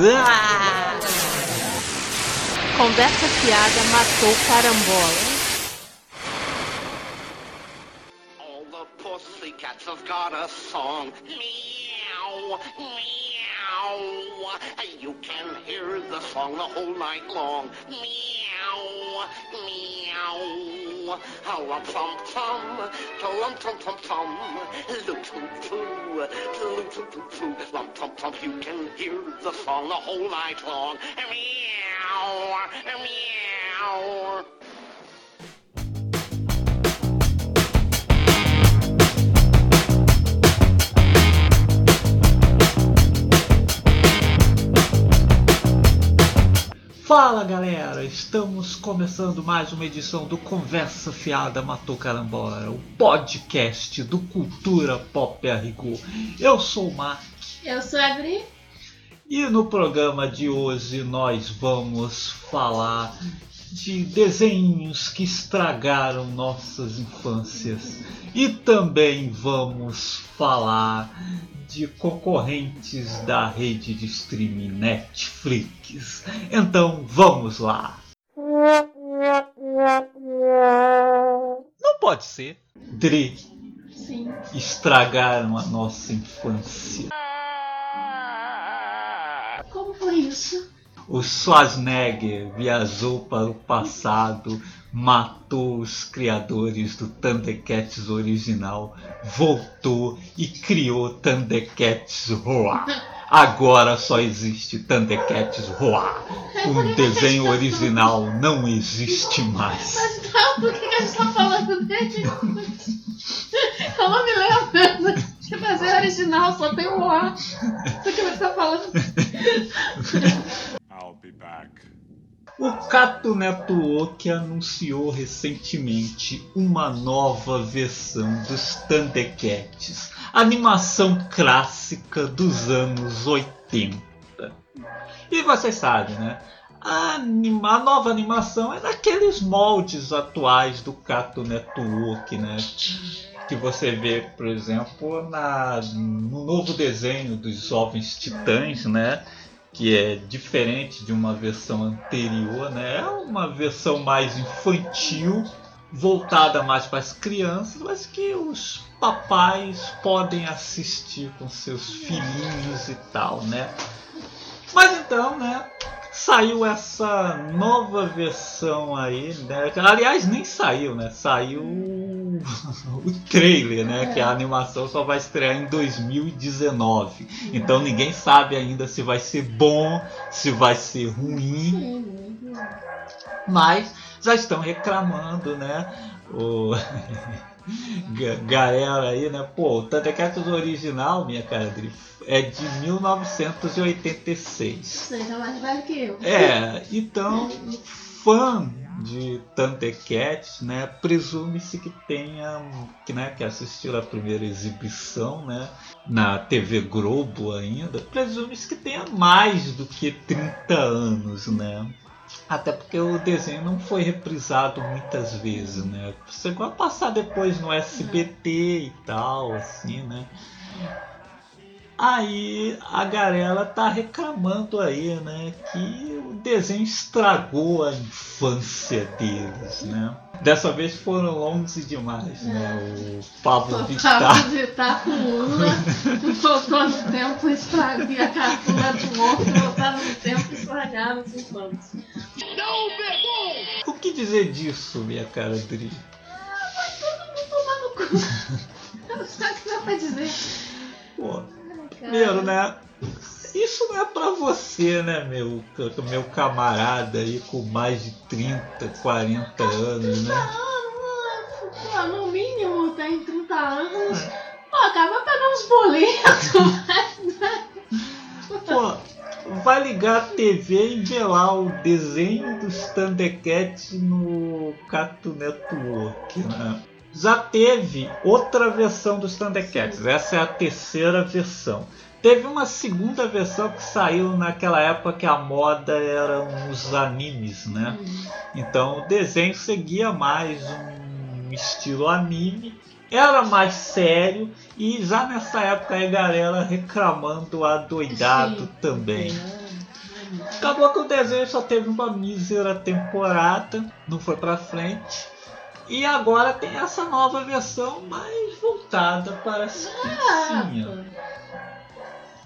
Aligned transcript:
Ah! 0.00 1.00
Conversa 2.76 3.26
fiada 3.40 3.82
matou 3.90 4.34
carambola. 4.46 5.22
All 8.40 8.64
the 8.70 8.84
pussycats 9.02 9.86
have 9.86 10.04
got 10.06 10.32
a 10.32 10.48
song. 10.48 11.12
Meow, 11.26 12.60
meow. 12.78 13.98
You 15.00 15.14
can 15.20 15.56
hear 15.64 16.00
the 16.00 16.20
song 16.20 16.54
the 16.54 16.62
whole 16.62 16.94
night 16.96 17.26
long. 17.28 17.70
Meow, 17.90 19.26
meow. 19.52 20.97
How 21.42 21.62
a 21.62 21.80
pom 21.90 22.18
pom, 22.34 22.90
tom 23.18 23.54
tom 23.58 23.78
tom 23.80 23.96
tom, 24.02 24.38
loo 25.06 25.16
too 25.22 25.48
too, 25.62 26.28
loo 26.60 26.84
too 26.90 27.06
too 27.10 27.24
too, 27.30 27.56
lum 27.72 27.88
tom 27.94 28.10
tom. 28.14 28.34
You 28.42 28.58
can 28.60 28.90
hear 28.94 29.18
the 29.42 29.52
song 29.52 29.88
the 29.88 29.94
whole 29.94 30.28
night 30.28 30.62
long. 30.66 30.98
Meow, 31.30 32.68
meow. 32.84 34.44
Fala 47.08 47.42
galera, 47.42 48.04
estamos 48.04 48.76
começando 48.76 49.42
mais 49.42 49.72
uma 49.72 49.86
edição 49.86 50.26
do 50.26 50.36
Conversa 50.36 51.10
Fiada 51.10 51.62
Matou 51.62 51.96
Carambola, 51.96 52.68
o 52.68 52.78
podcast 52.98 54.02
do 54.02 54.18
Cultura 54.18 54.98
Pop 54.98 55.48
a 55.48 55.56
Rigor. 55.56 55.98
Eu 56.38 56.60
sou 56.60 56.90
o 56.90 56.94
Mark 56.94 57.22
Eu 57.64 57.80
sou 57.80 57.98
a 57.98 58.12
Bri. 58.12 58.42
e 59.26 59.46
no 59.46 59.64
programa 59.64 60.28
de 60.28 60.50
hoje 60.50 61.02
nós 61.02 61.48
vamos 61.48 62.28
falar 62.50 63.18
de 63.72 64.04
desenhos 64.04 65.08
que 65.08 65.24
estragaram 65.24 66.26
nossas 66.26 66.98
infâncias 66.98 68.02
e 68.34 68.50
também 68.50 69.30
vamos 69.30 70.16
falar 70.36 71.10
de 71.68 71.86
concorrentes 71.86 73.20
da 73.20 73.46
rede 73.46 73.92
de 73.92 74.06
streaming 74.06 74.70
Netflix. 74.70 76.24
Então 76.50 77.04
vamos 77.06 77.58
lá! 77.58 77.98
Não 81.80 81.98
pode 82.00 82.24
ser. 82.24 82.56
Dre 82.74 83.36
Sim. 83.92 84.32
estragaram 84.54 85.58
a 85.58 85.66
nossa 85.66 86.12
infância. 86.14 87.10
Como 89.70 89.92
foi 89.92 90.14
isso? 90.14 90.70
O 91.06 91.22
Schwarzenegger 91.22 92.50
viajou 92.54 93.20
para 93.20 93.46
o 93.46 93.54
passado, 93.54 94.60
matou 94.92 95.78
os 95.80 96.04
criadores 96.04 96.96
do 96.96 97.08
Thundercats 97.08 98.08
original, 98.08 98.96
voltou 99.36 100.18
e 100.36 100.46
criou 100.46 101.10
Thundercats 101.10 102.30
Roar. 102.30 102.86
Agora 103.30 103.98
só 103.98 104.18
existe 104.20 104.78
Thundercats 104.78 105.68
Roar. 105.68 106.24
O 106.66 106.94
desenho 106.94 107.48
original 107.48 108.26
não 108.40 108.66
existe 108.66 109.42
mais. 109.42 109.94
Mas 109.94 110.32
tá, 110.32 110.54
por 110.60 110.72
que 110.72 110.84
a 110.86 111.00
gente 111.00 111.16
tá 111.16 111.26
falando 111.32 111.84
dele? 111.84 112.24
Eu 113.98 114.08
não 114.08 114.24
me 114.24 114.32
lembro. 114.32 115.22
Que 115.48 115.56
desenho 115.56 115.96
original 115.96 116.56
só 116.56 116.74
tem 116.74 116.86
o 116.86 117.04
A. 117.10 117.34
Por 118.02 118.12
que 118.12 118.22
você 118.22 118.36
tá 118.36 118.52
falando? 118.54 118.92
I'll 120.90 121.14
be 121.22 121.32
back. 121.32 121.87
O 122.58 122.72
Cato 122.72 123.36
Network 123.36 124.28
anunciou 124.28 125.10
recentemente 125.10 126.44
uma 126.56 126.90
nova 126.90 127.62
versão 127.62 128.34
dos 128.42 128.74
Thundercats, 128.88 130.10
animação 130.32 131.18
clássica 131.30 132.26
dos 132.26 132.68
anos 132.68 133.28
80. 133.28 133.96
E 135.30 135.42
vocês 135.42 135.76
sabem, 135.76 136.16
né? 136.16 136.38
A, 136.80 137.14
anima- 137.14 137.76
a 137.76 137.78
nova 137.78 138.10
animação 138.10 138.72
é 138.72 138.80
daqueles 138.80 139.40
moldes 139.40 140.12
atuais 140.12 140.80
do 140.80 140.92
Cato 140.92 141.42
Network, 141.44 142.36
né? 142.38 142.56
Que 143.46 143.54
você 143.54 143.92
vê, 143.92 144.20
por 144.36 144.46
exemplo, 144.48 145.28
na, 145.30 145.80
no 145.94 146.44
novo 146.44 146.72
desenho 146.74 147.36
dos 147.36 147.68
Jovens 147.68 148.16
Titãs, 148.18 148.84
né? 148.84 149.24
Que 149.78 149.96
é 149.96 150.16
diferente 150.16 151.04
de 151.04 151.12
uma 151.12 151.32
versão 151.32 151.84
anterior, 151.84 152.68
né? 152.72 152.96
É 152.96 153.04
uma 153.04 153.46
versão 153.46 154.00
mais 154.00 154.36
infantil, 154.36 155.44
voltada 155.92 156.64
mais 156.64 156.86
para 156.86 156.98
as 156.98 157.12
crianças, 157.12 157.80
mas 157.80 158.04
que 158.04 158.34
os 158.34 158.82
papais 159.00 159.94
podem 160.02 160.46
assistir 160.46 161.30
com 161.38 161.48
seus 161.48 161.90
filhinhos 161.90 162.88
e 162.88 162.96
tal, 163.12 163.40
né? 163.42 163.72
Mas 164.74 164.98
então, 164.98 165.38
né? 165.38 165.64
Saiu 166.10 166.66
essa 166.66 167.36
nova 167.54 168.04
versão 168.06 168.96
aí, 168.96 169.32
né? 169.44 169.72
Aliás, 169.76 170.26
nem 170.26 170.44
saiu, 170.44 170.96
né? 170.96 171.10
Saiu 171.10 171.62
o 173.04 173.10
trailer, 173.28 173.86
né? 173.86 174.06
Que 174.06 174.20
a 174.20 174.30
animação 174.30 174.88
só 174.88 175.04
vai 175.04 175.18
estrear 175.18 175.56
em 175.56 175.66
2019. 175.66 177.26
Então 177.52 177.82
ninguém 177.82 178.12
sabe 178.12 178.56
ainda 178.56 178.86
se 178.86 179.02
vai 179.02 179.18
ser 179.18 179.42
bom, 179.42 180.06
se 180.30 180.50
vai 180.50 180.74
ser 180.74 181.06
ruim, 181.08 182.04
mas 183.46 183.92
já 184.22 184.34
estão 184.34 184.60
reclamando, 184.60 185.56
né? 185.56 185.86
O 186.30 186.74
Ga- 188.08 188.36
galera 188.46 189.10
aí, 189.10 189.30
né? 189.30 189.46
Pô, 189.54 189.80
o 189.80 189.82
Thundercats 189.84 190.46
original, 190.46 191.26
minha 191.26 191.42
cara, 191.42 191.72
é 192.26 192.42
de 192.42 192.62
1986. 192.80 194.86
Você 194.86 195.18
tá 195.24 195.38
mais 195.38 195.60
velho 195.60 195.82
que 195.82 195.98
eu. 196.04 196.18
É, 196.22 196.82
então, 196.92 197.48
fã 198.24 198.70
de 198.98 199.40
Thundercats, 199.54 200.60
né, 200.60 200.86
presume-se 200.86 201.78
que 201.78 201.90
tenha, 201.90 202.60
que, 203.04 203.12
né, 203.12 203.30
que 203.30 203.44
assistiu 203.44 203.96
a 203.96 204.02
primeira 204.02 204.44
exibição, 204.44 205.46
né, 205.46 205.68
na 206.06 206.38
TV 206.38 206.80
Globo 206.80 207.52
ainda, 207.52 208.00
presume-se 208.00 208.68
que 208.68 208.76
tenha 208.76 209.06
mais 209.06 209.72
do 209.72 209.86
que 209.86 210.10
30 210.10 210.74
anos, 210.74 211.46
né. 211.46 211.86
Até 212.48 212.72
porque 212.72 212.98
o 212.98 213.18
desenho 213.18 213.62
não 213.62 213.78
foi 213.78 214.02
reprisado 214.02 214.82
muitas 214.82 215.34
vezes, 215.34 215.82
né? 215.84 216.14
Chegou 216.26 216.66
a 216.66 216.70
passar 216.70 217.08
depois 217.10 217.58
no 217.58 217.72
SBT 217.72 218.80
e 218.80 218.90
tal, 219.06 219.56
assim, 219.56 220.02
né? 220.02 220.26
Aí 221.98 222.78
a 222.92 223.04
galera 223.06 223.66
tá 223.66 223.88
reclamando 223.88 224.78
aí, 224.80 225.16
né? 225.16 225.52
Que 225.72 226.22
o 226.24 226.34
desenho 226.34 226.84
estragou 226.84 227.84
a 227.84 227.92
infância 227.92 229.04
deles, 229.18 229.82
né? 229.82 230.16
Dessa 230.40 230.70
vez 230.70 230.94
foram 230.94 231.36
longos 231.36 231.74
demais, 231.88 232.42
né? 232.42 233.20
O 233.20 233.42
Pablo 233.42 233.84
Vittar. 233.84 234.20
Tava 234.20 234.48
de 234.48 234.66
tá 234.68 235.00
com 235.00 235.10
Lula, 235.10 235.66
voltou 236.40 236.88
no 236.88 237.10
tempo, 237.10 237.48
estraguei 237.48 238.20
a 238.20 238.28
cartula 238.28 238.92
do 238.92 239.20
outro, 239.20 239.60
voltaram 239.60 239.98
no 239.98 240.14
tempo 240.14 240.52
e 240.52 240.54
estragaram 240.54 241.22
os 241.22 241.34
infantes. 241.34 241.96
O 243.88 243.92
que 243.94 244.12
dizer 244.12 244.52
disso, 244.52 245.00
minha 245.00 245.24
cara 245.24 245.58
Dri? 245.58 245.90
Tomar 247.50 247.80
no 247.82 247.90
cu. 247.96 248.16
Sabe 249.26 249.52
o 249.52 249.62
que 249.62 249.68
dá 249.68 249.80
pra 249.80 249.94
dizer? 249.96 250.30
Pô, 251.16 251.42
primeiro, 251.98 252.42
né? 252.42 252.74
Isso 253.54 253.88
não 253.88 254.00
é 254.00 254.04
pra 254.04 254.30
você, 254.30 255.02
né, 255.02 255.24
meu, 255.24 255.64
meu 256.08 256.24
camarada 256.24 257.18
aí 257.18 257.40
com 257.40 257.62
mais 257.62 258.04
de 258.04 258.10
30, 258.28 258.88
40 259.02 259.62
anos, 259.64 260.24
né? 260.24 260.50
Pô, 261.82 262.02
no 262.08 262.26
mínimo 262.28 262.90
tem 262.90 263.24
30 263.24 263.54
anos. 263.54 264.18
Pô, 264.70 264.76
cara, 264.92 265.10
vai 265.10 265.24
pegar 265.24 265.50
uns 265.52 265.68
boletos. 265.68 266.52
Pô, 268.66 268.96
vai 269.62 269.82
ligar 269.82 270.16
a 270.18 270.20
TV 270.20 270.96
e 270.96 271.00
ver 271.00 271.24
lá 271.24 271.52
o 271.52 271.70
desenho 271.82 272.60
dos 272.60 272.86
Thundercats 272.88 273.92
no 273.92 274.74
Cartoon 274.88 275.32
Network, 275.32 276.40
né? 276.40 276.82
Já 277.20 277.36
teve 277.36 278.08
outra 278.22 278.70
versão 278.70 279.18
dos 279.18 279.36
Thundercats, 279.36 280.04
essa 280.06 280.36
é 280.36 280.40
a 280.40 280.46
terceira 280.46 281.24
versão. 281.24 281.86
Teve 282.22 282.46
uma 282.46 282.66
segunda 282.66 283.26
versão 283.26 283.70
que 283.70 283.82
saiu 283.82 284.36
naquela 284.36 284.80
época 284.80 285.12
que 285.14 285.26
a 285.26 285.38
moda 285.38 285.92
eram 285.92 286.48
os 286.70 286.94
animes, 286.94 287.66
né? 287.66 287.96
Então 288.54 288.98
o 288.98 289.08
desenho 289.08 289.54
seguia 289.54 290.12
mais 290.12 290.62
um 290.62 291.52
estilo 291.52 292.08
anime 292.08 292.78
era 293.10 293.42
mais 293.42 293.74
sério 293.74 294.50
e 294.76 295.02
já 295.04 295.26
nessa 295.26 295.60
época 295.60 295.96
a 295.96 296.06
galera 296.06 296.62
reclamando 296.62 297.64
adoidado 297.64 298.60
Sim. 298.60 298.70
também. 298.80 299.30
É. 299.30 300.58
Acabou 300.58 300.92
que 300.92 300.98
o 300.98 301.08
desenho 301.08 301.46
só 301.46 301.62
teve 301.62 301.88
uma 301.88 302.12
mísera 302.12 302.74
temporada, 302.74 303.82
não 304.06 304.18
foi 304.18 304.36
pra 304.36 304.58
frente. 304.58 305.26
E 305.88 306.04
agora 306.04 306.52
tem 306.52 306.76
essa 306.76 307.04
nova 307.04 307.44
versão 307.44 308.00
mais 308.02 308.58
voltada 308.58 309.32
para 309.42 309.64
as 309.64 309.86
criancinhas. 309.86 311.06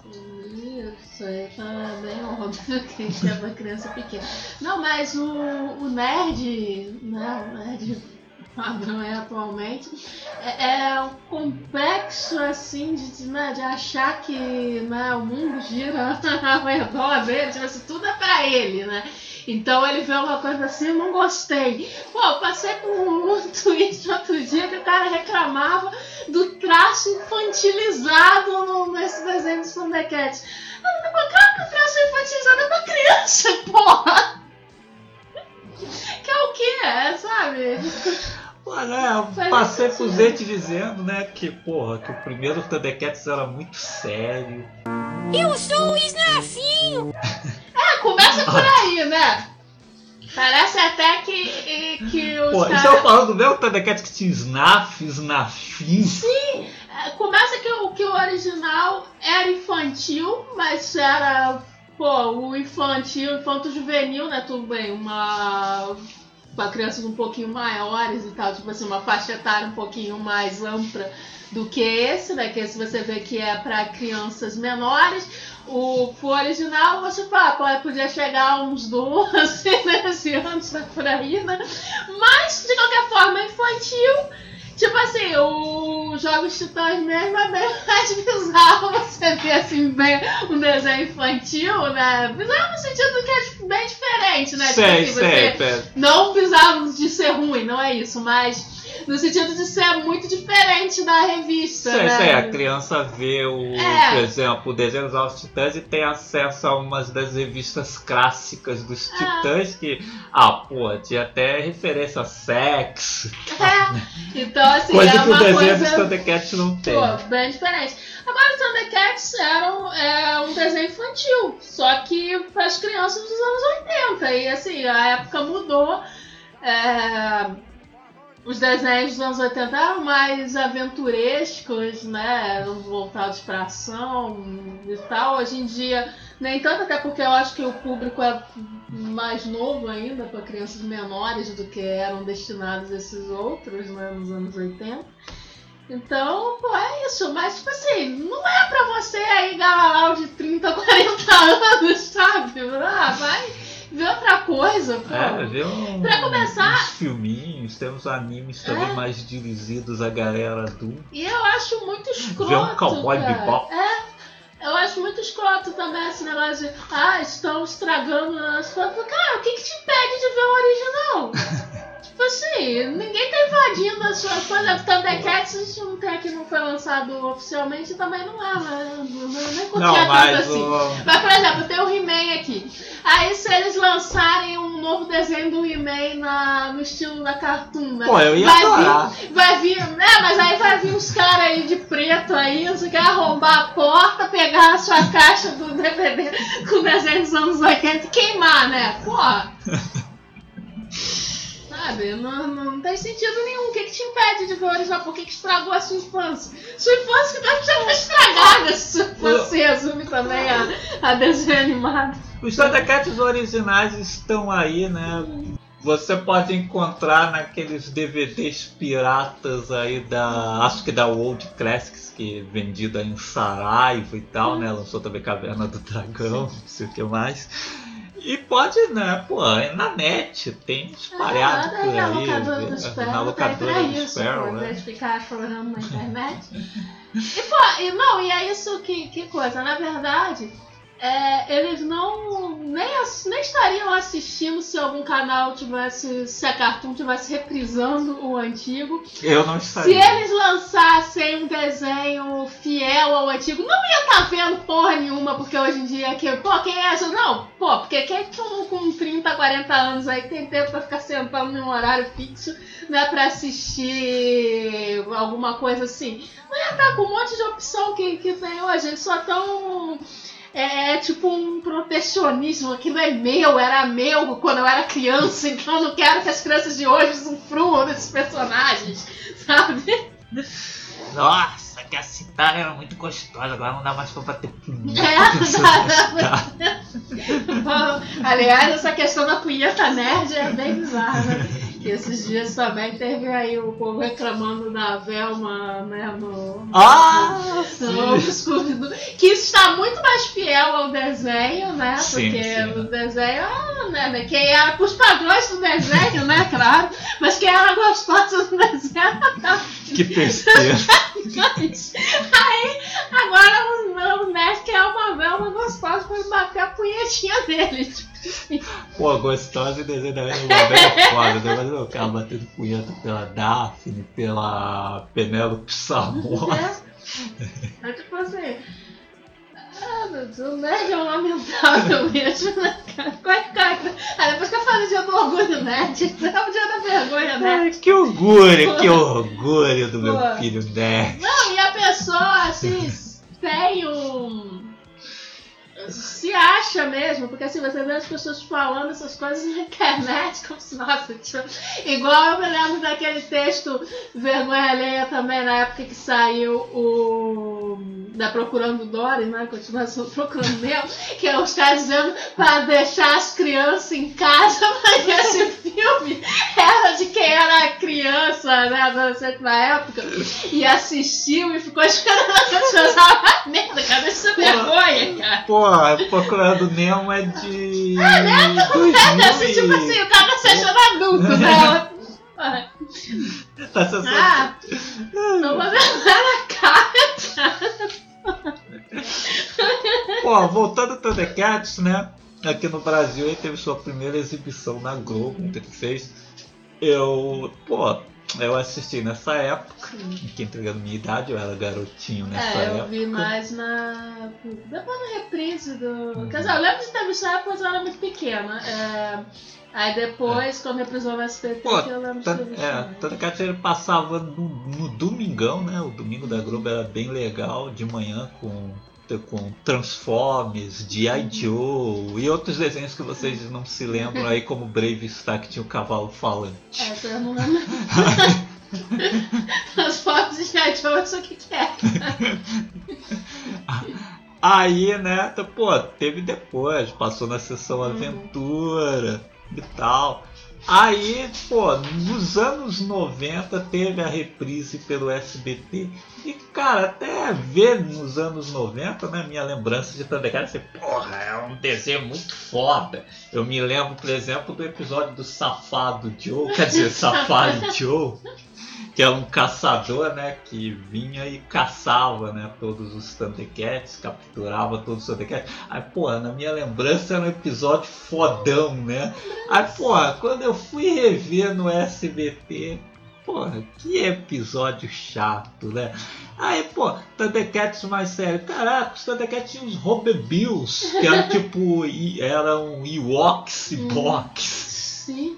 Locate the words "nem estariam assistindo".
243.27-244.63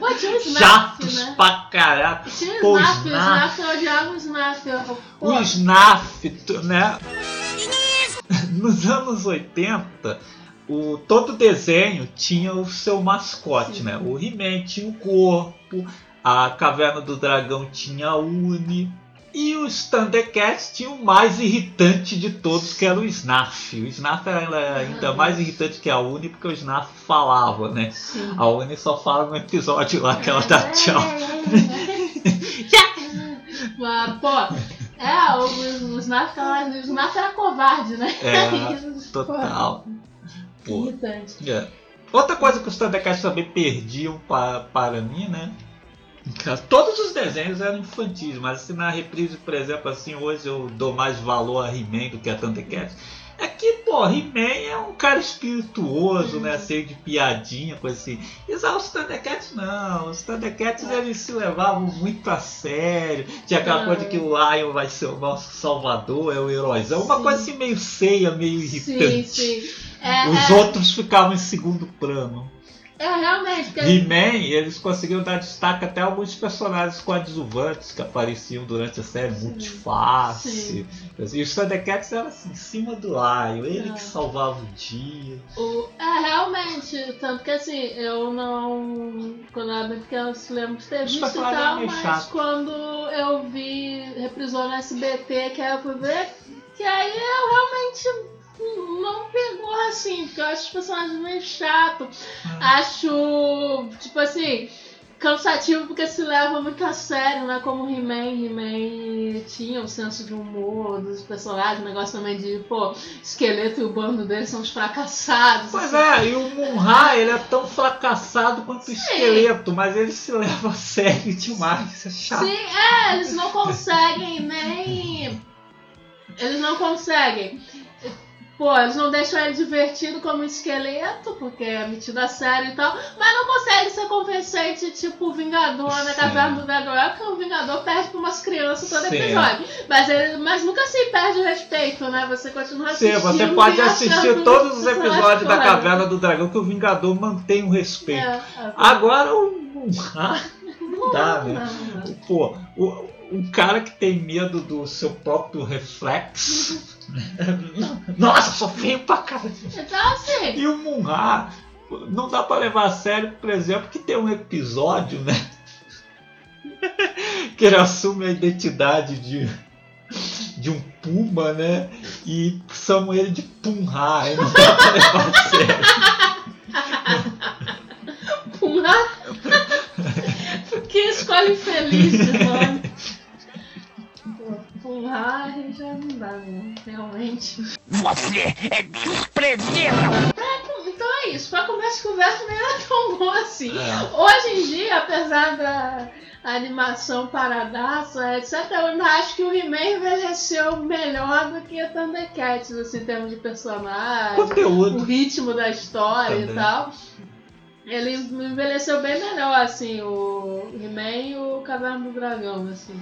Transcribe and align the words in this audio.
Pô, 0.00 0.12
tinha 0.14 0.32
o 0.32 0.36
Snap, 0.36 0.58
Chatos 0.58 1.14
né? 1.14 1.34
pra 1.36 1.68
caraca. 1.70 2.28
Tinha 2.30 2.60
Pô, 2.60 2.70
o 2.70 2.72
o 2.74 2.78
Snap, 2.80 3.04
o. 3.04 3.08
Snap, 3.08 3.58
eu 3.60 3.68
odiava 3.78 4.10
o 4.10 4.16
Snap. 4.16 4.66
eu- 4.66 4.80
Pô, 5.20 5.28
O 5.28 5.40
Snaf, 5.42 6.28
né? 6.64 6.98
Nos 8.52 8.86
anos 8.86 9.26
80, 9.26 10.18
o, 10.68 10.98
todo 10.98 11.34
desenho 11.36 12.08
tinha 12.16 12.52
o 12.54 12.66
seu 12.66 13.00
mascote, 13.02 13.78
Sim. 13.78 13.82
né? 13.84 13.96
O 13.96 14.18
He-Man 14.18 14.64
tinha 14.64 14.88
o 14.88 14.94
corpo, 14.94 15.86
a 16.24 16.50
Caverna 16.50 17.00
do 17.00 17.16
Dragão 17.16 17.68
tinha 17.70 18.08
a 18.08 18.16
Uni. 18.16 18.90
E 19.38 19.54
os 19.54 19.84
Thundercats 19.90 20.72
tinham 20.74 20.94
o 20.94 21.04
mais 21.04 21.38
irritante 21.38 22.18
de 22.18 22.30
todos, 22.30 22.72
que 22.72 22.86
era 22.86 22.98
o 22.98 23.04
Snaf. 23.04 23.78
O 23.78 23.86
Snaf 23.86 24.26
era 24.26 24.38
ainda- 24.40 24.76
ainda 24.76 25.12
mais 25.12 25.38
irritante 25.38 25.78
que 25.78 25.90
a 25.90 25.98
Uni, 25.98 26.30
porque 26.30 26.48
o 26.48 26.52
Snaf 26.52 26.88
falava, 27.06 27.70
né? 27.70 27.90
sim. 27.90 28.32
A 28.38 28.46
Uni 28.46 28.78
só 28.78 28.96
fala 28.96 29.26
no 29.26 29.36
episódio 29.36 30.00
lá 30.02 30.16
que 30.16 30.30
ela 30.30 30.40
dá 30.40 30.70
tchau. 30.70 31.02
Mas, 33.78 34.20
pô, 34.20 34.28
é, 34.98 35.36
o, 35.36 35.96
o 35.96 36.02
ficava- 36.02 36.68
o 36.70 36.76
Snap 36.78 37.16
era 37.16 37.30
covarde, 37.32 37.96
né? 37.96 38.14
É, 38.22 38.48
Total. 39.12 39.84
Irritante. 40.68 41.50
É. 41.50 41.68
Outra 42.12 42.36
coisa 42.36 42.60
que 42.60 42.68
os 42.68 42.76
Thundercats 42.78 43.20
também 43.22 43.44
perdiam 43.44 44.18
para, 44.28 44.60
para 44.60 45.00
mim, 45.00 45.28
né? 45.28 45.52
Todos 46.68 46.98
os 46.98 47.12
desenhos 47.12 47.60
eram 47.60 47.78
infantis, 47.78 48.36
mas 48.36 48.62
assim, 48.62 48.72
na 48.72 48.90
reprise, 48.90 49.36
por 49.36 49.54
exemplo, 49.54 49.90
assim, 49.90 50.14
hoje 50.16 50.46
eu 50.48 50.68
dou 50.74 50.92
mais 50.92 51.18
valor 51.20 51.64
a 51.64 51.68
He-Man 51.74 52.08
do 52.10 52.18
que 52.18 52.28
a 52.28 52.34
Thundercats. 52.36 52.96
É 53.38 53.46
que, 53.46 53.70
pô, 53.84 54.06
He-Man 54.06 54.40
é 54.70 54.76
um 54.78 54.94
cara 54.94 55.20
espirituoso, 55.20 56.40
né? 56.40 56.58
Cheio 56.58 56.86
de 56.86 56.94
piadinha, 56.94 57.76
coisa 57.76 57.96
assim. 57.96 58.18
E 58.48 58.58
já 58.58 58.74
os 58.76 58.88
Thundercats 58.88 59.52
não. 59.54 60.10
Os 60.10 60.22
Thundercats 60.22 60.88
eles 60.90 61.18
se 61.18 61.32
levavam 61.32 61.82
muito 61.82 62.28
a 62.30 62.38
sério. 62.40 63.26
Tinha 63.46 63.60
aquela 63.60 63.82
Ah. 63.82 63.86
coisa 63.86 64.04
que 64.06 64.16
o 64.18 64.30
Lion 64.36 64.72
vai 64.72 64.88
ser 64.88 65.06
o 65.06 65.18
nosso 65.18 65.54
salvador, 65.54 66.34
é 66.34 66.40
o 66.40 66.50
heróizão. 66.50 67.02
Uma 67.02 67.16
Sim. 67.18 67.22
coisa 67.22 67.38
assim 67.42 67.56
meio 67.56 67.76
feia, 67.76 68.30
meio 68.32 68.58
Sim, 68.60 68.64
irritante. 68.94 69.28
sim. 69.28 69.62
É, 70.06 70.28
Os 70.28 70.50
é, 70.50 70.54
outros 70.54 70.92
ficavam 70.94 71.32
em 71.34 71.38
segundo 71.38 71.86
plano. 71.98 72.50
É, 72.98 73.14
realmente. 73.14 73.72
Porque... 73.72 73.80
He-Man, 73.90 74.36
eles 74.38 74.78
conseguiram 74.78 75.22
dar 75.22 75.38
destaque 75.38 75.84
até 75.84 76.00
a 76.00 76.06
alguns 76.06 76.34
personagens 76.34 76.98
coadjuvantes 77.02 77.92
que 77.92 78.00
apareciam 78.00 78.64
durante 78.64 79.00
a 79.00 79.02
série, 79.02 79.34
Multiface. 79.38 80.48
Sim. 80.50 80.86
E 81.36 81.42
os 81.42 81.54
Thundercats 81.54 82.10
eram 82.12 82.28
assim, 82.28 82.50
em 82.50 82.54
cima 82.54 82.94
do 82.96 83.08
Lion, 83.08 83.64
ele 83.66 83.90
É. 83.90 83.92
que 83.92 84.00
salvava 84.02 84.60
o 84.60 84.66
dia. 84.74 85.38
O- 85.58 85.88
é, 85.98 86.20
realmente. 86.26 86.96
Tanto 87.20 87.44
que 87.44 87.50
assim, 87.50 87.78
eu 87.78 88.32
não. 88.32 89.34
Quando 89.52 89.70
eu 89.70 89.76
era 89.76 89.88
bem 89.88 90.00
pequena, 90.00 90.30
eu 90.30 90.34
se 90.34 90.52
lembro 90.54 90.76
de 90.76 90.86
ter 90.86 91.04
Os 91.04 91.10
visto 91.12 91.16
e 91.18 91.20
personagens 91.20 91.60
tal, 91.62 91.86
mas 91.86 92.00
chatos. 92.02 92.26
quando 92.32 92.70
eu 92.70 93.42
vi, 93.50 94.00
reprisou 94.18 94.68
no 94.68 94.74
SBT, 94.74 95.50
que 95.50 95.60
aí 95.60 95.72
eu 95.76 95.82
fui 95.82 95.94
ver, 95.96 96.28
que 96.74 96.82
aí 96.82 97.10
eu 97.10 97.50
realmente 97.50 98.35
não 98.58 99.28
pegou 99.30 99.74
assim, 99.88 100.26
porque 100.26 100.40
eu 100.40 100.46
acho 100.46 100.62
os 100.64 100.70
personagens 100.70 101.18
meio 101.18 101.42
chato. 101.42 102.08
Ah. 102.44 102.78
Acho, 102.78 103.88
tipo 104.00 104.18
assim, 104.18 104.68
cansativo 105.18 105.86
porque 105.86 106.06
se 106.06 106.22
leva 106.22 106.60
muito 106.60 106.84
a 106.84 106.92
sério, 106.92 107.46
né? 107.46 107.60
Como 107.62 107.88
He-Man, 107.88 108.44
He-Man 108.44 109.40
tinha 109.48 109.80
o 109.80 109.88
senso 109.88 110.24
de 110.24 110.34
humor 110.34 111.00
dos 111.00 111.22
personagens, 111.22 111.80
o 111.80 111.84
negócio 111.84 112.18
também 112.18 112.36
de, 112.36 112.58
pô, 112.68 112.94
esqueleto 113.22 113.80
e 113.80 113.84
o 113.84 113.92
bando 113.92 114.26
deles 114.26 114.48
são 114.48 114.60
os 114.60 114.70
fracassados. 114.70 115.70
Pois 115.70 115.92
assim. 115.94 116.26
é, 116.26 116.28
e 116.28 116.36
o 116.36 116.50
Munra, 116.50 117.16
ele 117.16 117.30
é 117.30 117.38
tão 117.38 117.66
fracassado 117.66 118.62
quanto 118.62 118.88
o 118.88 118.92
esqueleto, 118.92 119.72
mas 119.72 119.96
ele 119.96 120.12
se 120.12 120.32
leva 120.32 120.68
a 120.68 120.74
sério 120.74 121.34
demais, 121.34 122.06
é 122.06 122.10
chato. 122.10 122.44
Sim, 122.44 122.56
é, 122.56 123.14
eles 123.14 123.32
não 123.34 123.50
conseguem 123.50 124.40
nem. 124.40 125.42
Eles 126.38 126.60
não 126.60 126.76
conseguem. 126.76 127.60
Pô, 128.58 128.74
eles 128.78 128.96
não 128.96 129.10
deixam 129.10 129.38
ele 129.40 129.54
divertido 129.54 130.20
como 130.20 130.42
esqueleto, 130.42 131.34
porque 131.38 131.64
é 131.64 131.86
metido 131.86 132.18
a 132.18 132.26
sério 132.26 132.70
e 132.70 132.74
tal, 132.74 132.96
mas 133.18 133.34
não 133.34 133.46
consegue 133.46 133.90
ser 133.90 134.06
convincente, 134.06 134.90
tipo 134.92 135.26
o 135.26 135.32
Vingador 135.32 135.90
na 135.90 136.12
Sim. 136.12 136.20
Caverna 136.20 136.60
do 136.60 136.66
Dragão. 136.66 136.94
É 136.94 137.10
porque 137.10 137.32
o 137.32 137.36
Vingador 137.36 137.82
perde 137.84 138.08
pra 138.08 138.18
umas 138.18 138.40
crianças 138.40 138.88
todo 138.88 139.08
Sim. 139.08 139.16
episódio. 139.16 139.66
Mas, 139.88 140.08
ele, 140.08 140.38
mas 140.38 140.64
nunca 140.64 140.86
se 140.86 141.04
perde 141.06 141.40
o 141.40 141.44
respeito, 141.44 142.04
né? 142.08 142.26
Você 142.30 142.50
continua 142.50 142.94
Sim, 142.94 143.10
assistindo. 143.10 143.32
você 143.32 143.46
pode 143.48 143.80
assistir 143.80 144.42
todos 144.42 144.78
os 144.78 144.86
episódios 144.86 145.46
da. 145.46 145.66
Caverna 145.66 146.06
do 146.06 146.18
Dragão 146.18 146.48
que 146.48 146.58
o 146.58 146.62
Vingador 146.62 147.18
mantém 147.20 147.64
o 147.64 147.70
respeito. 147.70 148.24
É, 148.24 148.40
é. 148.58 148.72
Agora 148.76 149.34
o 149.34 149.66
não 149.76 149.86
dá, 151.12 151.42
né? 151.44 151.68
Pô, 152.26 152.56
o, 152.76 153.04
um 153.30 153.50
cara 153.50 153.80
que 153.80 153.90
tem 153.92 154.20
medo 154.20 154.60
do 154.60 154.86
seu 154.86 155.10
próprio 155.10 155.64
reflexo. 155.64 156.96
Nossa, 158.16 158.52
sou 158.52 158.68
feio 158.68 159.00
pra 159.00 159.18
caralho. 159.18 159.52
Então, 159.64 160.12
assim, 160.12 160.56
E 160.56 160.66
o 160.66 160.76
Munra, 160.78 161.50
não 162.08 162.28
dá 162.28 162.42
pra 162.42 162.58
levar 162.58 162.86
a 162.86 162.90
sério, 162.90 163.32
por 163.40 163.50
exemplo, 163.50 163.88
que 163.88 163.98
tem 163.98 164.16
um 164.16 164.28
episódio, 164.28 165.20
né? 165.20 165.34
que 167.56 167.64
ele 167.64 167.76
assume 167.76 168.26
a 168.26 168.30
identidade 168.30 169.18
de, 169.18 169.48
de 170.58 170.70
um 170.70 170.80
puma, 171.02 171.52
né? 171.52 171.88
E 172.26 172.60
chamam 172.72 173.14
ele 173.14 173.30
de 173.30 173.42
Punha, 173.42 174.30
e 174.30 174.36
não 174.36 174.52
dá 174.52 174.74
pra 174.74 174.90
levar 174.90 175.28
a 175.28 175.48
sério. 175.48 175.76
Punha. 178.58 178.92
que 180.88 180.98
escolha 180.98 181.52
infeliz 181.52 182.12
de 182.12 182.32
nome. 182.44 182.82
Pô, 184.86 184.92
Punha 184.92 185.64
já 185.76 185.84
não 185.94 186.08
dá, 186.18 186.32
né? 186.32 186.74
Realmente. 186.86 187.60
Você 187.88 188.54
é 188.70 188.82
desprezível! 188.82 190.10
Com- 190.64 190.88
então 190.88 191.08
é 191.24 191.30
isso. 191.30 191.50
Pra 191.50 191.64
começar 191.64 192.08
a 192.08 192.12
conversa 192.12 192.44
nem 192.46 192.56
era 192.56 192.78
tão 192.88 193.18
bom 193.18 193.30
assim. 193.30 193.72
É. 193.76 194.16
Hoje 194.16 194.48
em 194.60 194.66
dia, 194.68 194.98
apesar 194.98 195.56
da 195.56 196.08
animação 196.44 197.26
paradaça, 197.26 198.38
etc., 198.38 198.64
eu 198.70 198.86
ainda 198.86 199.04
acho 199.04 199.34
que 199.34 199.42
o 199.42 199.52
He-Man 199.52 199.96
envelheceu 199.96 200.76
melhor 200.76 201.50
do 201.50 201.60
que 201.62 201.80
a 201.80 201.88
Thundercats, 201.88 202.70
assim, 202.72 202.98
em 202.98 203.04
termos 203.04 203.30
de 203.30 203.36
personagem. 203.36 204.34
o 204.40 204.46
Conteúdo. 204.48 205.02
ritmo 205.02 205.52
da 205.52 205.68
história 205.68 206.36
Também. 206.46 206.52
e 206.52 206.54
tal. 206.54 206.92
Ele 207.86 208.14
envelheceu 208.14 209.00
bem 209.00 209.20
melhor, 209.20 209.54
assim, 209.60 210.00
o 210.02 210.68
He-Man 210.74 211.10
e 211.10 211.36
o 211.36 211.60
Caverna 211.62 212.00
do 212.00 212.12
Dragão, 212.12 212.66
assim. 212.68 213.00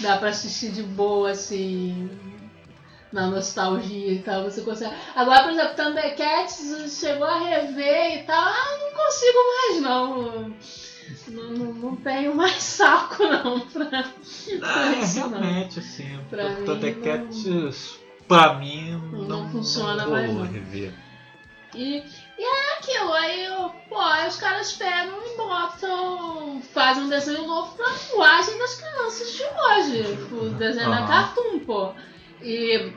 Dá 0.00 0.16
pra 0.16 0.28
assistir 0.28 0.70
de 0.70 0.84
boa, 0.84 1.32
assim, 1.32 2.08
na 3.12 3.26
nostalgia 3.26 4.12
e 4.12 4.18
tal, 4.20 4.44
você 4.44 4.60
consegue. 4.60 4.94
Agora, 5.14 5.42
por 5.42 5.52
exemplo, 5.52 5.74
Thundercats 5.74 6.98
chegou 7.00 7.26
a 7.26 7.38
rever 7.40 8.20
e 8.20 8.22
tal, 8.22 8.40
ah, 8.40 8.78
não 8.80 9.04
consigo 9.04 9.38
mais 9.48 9.82
não. 9.82 10.56
Não, 11.28 11.50
não, 11.50 11.72
não 11.74 11.96
tenho 11.96 12.34
mais 12.34 12.54
saco 12.62 13.24
não 13.24 13.60
pra, 13.60 13.84
pra 13.86 14.92
É, 14.92 14.98
isso 15.00 15.20
não. 15.20 15.40
realmente, 15.40 15.78
assim, 15.80 16.18
Pra 16.30 16.54
Thundercats, 16.64 17.98
pra 18.28 18.54
mim, 18.54 18.92
Não 19.12 19.24
não, 19.24 19.50
funciona 19.50 20.04
não 20.04 20.10
mais, 20.12 20.32
não. 20.32 20.46
E, 21.74 22.02
e 22.38 22.42
é 22.42 22.65
aquilo, 22.86 23.12
aí 23.12 23.44
eu- 23.44 23.70
pô, 23.88 23.98
aí 24.00 24.28
os 24.28 24.36
caras 24.36 24.72
pegam 24.72 25.14
e 25.24 25.36
botam, 25.36 26.62
fazem 26.72 27.04
um 27.04 27.08
desenho 27.08 27.46
novo 27.46 27.74
pra 27.76 27.86
linguagem 27.90 28.58
das 28.58 28.74
crianças 28.74 29.32
de 29.32 29.42
hoje. 29.42 30.18
O 30.32 30.48
desenho 30.50 30.90
da 30.90 30.98
Aham. 30.98 31.06
Cartoon, 31.06 31.58
pô. 31.60 31.90
E 32.42 32.92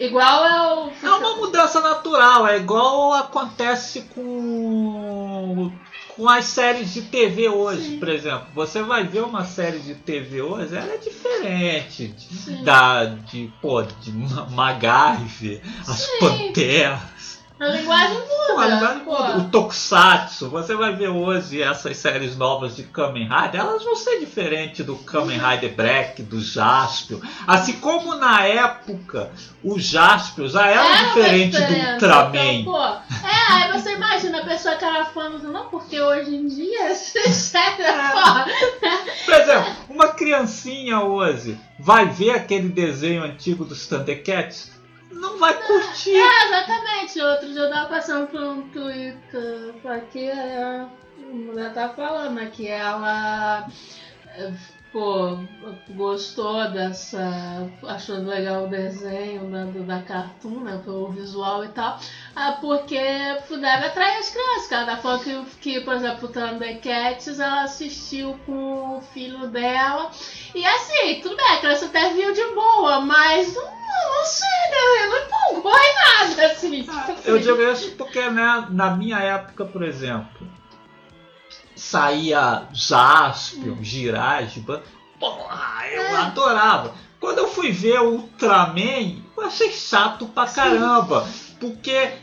igual 0.00 0.46
é 0.46 0.74
o. 0.74 0.90
É 1.06 1.10
uma 1.10 1.36
mudança 1.36 1.80
natural, 1.80 2.46
é 2.48 2.56
igual 2.56 3.12
acontece 3.14 4.02
com, 4.14 5.70
com 6.16 6.28
as 6.28 6.44
séries 6.46 6.92
de 6.94 7.02
TV 7.02 7.48
hoje, 7.48 7.82
Sim. 7.82 7.98
por 7.98 8.08
exemplo. 8.08 8.48
Você 8.54 8.82
vai 8.82 9.04
ver 9.04 9.22
uma 9.22 9.44
série 9.44 9.78
de 9.78 9.94
TV 9.94 10.40
hoje, 10.42 10.74
ela 10.76 10.94
é 10.94 10.96
diferente 10.96 12.14
Sim. 12.18 12.64
da, 12.64 13.04
de, 13.04 13.52
pô, 13.60 13.82
de 13.82 14.10
Ma- 14.12 14.46
MacGyver, 14.50 15.60
as 15.86 15.96
Sim. 16.00 16.18
Panteras. 16.18 17.37
A 17.60 17.66
linguagem 17.66 18.18
muda. 18.18 18.54
Pô, 18.54 18.60
a 18.60 18.66
linguagem 18.66 19.04
muda. 19.04 19.38
O 19.38 19.50
Tokusatsu, 19.50 20.48
você 20.48 20.76
vai 20.76 20.94
ver 20.94 21.08
hoje 21.08 21.60
essas 21.60 21.96
séries 21.96 22.36
novas 22.36 22.76
de 22.76 22.84
Kamen 22.84 23.28
Rider, 23.28 23.60
elas 23.60 23.82
vão 23.82 23.96
ser 23.96 24.20
diferentes 24.20 24.86
do 24.86 24.94
Kamen 24.94 25.38
Rider 25.38 25.74
Black, 25.74 26.22
do 26.22 26.40
Jaspion. 26.40 27.18
Assim 27.46 27.74
como 27.74 28.14
na 28.14 28.44
época 28.44 29.32
o 29.64 29.78
Jaspion 29.78 30.46
já 30.46 30.68
era, 30.68 30.86
Era 30.86 31.08
diferente 31.08 31.60
do 31.60 31.92
Ultraman. 31.92 32.52
Então, 32.52 32.72
pô, 32.72 32.84
é, 33.26 33.52
aí 33.52 33.72
você 33.72 33.94
imagina 33.94 34.40
a 34.40 34.44
pessoa 34.44 34.76
que 34.76 34.84
era 34.84 35.04
fã 35.06 35.28
não, 35.28 35.66
porque 35.68 36.00
hoje 36.00 36.36
em 36.36 36.46
dia, 36.46 36.94
sério, 36.94 37.84
pô, 38.12 39.24
Por 39.24 39.34
exemplo, 39.34 39.72
uma 39.88 40.08
criancinha 40.08 41.00
hoje 41.00 41.58
vai 41.78 42.06
ver 42.06 42.30
aquele 42.30 42.68
desenho 42.68 43.24
antigo 43.24 43.64
dos 43.64 43.86
Thundercats, 43.86 44.77
não 45.20 45.38
vai 45.38 45.54
curtir. 45.66 46.14
É, 46.16 46.44
exatamente. 46.46 47.20
Outro 47.20 47.48
dia 47.52 47.62
eu 47.62 47.70
tava 47.70 47.88
passando 47.88 48.26
por 48.28 48.40
um 48.42 48.68
Twitter 48.70 49.74
aqui, 49.86 50.30
a 50.30 50.88
mulher 51.32 51.72
tava 51.74 51.94
falando 51.94 52.34
né, 52.34 52.50
que 52.52 52.66
ela 52.68 53.66
eh, 54.36 54.52
pô, 54.92 55.38
gostou 55.90 56.70
dessa. 56.70 57.68
achou 57.86 58.16
legal 58.18 58.64
o 58.64 58.68
desenho 58.70 59.42
do- 59.72 59.82
da 59.84 60.00
Cartoon, 60.02 60.60
né? 60.60 60.80
O 60.86 61.08
visual 61.08 61.64
e 61.64 61.68
tal. 61.68 61.98
ah, 62.34 62.56
Porque 62.60 62.96
deve 62.98 63.86
atrair 63.86 64.18
as 64.18 64.30
crianças, 64.30 64.66
cara. 64.68 64.92
Ela 64.92 64.96
falou 64.96 65.18
que, 65.18 65.44
que, 65.60 65.80
por 65.80 65.94
exemplo, 65.94 66.28
o 66.28 66.32
Thundercats 66.32 67.38
ela 67.38 67.64
assistiu 67.64 68.38
com 68.46 68.96
o 68.96 69.00
filho 69.02 69.48
dela. 69.48 70.10
E 70.54 70.64
assim, 70.64 71.20
tudo 71.20 71.36
bem, 71.36 71.46
a 71.52 71.58
criança 71.58 71.86
até 71.86 72.10
viu 72.14 72.32
de 72.32 72.44
boa, 72.54 73.00
mas 73.00 73.54
não, 73.54 73.77
não 74.04 74.24
sei, 74.24 74.48
né? 74.70 75.06
Não 75.08 75.18
empolgou 75.54 75.78
em 75.78 75.94
nada, 75.94 76.46
assim. 76.52 76.82
tipo 76.82 76.92
Ah, 76.92 77.14
Eu 77.24 77.38
digo 77.38 77.62
isso 77.62 77.92
porque 77.96 78.28
né, 78.30 78.66
na 78.70 78.90
minha 78.92 79.18
época, 79.18 79.64
por 79.64 79.82
exemplo, 79.82 80.46
saía 81.74 82.64
Jaspion, 82.72 83.82
Giragiba, 83.82 84.82
porra, 85.18 85.86
eu 85.88 86.02
É. 86.02 86.16
adorava. 86.16 86.94
Quando 87.20 87.38
eu 87.38 87.48
fui 87.48 87.72
ver 87.72 88.00
o 88.00 88.10
Ultraman, 88.12 89.22
eu 89.36 89.44
achei 89.44 89.72
chato 89.72 90.26
pra 90.26 90.46
caramba, 90.46 91.26
porque 91.58 91.90
é- 91.90 92.20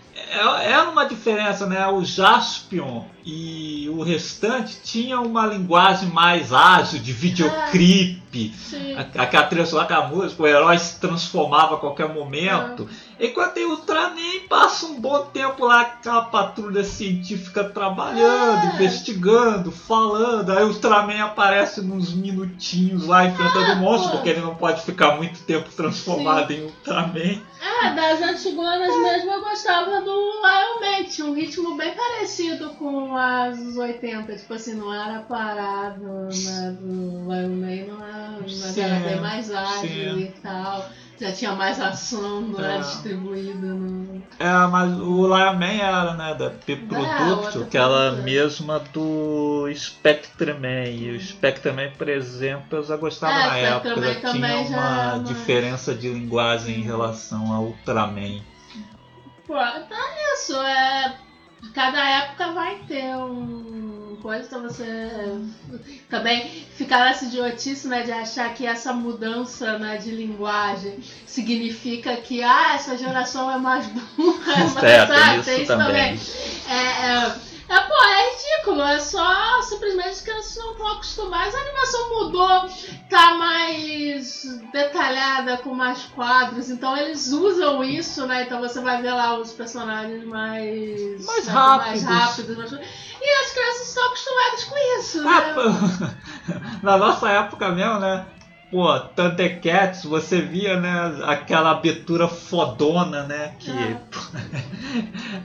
era 0.64 0.90
uma 0.90 1.06
diferença, 1.06 1.66
né? 1.66 1.86
O 1.88 2.04
Jaspion 2.04 3.04
e 3.26 3.90
o 3.90 4.04
restante 4.04 4.78
tinham 4.84 5.24
uma 5.26 5.46
linguagem 5.48 6.10
mais 6.10 6.54
ágil, 6.54 7.00
de 7.00 7.12
videoclipe, 7.12 8.54
Sim. 8.56 8.94
a- 8.96 9.24
aquela 9.24 9.46
trilha 9.46 9.66
sonora, 9.66 9.86
aquela 9.86 10.08
música, 10.08 10.44
o 10.44 10.48
herói 10.48 10.78
se 10.78 11.00
transformava 11.00 11.76
a 11.76 11.78
qualquer 11.80 12.08
momento. 12.14 12.88
Enquanto 13.20 13.54
tem 13.54 13.66
o 13.66 13.72
Ultraman, 13.72 14.42
passa 14.50 14.86
um 14.88 15.00
bom 15.00 15.24
tempo 15.34 15.66
lá, 15.66 15.82
aquela 15.82 16.24
patrulha 16.26 16.84
científica 16.84 17.64
trabalhando, 17.64 18.68
É. 18.72 18.76
investigando, 18.76 19.72
falando. 19.72 20.52
Aí 20.52 20.64
o 20.64 20.68
Ultraman 20.68 21.24
aparece 21.24 21.82
nos 21.82 22.14
minutinhos 22.14 23.08
lá 23.08 23.26
enfrentando 23.26 23.72
o 23.74 23.76
monstro, 23.78 24.12
pô. 24.12 24.18
porque 24.18 24.30
ele 24.30 24.42
não 24.42 24.56
pode 24.56 24.82
ficar 24.84 25.16
muito 25.16 25.40
tempo 25.44 25.70
transformado 25.72 26.52
em 26.52 26.64
Ultraman. 26.66 27.42
É, 27.82 27.94
das 27.96 28.22
antigonas 28.22 28.96
mesmo 29.02 29.32
eu 29.32 29.42
gostava 29.42 30.02
do 30.02 30.12
Lion 30.12 30.82
Man, 30.82 31.04
tinha 31.10 31.26
um 31.28 31.34
ritmo 31.34 31.76
bem 31.76 31.94
parecido 31.96 32.70
com 32.72 33.15
as 33.18 33.58
dos 33.58 33.78
80, 33.78 34.36
tipo 34.36 34.54
assim, 34.54 34.76
não 34.76 34.94
era 34.94 35.20
parado, 35.22 36.04
né, 36.04 36.78
do 36.80 37.32
Lion 37.32 37.50
Man, 37.50 37.94
não 37.94 38.06
era, 38.08 38.40
mas 38.42 38.78
era 38.78 38.96
bem 39.00 39.20
mais 39.20 39.52
ágil 39.52 39.90
sim. 39.90 40.20
e 40.20 40.34
tal. 40.42 40.90
Já 41.18 41.32
tinha 41.32 41.54
mais 41.54 41.80
ação, 41.80 42.42
não 42.42 42.60
É. 42.60 42.74
era 42.74 42.78
distribuído. 42.80 43.66
Não... 43.68 44.22
É, 44.38 44.68
mas 44.68 44.92
o 45.00 45.28
Lion 45.28 45.54
Man 45.54 45.82
era, 45.82 46.14
né, 46.16 46.34
da 46.36 46.50
P 46.50 46.76
Production, 46.76 47.30
outra 47.30 47.66
que 47.66 47.78
era 47.78 48.12
mesma 48.22 48.80
do 48.92 49.66
Spectreman. 49.74 50.90
E 50.90 51.12
o 51.16 51.22
Spectreman, 51.22 51.92
por 51.98 52.10
exemplo, 52.10 52.80
eu 52.80 52.84
já 52.84 52.98
gostava 52.98 53.34
É, 53.34 53.48
na 53.48 53.58
época, 53.58 54.02
já 54.02 54.32
tinha 54.32 54.58
uma 54.58 55.18
diferença 55.20 55.96
de 55.96 56.10
linguagem 56.10 56.80
em 56.80 56.84
relação 56.84 57.54
ao 57.54 57.64
Ultraman. 57.64 58.42
Pô, 59.48 59.54
então 59.58 59.98
é 59.98 60.34
isso, 60.34 60.56
é. 60.60 61.18
Cada 61.74 62.10
época 62.10 62.52
vai 62.52 62.76
ter 62.88 63.16
um 63.18 63.66
coisa, 64.26 64.48
então 64.48 64.64
você 64.64 65.12
também 66.10 66.50
ficar 66.76 67.06
nessa 67.06 67.26
idiotice, 67.26 67.88
né, 67.88 68.02
de 68.02 68.12
achar 68.12 68.52
que 68.56 68.66
essa 68.66 68.92
mudança 68.92 69.78
né, 69.78 69.98
de 69.98 70.10
linguagem 70.10 70.98
significa 71.28 72.16
que 72.18 72.42
ah, 72.42 72.74
essa 72.74 72.98
geração 72.98 73.52
é 73.52 73.60
mais 73.60 73.86
burra, 73.86 74.54
é 74.54 74.58
mais 74.58 74.74
Certo, 74.74 75.14
sabe, 75.14 75.36
isso 75.36 75.46
tem 75.46 75.62
isso 75.62 75.78
também. 75.78 76.20
É, 76.68 76.74
é, 76.74 77.36
é, 77.76 77.80
pô, 77.82 78.04
é 78.04 78.32
ridículo, 78.32 78.82
é 78.84 79.00
só 79.00 79.62
simplesmente 79.62 80.24
que 80.24 80.30
eles 80.30 80.56
não 80.58 80.72
estão 80.72 80.88
acostumados. 80.94 81.56
A 81.56 81.60
animação 81.60 82.10
mudou, 82.10 82.70
tá 83.10 83.36
mais 83.36 84.44
detalhada, 84.72 85.58
com 85.58 85.74
mais 85.74 86.04
quadros, 86.04 86.70
então 86.70 86.96
eles 86.98 87.28
usam 87.32 87.84
isso, 87.84 88.26
né? 88.28 88.44
Então 88.44 88.60
você 88.60 88.80
vai 88.82 89.02
ver 89.02 89.12
lá 89.12 89.38
os 89.38 89.52
personagens 89.54 90.24
mais, 90.26 91.26
Mais 91.26 91.46
né, 91.48 91.54
rápidos. 91.54 92.04
mais 92.04 92.22
rápidos. 92.22 92.58
mais- 92.58 92.88
E 93.22 93.30
as 93.46 93.52
crianças 93.54 93.88
estão 93.90 94.06
acostumadas 94.06 94.64
com 94.66 94.78
isso, 95.00 95.28
Ah, 95.28 95.42
né? 95.42 96.16
na 96.84 96.98
nossa 96.98 97.30
época 97.30 97.70
mesmo, 97.70 98.00
né? 98.00 98.26
Pô, 98.72 99.00
Thundercats, 99.00 100.04
você 100.04 100.42
via, 100.42 100.80
né, 100.80 101.20
aquela 101.26 101.72
abertura 101.72 102.28
fodona, 102.28 103.24
né, 103.24 103.54
que 103.60 103.72
é 103.72 103.98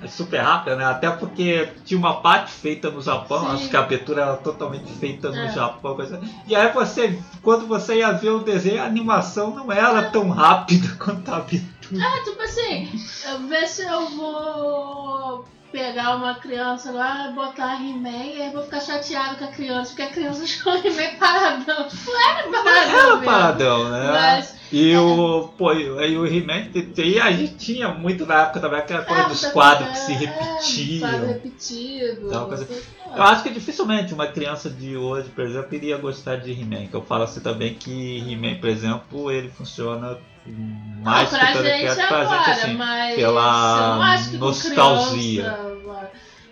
super 0.09 0.39
rápida, 0.41 0.75
né, 0.75 0.85
até 0.85 1.11
porque 1.11 1.69
tinha 1.85 1.99
uma 1.99 2.21
parte 2.21 2.51
feita 2.51 2.91
no 2.91 3.01
Japão, 3.01 3.41
Sim. 3.41 3.55
acho 3.55 3.69
que 3.69 3.77
a 3.77 3.81
abertura 3.81 4.23
era 4.23 4.37
totalmente 4.37 4.91
feita 4.93 5.31
no 5.31 5.37
É. 5.45 5.49
Japão, 5.49 5.95
coisa- 5.95 6.21
e 6.47 6.57
aí 6.57 6.73
você, 6.73 7.19
quando 7.43 7.67
você 7.67 7.97
ia 7.99 8.11
ver 8.13 8.31
o 8.31 8.41
desenho, 8.41 8.83
a 8.83 8.87
animação 8.87 9.55
não 9.55 9.71
era 9.71 10.03
tão 10.11 10.29
rápida 10.31 10.89
quanto 10.99 11.29
a 11.31 11.37
abertura. 11.37 12.03
É, 12.03 12.23
tipo 12.25 12.41
assim, 12.43 12.89
eu 13.29 13.47
ver 13.49 13.67
se 13.69 13.83
eu 13.83 14.09
vou 14.17 15.45
pegar 15.71 16.17
uma 16.17 16.35
criança 16.35 16.91
lá 16.91 17.29
e 17.29 17.35
botar 17.35 17.75
He-Man 17.75 18.25
e 18.25 18.43
aí 18.43 18.51
vou 18.51 18.63
ficar 18.63 18.81
chateado 18.81 19.37
com 19.37 19.45
a 19.45 19.49
criança, 19.49 19.91
porque 19.91 20.03
a 20.03 20.11
criança 20.11 20.43
achou 20.45 20.75
He-Man 20.75 21.17
paradão. 21.19 21.89
Não 22.07 22.31
era 22.31 22.49
paradão. 22.49 22.69
Era 22.69 23.11
mesmo. 23.11 23.25
paradão, 23.25 23.91
né? 23.91 24.11
Mas, 24.13 24.57
E 24.73 24.97
o, 24.97 25.49
pô, 25.57 25.73
e 25.73 26.17
o 26.17 26.27
He-Man, 26.27 26.69
e 26.75 27.21
a 27.21 27.31
gente 27.33 27.55
tinha 27.55 27.89
muito 27.89 28.27
na 28.27 28.43
época 28.43 28.61
também 28.61 28.79
aquela 28.79 29.05
coisa 29.05 29.23
é, 29.23 29.29
dos 29.29 29.45
quadros 29.47 29.89
que 29.91 29.99
se 29.99 30.13
é, 30.13 30.17
repetiam. 30.17 31.11
quadro 31.11 31.27
repetido. 31.27 32.31
Tal 32.31 32.47
coisa. 32.47 32.69
Eu 33.15 33.23
acho 33.25 33.43
que 33.43 33.51
dificilmente 33.51 34.15
uma 34.15 34.29
criança 34.29 34.71
de 34.71 34.97
hoje, 34.97 35.29
por 35.31 35.45
exemplo, 35.45 35.75
iria 35.75 35.97
gostar 35.97 36.37
de 36.37 36.53
He-Man. 36.53 36.87
Que 36.87 36.95
eu 36.95 37.03
falo 37.03 37.25
assim 37.25 37.41
também 37.41 37.75
que 37.75 38.19
He-Man, 38.19 38.61
por 38.61 38.69
exemplo, 38.69 39.31
ele 39.31 39.49
funciona 39.49 40.17
mais 40.47 41.33
não, 41.33 41.39
que 41.39 41.45
pra 41.45 41.53
todo 41.53 41.65
gente 41.65 41.97
que 41.97 42.07
pra 42.07 42.21
agora, 42.21 42.45
gente 42.45 42.61
assim. 42.61 42.75
mas 42.75 43.15
pela 43.17 44.19
nostalgia. 44.39 45.43
criança, 45.43 45.81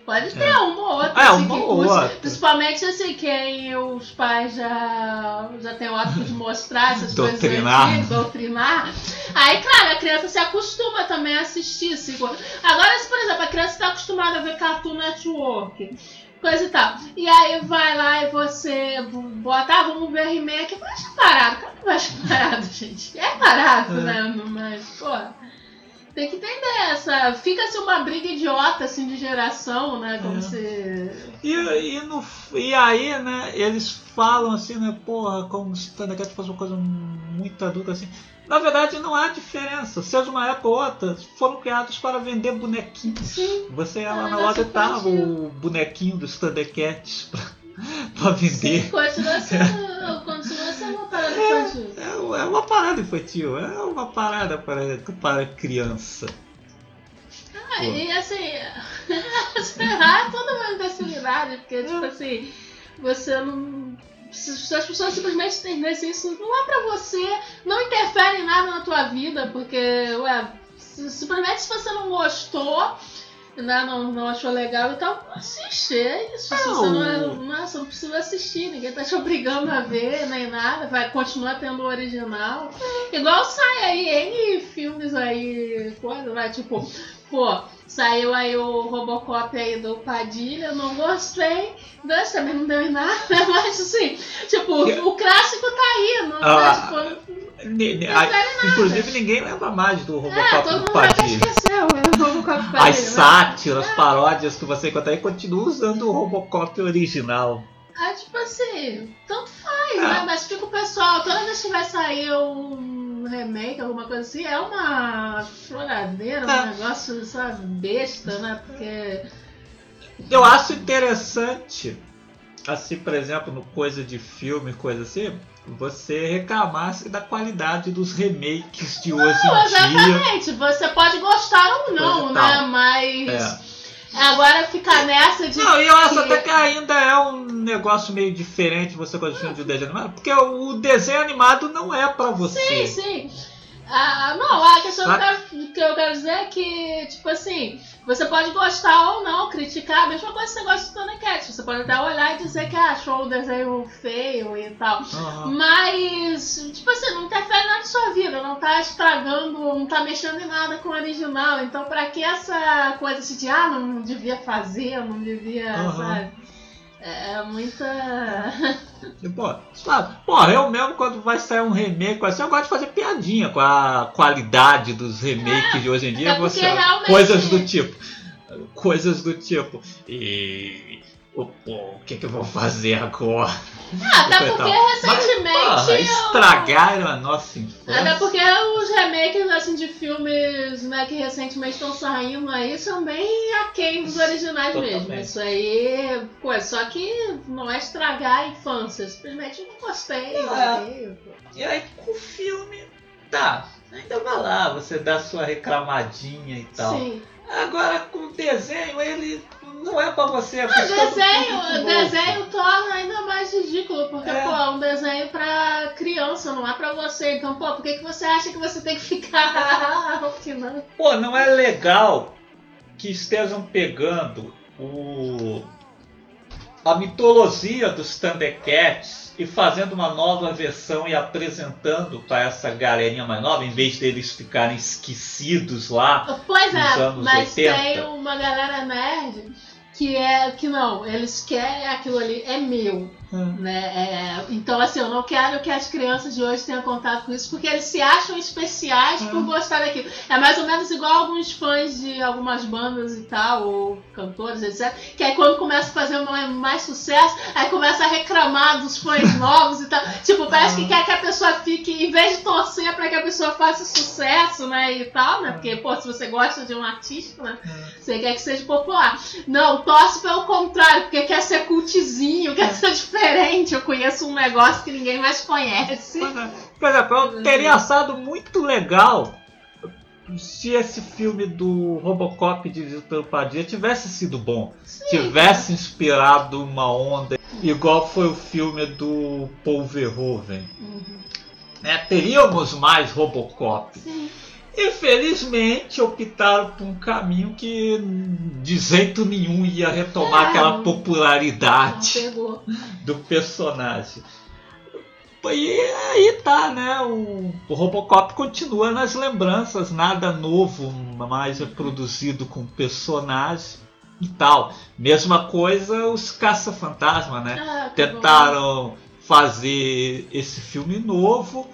Pode 0.09 0.31
ter 0.31 0.51
uma 0.57 0.81
ou 0.81 0.93
outra. 0.95 1.21
É, 1.21 1.27
assim, 1.27 1.45
uma 1.45 1.55
ou 1.55 1.77
outra. 1.83 2.09
Principalmente 2.19 2.83
assim, 2.83 3.13
quem 3.13 3.75
os 3.75 4.09
pais 4.09 4.55
já, 4.55 5.49
já 5.61 5.75
têm 5.75 5.87
o 5.87 5.95
hábito 5.95 6.21
de 6.21 6.33
mostrar 6.33 6.93
essas 6.93 7.13
Doutrinar. 7.13 7.81
coisas 7.83 7.99
antigas, 7.99 8.09
doutrinar. 8.09 8.91
Aí, 9.35 9.61
claro, 9.61 9.91
a 9.91 9.95
criança 9.97 10.27
se 10.27 10.39
acostuma 10.39 11.03
também 11.03 11.37
a 11.37 11.41
assistir. 11.41 11.93
Assim, 11.93 12.17
agora, 12.63 12.97
se, 12.97 13.07
por 13.07 13.19
exemplo, 13.19 13.43
a 13.43 13.47
criança 13.47 13.73
está 13.73 13.89
acostumada 13.89 14.39
a 14.39 14.41
ver 14.41 14.57
Cartoon 14.57 14.95
Network, 14.95 15.95
coisa 16.41 16.63
e 16.63 16.69
tal. 16.69 16.95
E 17.15 17.27
aí 17.27 17.59
vai 17.61 17.97
lá 17.97 18.23
e 18.23 18.31
você 18.31 19.01
bota, 19.41 19.73
ah, 19.73 19.83
vamos 19.83 20.11
ver 20.11 20.39
aqui. 20.63 20.75
Vai 20.75 20.91
achar 20.91 21.15
parado. 21.15 21.57
Claro 21.61 21.75
que 21.77 21.85
vai 21.85 21.95
achar 21.95 22.27
parado, 22.27 22.65
gente. 22.71 23.17
É 23.19 23.35
parado, 23.37 23.99
É. 23.99 24.03
né? 24.03 24.41
Mas, 24.47 24.85
pô. 24.99 25.09
Tem 26.15 26.27
que 26.29 26.37
entender 26.37 26.91
essa. 26.91 27.33
Fica 27.33 27.63
assim 27.63 27.77
uma 27.77 27.99
briga 27.99 28.27
idiota 28.27 28.83
assim 28.83 29.07
de 29.07 29.15
geração, 29.15 29.99
né? 29.99 30.19
Como 30.21 30.37
É. 30.39 30.41
se. 30.41 31.11
E, 31.43 31.53
e, 31.53 32.01
no, 32.01 32.25
e 32.53 32.73
aí, 32.73 33.17
né, 33.21 33.51
eles 33.53 33.91
falam 34.15 34.51
assim, 34.51 34.75
né, 34.77 34.97
porra, 35.05 35.47
como 35.47 35.73
se 35.75 35.91
Thundercats 35.95 36.33
fosse 36.33 36.49
uma 36.49 36.57
coisa 36.57 36.75
muito 36.75 37.63
adulta 37.63 37.91
assim. 37.91 38.09
Na 38.49 38.57
verdade, 38.57 38.97
não 38.97 39.13
há 39.13 39.27
diferença. 39.27 40.01
Seja 40.01 40.27
uma 40.31 40.49
época 40.49 40.67
ou 40.67 40.83
outra, 40.83 41.15
foram 41.37 41.57
criados 41.61 41.99
para 41.99 42.17
vender 42.17 42.51
bonequinhos. 42.53 43.19
Sim. 43.27 43.67
Você 43.69 44.01
ia 44.01 44.11
lá 44.11 44.25
Ah, 44.25 44.29
na 44.29 44.37
loja 44.37 44.61
e 44.61 44.65
tava 44.65 45.07
o 45.07 45.49
bonequinho 45.49 46.17
dos 46.17 46.35
Thundercats 46.39 47.29
pra, 47.29 47.41
pra 48.19 48.31
vender. 48.31 48.89
Continua 48.89 49.39
sendo. 49.39 50.25
continua 50.25 50.73
sendo 50.73 50.97
uma 50.97 51.05
parada 51.05 51.35
infantil. 51.37 51.93
É, 51.95 52.41
é 52.41 52.43
uma 52.45 52.63
parada 52.63 53.01
infantil, 53.01 53.59
é 53.59 53.83
uma 53.83 54.07
parada 54.07 54.57
para, 54.57 54.97
para 55.21 55.45
criança. 55.45 56.25
Ah, 57.53 57.83
e 57.83 58.11
assim. 58.11 58.53
lá, 59.99 60.25
é 60.27 60.31
toda 60.31 60.53
uma 60.55 60.71
imbecilidade, 60.71 61.57
porque, 61.57 61.83
tipo 61.83 62.03
assim, 62.03 62.51
você 62.97 63.39
não. 63.41 63.95
Se 64.31 64.75
as 64.75 64.85
pessoas 64.85 65.13
simplesmente 65.13 65.57
entendessem 65.59 66.11
isso, 66.11 66.31
não 66.39 66.61
é 66.61 66.65
pra 66.65 66.81
você, 66.91 67.39
não 67.65 67.81
interfere 67.81 68.41
em 68.41 68.45
nada 68.45 68.71
na 68.71 68.81
tua 68.81 69.03
vida, 69.05 69.49
porque, 69.51 69.77
ué, 70.19 70.51
simplesmente 70.77 71.61
se 71.61 71.69
você 71.69 71.91
não 71.91 72.09
gostou, 72.09 72.95
né, 73.57 73.83
não, 73.85 74.11
não 74.13 74.27
achou 74.27 74.51
legal 74.51 74.93
e 74.93 74.95
tal, 74.95 75.27
assiste, 75.35 75.97
é 75.97 76.35
isso. 76.35 76.55
Se 76.55 76.63
você 76.63 76.89
não, 76.89 77.03
é, 77.03 77.17
não, 77.17 77.55
é- 77.55 77.67
você 77.67 77.77
não 77.79 77.85
precisa 77.85 78.17
assistir, 78.17 78.69
ninguém 78.69 78.91
tá 78.93 79.03
te 79.03 79.13
obrigando 79.15 79.69
a 79.71 79.81
ver, 79.81 80.27
nem 80.27 80.47
nada, 80.47 80.87
vai 80.87 81.09
continuar 81.11 81.59
tendo 81.59 81.81
o 81.81 81.87
original. 81.87 82.71
Igual 83.11 83.43
sai 83.43 83.83
aí 83.83 84.07
N 84.07 84.61
filmes 84.61 85.13
aí, 85.15 85.93
coisa, 85.99 86.31
vai, 86.31 86.51
tipo, 86.51 86.89
pô, 87.29 87.61
saiu 87.89 88.33
aí 88.33 88.55
o 88.55 88.81
Robocop 88.83 89.57
aí 89.57 89.81
do 89.81 89.95
Padilha, 89.95 90.67
eu 90.67 90.75
não 90.75 90.93
gostei, 90.95 91.73
Deus 92.03 92.31
também 92.31 92.53
não 92.53 92.65
deu 92.65 92.81
em 92.83 92.91
nada, 92.91 93.11
mas 93.49 93.81
assim, 93.81 94.17
tipo, 94.47 94.73
o 94.73 95.15
clássico 95.17 95.65
tá 95.71 95.81
aí, 95.97 96.27
não 96.29 96.37
Ah, 96.37 96.55
tá, 96.55 97.15
tipo, 97.15 98.67
inclusive, 98.67 99.11
ninguém 99.11 99.41
lembra 99.41 99.69
mais 99.71 99.99
do 100.05 100.17
é, 100.17 100.21
Robocop 100.21 100.63
todo 100.69 100.85
do 100.85 100.91
Padilha. 100.91 101.35
esqueceu 101.45 101.87
o 101.87 102.23
Robocop 102.23 102.45
Padilha. 102.45 102.79
As 102.79 102.85
mas- 102.89 102.97
sátiras, 102.97 103.87
paródias 103.95 104.55
que 104.55 104.65
você 104.65 104.89
encontra 104.89 105.11
aí 105.11 105.17
continuam 105.17 105.65
usando 105.65 106.07
o 106.07 106.11
Robocop 106.11 106.79
original. 106.81 107.63
Ah, 108.01 108.13
tipo 108.13 108.37
assim, 108.37 109.13
tanto 109.27 109.49
faz, 109.49 109.95
É. 109.95 109.99
né? 110.01 110.23
Mas 110.25 110.47
fica 110.47 110.63
o 110.63 110.69
pessoal, 110.69 111.21
toda 111.21 111.43
vez 111.43 111.61
que 111.61 111.67
vai 111.69 111.83
sair 111.83 112.31
um 112.33 113.27
remake, 113.29 113.81
alguma 113.81 114.05
coisa 114.05 114.21
assim, 114.21 114.45
é 114.45 114.57
uma 114.57 115.45
choradeira, 115.67 116.49
É. 116.49 116.61
um 116.61 116.65
negócio, 116.67 117.25
sabe, 117.25 117.65
besta, 117.65 118.39
né? 118.39 118.61
Porque. 118.65 119.23
Eu 120.31 120.43
acho 120.45 120.73
interessante, 120.73 121.97
assim, 122.67 122.97
por 122.97 123.13
exemplo, 123.13 123.51
no 123.53 123.63
coisa 123.63 124.03
de 124.03 124.17
filme, 124.17 124.71
coisa 124.73 125.03
assim, 125.03 125.37
você 125.67 126.25
reclamasse 126.27 127.09
da 127.09 127.19
qualidade 127.21 127.91
dos 127.91 128.13
remakes 128.13 129.01
de 129.03 129.11
hoje 129.13 129.39
Não, 129.45 129.65
em 129.65 129.67
dia. 129.67 129.87
exatamente, 129.87 130.51
você 130.53 130.87
pode 130.89 131.17
gostar 131.19 131.67
ou 131.87 131.93
não, 131.93 132.33
né? 132.33 132.61
Mas. 132.69 133.59
Agora 134.13 134.67
ficar 134.67 135.05
nessa 135.05 135.47
de. 135.47 135.57
Não, 135.57 135.79
e 135.79 135.87
eu 135.87 135.95
acho 135.97 136.19
até 136.19 136.37
que 136.39 136.49
ainda 136.49 136.93
é 136.93 137.17
um 137.19 137.45
negócio 137.45 138.13
meio 138.13 138.33
diferente 138.33 138.95
você 138.95 139.19
quando 139.19 139.35
filme 139.37 139.53
de 139.53 139.63
desenho 139.63 139.91
animado, 139.91 140.13
porque 140.13 140.33
o 140.33 140.73
desenho 140.73 141.21
animado 141.21 141.69
não 141.69 141.93
é 141.93 142.07
pra 142.07 142.31
você. 142.31 142.59
Sim, 142.59 142.87
sim. 142.87 143.31
Ah, 143.91 144.35
não, 144.37 144.63
a 144.63 144.81
questão 144.81 145.05
que 145.05 145.11
eu, 145.11 145.17
quero, 145.17 145.73
que 145.73 145.79
eu 145.79 145.95
quero 145.95 146.11
dizer 146.13 146.29
é 146.29 146.45
que, 146.45 147.07
tipo 147.07 147.27
assim, 147.29 147.81
você 148.05 148.25
pode 148.25 148.51
gostar 148.51 149.13
ou 149.13 149.23
não, 149.23 149.49
criticar, 149.49 150.03
a 150.03 150.07
mesma 150.07 150.31
coisa 150.31 150.47
que 150.47 150.59
você 150.59 150.63
gosta 150.63 150.87
de 150.87 150.93
Thundercats. 150.93 151.47
Você 151.55 151.63
pode 151.63 151.81
até 151.81 151.99
olhar 151.99 152.35
e 152.35 152.43
dizer 152.43 152.69
que 152.69 152.75
ah, 152.75 152.91
achou 152.91 153.23
o 153.25 153.29
desenho 153.29 153.87
feio 154.01 154.55
e 154.57 154.69
tal. 154.71 155.01
Mas, 155.47 156.71
tipo 156.73 156.89
assim, 156.89 157.13
não 157.15 157.25
interfere 157.25 157.67
nada 157.67 157.79
na 157.79 157.85
sua 157.85 158.13
vida, 158.13 158.43
não 158.43 158.55
tá 158.55 158.79
estragando, 158.79 159.59
não 159.59 159.85
tá 159.87 160.03
mexendo 160.03 160.39
em 160.39 160.47
nada 160.47 160.77
com 160.77 160.89
o 160.89 160.93
original. 160.93 161.63
Então, 161.63 161.85
pra 161.85 162.07
que 162.07 162.23
essa 162.23 162.95
coisa 162.99 163.19
assim 163.19 163.37
de, 163.37 163.49
ah, 163.49 163.69
não 163.69 164.01
devia 164.01 164.37
fazer, 164.37 164.99
não 164.99 165.19
devia, 165.19 165.73
sabe? 165.91 166.31
É 167.01 167.41
muita. 167.43 167.85
E, 169.23 169.29
pô, 169.29 169.55
sabe, 169.73 170.17
porra, 170.25 170.51
eu 170.51 170.69
mesmo 170.69 170.95
quando 170.95 171.21
vai 171.21 171.39
sair 171.39 171.61
um 171.61 171.69
remake 171.69 172.25
assim, 172.25 172.41
eu 172.41 172.49
gosto 172.49 172.63
de 172.63 172.69
fazer 172.69 172.87
piadinha 172.87 173.49
com 173.49 173.59
a 173.61 174.11
qualidade 174.13 174.93
dos 174.93 175.21
remakes 175.21 175.81
de 175.81 175.89
hoje 175.89 176.09
em 176.09 176.13
dia. 176.13 176.31
É 176.31 176.35
porque 176.35 176.49
você, 176.49 176.61
realmente- 176.69 177.07
coisas 177.11 177.47
do 177.49 177.65
tipo. 177.65 177.95
Coisas 178.73 179.21
do 179.23 179.33
tipo. 179.35 179.81
E. 180.07 180.88
o- 181.35 181.45
Pô, 181.45 181.71
o 181.95 181.99
que, 182.05 182.17
que 182.17 182.25
eu 182.25 182.29
vou 182.29 182.43
fazer 182.43 182.95
agora? 182.95 183.49
Ah, 184.01 184.21
até 184.25 184.51
porque 184.51 184.69
recentemente. 184.69 185.57
Porra, 185.59 185.91
eu- 185.91 185.99
estragaram 186.01 187.07
a 187.07 187.15
nossa 187.15 187.59
infância. 187.59 188.01
Até 188.01 188.15
porque 188.19 188.37
os 188.39 188.89
remakes 188.89 189.49
assim, 189.51 189.75
de 189.75 189.87
filmes 189.87 190.83
né, 190.83 191.05
que 191.05 191.15
recentemente 191.15 191.73
estão 191.73 191.93
saindo 191.93 192.49
aí 192.51 192.77
são 192.77 193.03
bem 193.03 193.53
aquém 193.63 194.03
dos 194.03 194.17
originais 194.17 194.73
Totalmente. 194.73 195.07
mesmo. 195.07 195.15
Isso 195.23 195.39
aí, 195.39 196.27
pô, 196.41 196.59
só 196.61 196.85
que 196.85 197.39
não 197.47 197.69
é 197.69 197.77
estragar 197.77 198.39
a 198.39 198.47
infância, 198.47 199.07
simplesmente 199.09 199.61
não 199.61 199.87
gostei. 199.87 200.35
É. 200.35 201.13
E 201.55 201.63
aí 201.63 201.83
com 201.97 202.11
o 202.11 202.15
filme, 202.15 202.83
tá, 203.31 203.67
ainda 203.91 204.19
vai 204.19 204.37
lá, 204.37 204.69
você 204.73 204.99
dá 204.99 205.19
sua 205.19 205.45
reclamadinha 205.45 206.59
e 206.59 206.65
tal. 206.75 206.93
Sim. 206.97 207.21
Agora 207.49 207.99
com 208.11 208.27
o 208.27 208.31
desenho, 208.33 209.01
ele 209.01 209.43
não 209.83 209.99
é 210.01 210.11
pra 210.11 210.25
você 210.27 210.61
O 210.61 210.65
acostumar 210.65 211.05
desenho, 211.07 211.59
o 211.59 211.85
desenho 211.85 212.45
torna 212.47 212.93
ainda 212.95 213.21
mais 213.23 213.53
ridículo, 213.53 214.09
porque, 214.09 214.29
É. 214.29 214.43
pô, 214.43 214.49
é 214.51 214.69
um 214.71 214.79
desenho 214.79 215.27
pra 215.29 215.93
criança, 215.95 216.51
não 216.53 216.67
é 216.67 216.73
pra 216.73 216.93
você. 216.93 217.37
Então, 217.37 217.55
pô, 217.55 217.73
por 217.73 217.83
que, 217.83 217.97
que 217.97 218.03
você 218.03 218.25
acha 218.25 218.49
que 218.51 218.57
você 218.57 218.81
tem 218.81 218.95
que 218.95 219.01
ficar 219.01 220.19
opinando? 220.25 220.83
Pô, 220.97 221.13
não 221.15 221.35
é 221.35 221.47
legal 221.47 222.35
que 222.97 223.09
estejam 223.09 223.61
pegando 223.63 224.53
o 224.77 225.63
a 226.83 226.95
mitologia 226.95 227.89
dos 227.89 228.17
Thundercats 228.17 229.33
e 229.37 229.45
fazendo 229.45 229.93
uma 229.93 230.13
nova 230.13 230.51
versão 230.53 231.07
e 231.07 231.13
apresentando 231.13 232.19
para 232.21 232.43
essa 232.43 232.69
galerinha 232.71 233.25
mais 233.25 233.41
nova, 233.41 233.65
em 233.65 233.69
vez 233.69 233.97
deles 233.99 234.31
ficarem 234.31 234.77
esquecidos 234.77 235.89
lá. 235.89 236.39
Pois 236.47 236.73
Nos 236.73 236.97
é, 236.97 237.01
anos 237.01 237.23
mas 237.25 237.49
80. 237.57 237.73
tem 237.77 238.01
uma 238.05 238.35
galera 238.37 238.85
nerd 238.85 239.51
que 239.99 240.15
é 240.15 240.49
que 240.51 240.69
não, 240.69 241.05
eles 241.05 241.43
querem 241.45 241.85
aquilo 241.87 242.19
ali, 242.19 242.41
é 242.43 242.57
meu. 242.57 243.11
Né? 243.31 243.77
É, 243.77 244.45
então, 244.49 244.81
assim, 244.81 244.99
eu 244.99 245.09
não 245.09 245.21
quero 245.21 245.61
que 245.61 245.69
as 245.69 245.87
crianças 245.87 246.33
de 246.33 246.41
hoje 246.41 246.63
tenham 246.63 246.81
contato 246.81 247.25
com 247.25 247.31
isso, 247.31 247.49
porque 247.51 247.67
eles 247.67 247.83
se 247.83 248.01
acham 248.01 248.35
especiais 248.37 249.21
por 249.21 249.43
gostar 249.43 249.79
daquilo. 249.79 250.09
É 250.27 250.37
mais 250.39 250.57
ou 250.57 250.65
menos 250.65 250.89
igual 250.89 251.25
alguns 251.25 251.51
fãs 251.51 251.99
de 251.99 252.19
algumas 252.21 252.65
bandas 252.65 253.15
e 253.15 253.23
tal, 253.23 253.67
ou 253.67 254.01
cantores, 254.13 254.63
etc. 254.63 254.91
Que 255.15 255.23
aí 255.23 255.35
quando 255.35 255.59
começa 255.59 255.89
a 255.89 255.93
fazer 255.93 256.19
mais, 256.21 256.49
mais 256.49 256.81
sucesso, 256.81 257.35
aí 257.53 257.69
começa 257.69 258.03
a 258.03 258.07
reclamar 258.07 258.81
dos 258.81 258.97
fãs 258.97 259.33
novos 259.37 259.81
e 259.81 259.85
tal. 259.87 260.01
Tipo, 260.23 260.47
parece 260.47 260.77
que 260.77 260.87
quer 260.87 261.05
que 261.05 261.11
a 261.11 261.17
pessoa 261.17 261.53
fique, 261.59 262.03
em 262.03 262.11
vez 262.11 262.37
de 262.37 262.43
torcer 262.43 262.95
pra 262.95 263.09
que 263.09 263.15
a 263.15 263.21
pessoa 263.21 263.51
faça 263.51 263.85
sucesso, 263.85 264.67
né? 264.67 264.93
E 264.93 265.05
tal, 265.05 265.43
né? 265.43 265.51
Porque, 265.51 265.75
pô, 265.75 265.95
se 265.95 266.07
você 266.07 266.27
gosta 266.27 266.65
de 266.65 266.73
um 266.73 266.83
artista, 266.83 267.43
né? 267.43 267.59
Você 267.99 268.17
quer 268.17 268.33
que 268.33 268.41
seja 268.41 268.65
popular. 268.65 269.19
Não, 269.47 269.83
torce 269.83 270.19
pelo 270.21 270.45
contrário, 270.45 271.03
porque 271.03 271.21
quer 271.23 271.41
ser 271.41 271.65
cultizinho, 271.65 272.55
quer 272.55 272.73
ser 272.73 272.91
diferente. 272.91 273.18
Eu 273.75 273.81
conheço 273.81 274.27
um 274.27 274.33
negócio 274.33 274.83
que 274.83 274.91
ninguém 274.91 275.19
mais 275.19 275.41
conhece. 275.41 276.19
Por 276.19 276.89
exemplo, 276.89 277.17
eu 277.17 277.43
teria 277.43 277.73
achado 277.73 278.17
muito 278.17 278.61
legal 278.61 279.35
se 280.37 280.71
esse 280.73 281.01
filme 281.01 281.45
do 281.47 281.97
Robocop 281.97 282.69
dirigido 282.69 283.01
pelo 283.03 283.23
Padilha 283.23 283.63
tivesse 283.63 284.09
sido 284.09 284.37
bom. 284.37 284.73
Tivesse 285.09 285.73
inspirado 285.73 286.63
uma 286.63 286.91
onda 286.91 287.39
igual 287.63 288.07
foi 288.07 288.27
o 288.27 288.35
filme 288.35 288.85
do 288.85 289.49
Paul 289.63 289.85
Verhoeven. 289.85 290.69
Uhum. 290.79 291.19
né? 291.81 291.97
Teríamos 292.09 292.73
mais 292.73 293.11
Robocop. 293.11 293.97
Sim. 293.99 294.29
Infelizmente 294.77 296.01
optaram 296.01 296.71
por 296.71 296.85
um 296.85 296.95
caminho 296.95 297.53
que 297.55 297.99
de 298.61 298.77
jeito 298.77 299.25
nenhum 299.25 299.65
ia 299.65 299.89
retomar 299.89 300.45
É, 300.45 300.49
aquela 300.49 300.83
popularidade 300.83 302.31
do 303.03 303.15
personagem. 303.15 304.23
E 305.45 305.79
aí 306.11 306.41
tá, 306.43 306.71
né? 306.71 307.01
O, 307.01 307.53
Robocop 307.73 308.33
continua 308.33 308.91
nas 308.91 309.15
lembranças, 309.15 309.89
nada 309.89 310.31
novo, 310.33 310.91
mais 310.91 311.59
reproduzido 311.59 312.45
com 312.45 312.61
o 312.61 312.67
personagem 312.67 313.79
e 314.19 314.27
tal. 314.27 314.73
Mesma 314.97 315.45
coisa 315.45 316.07
os 316.07 316.31
Caça-Fantasma, 316.31 317.39
né? 317.39 317.55
Ah, 317.57 317.89
que 317.95 318.05
bom. 318.05 318.13
Tentaram 318.13 318.93
fazer 319.21 320.27
esse 320.31 320.59
filme 320.59 320.99
novo. 320.99 321.67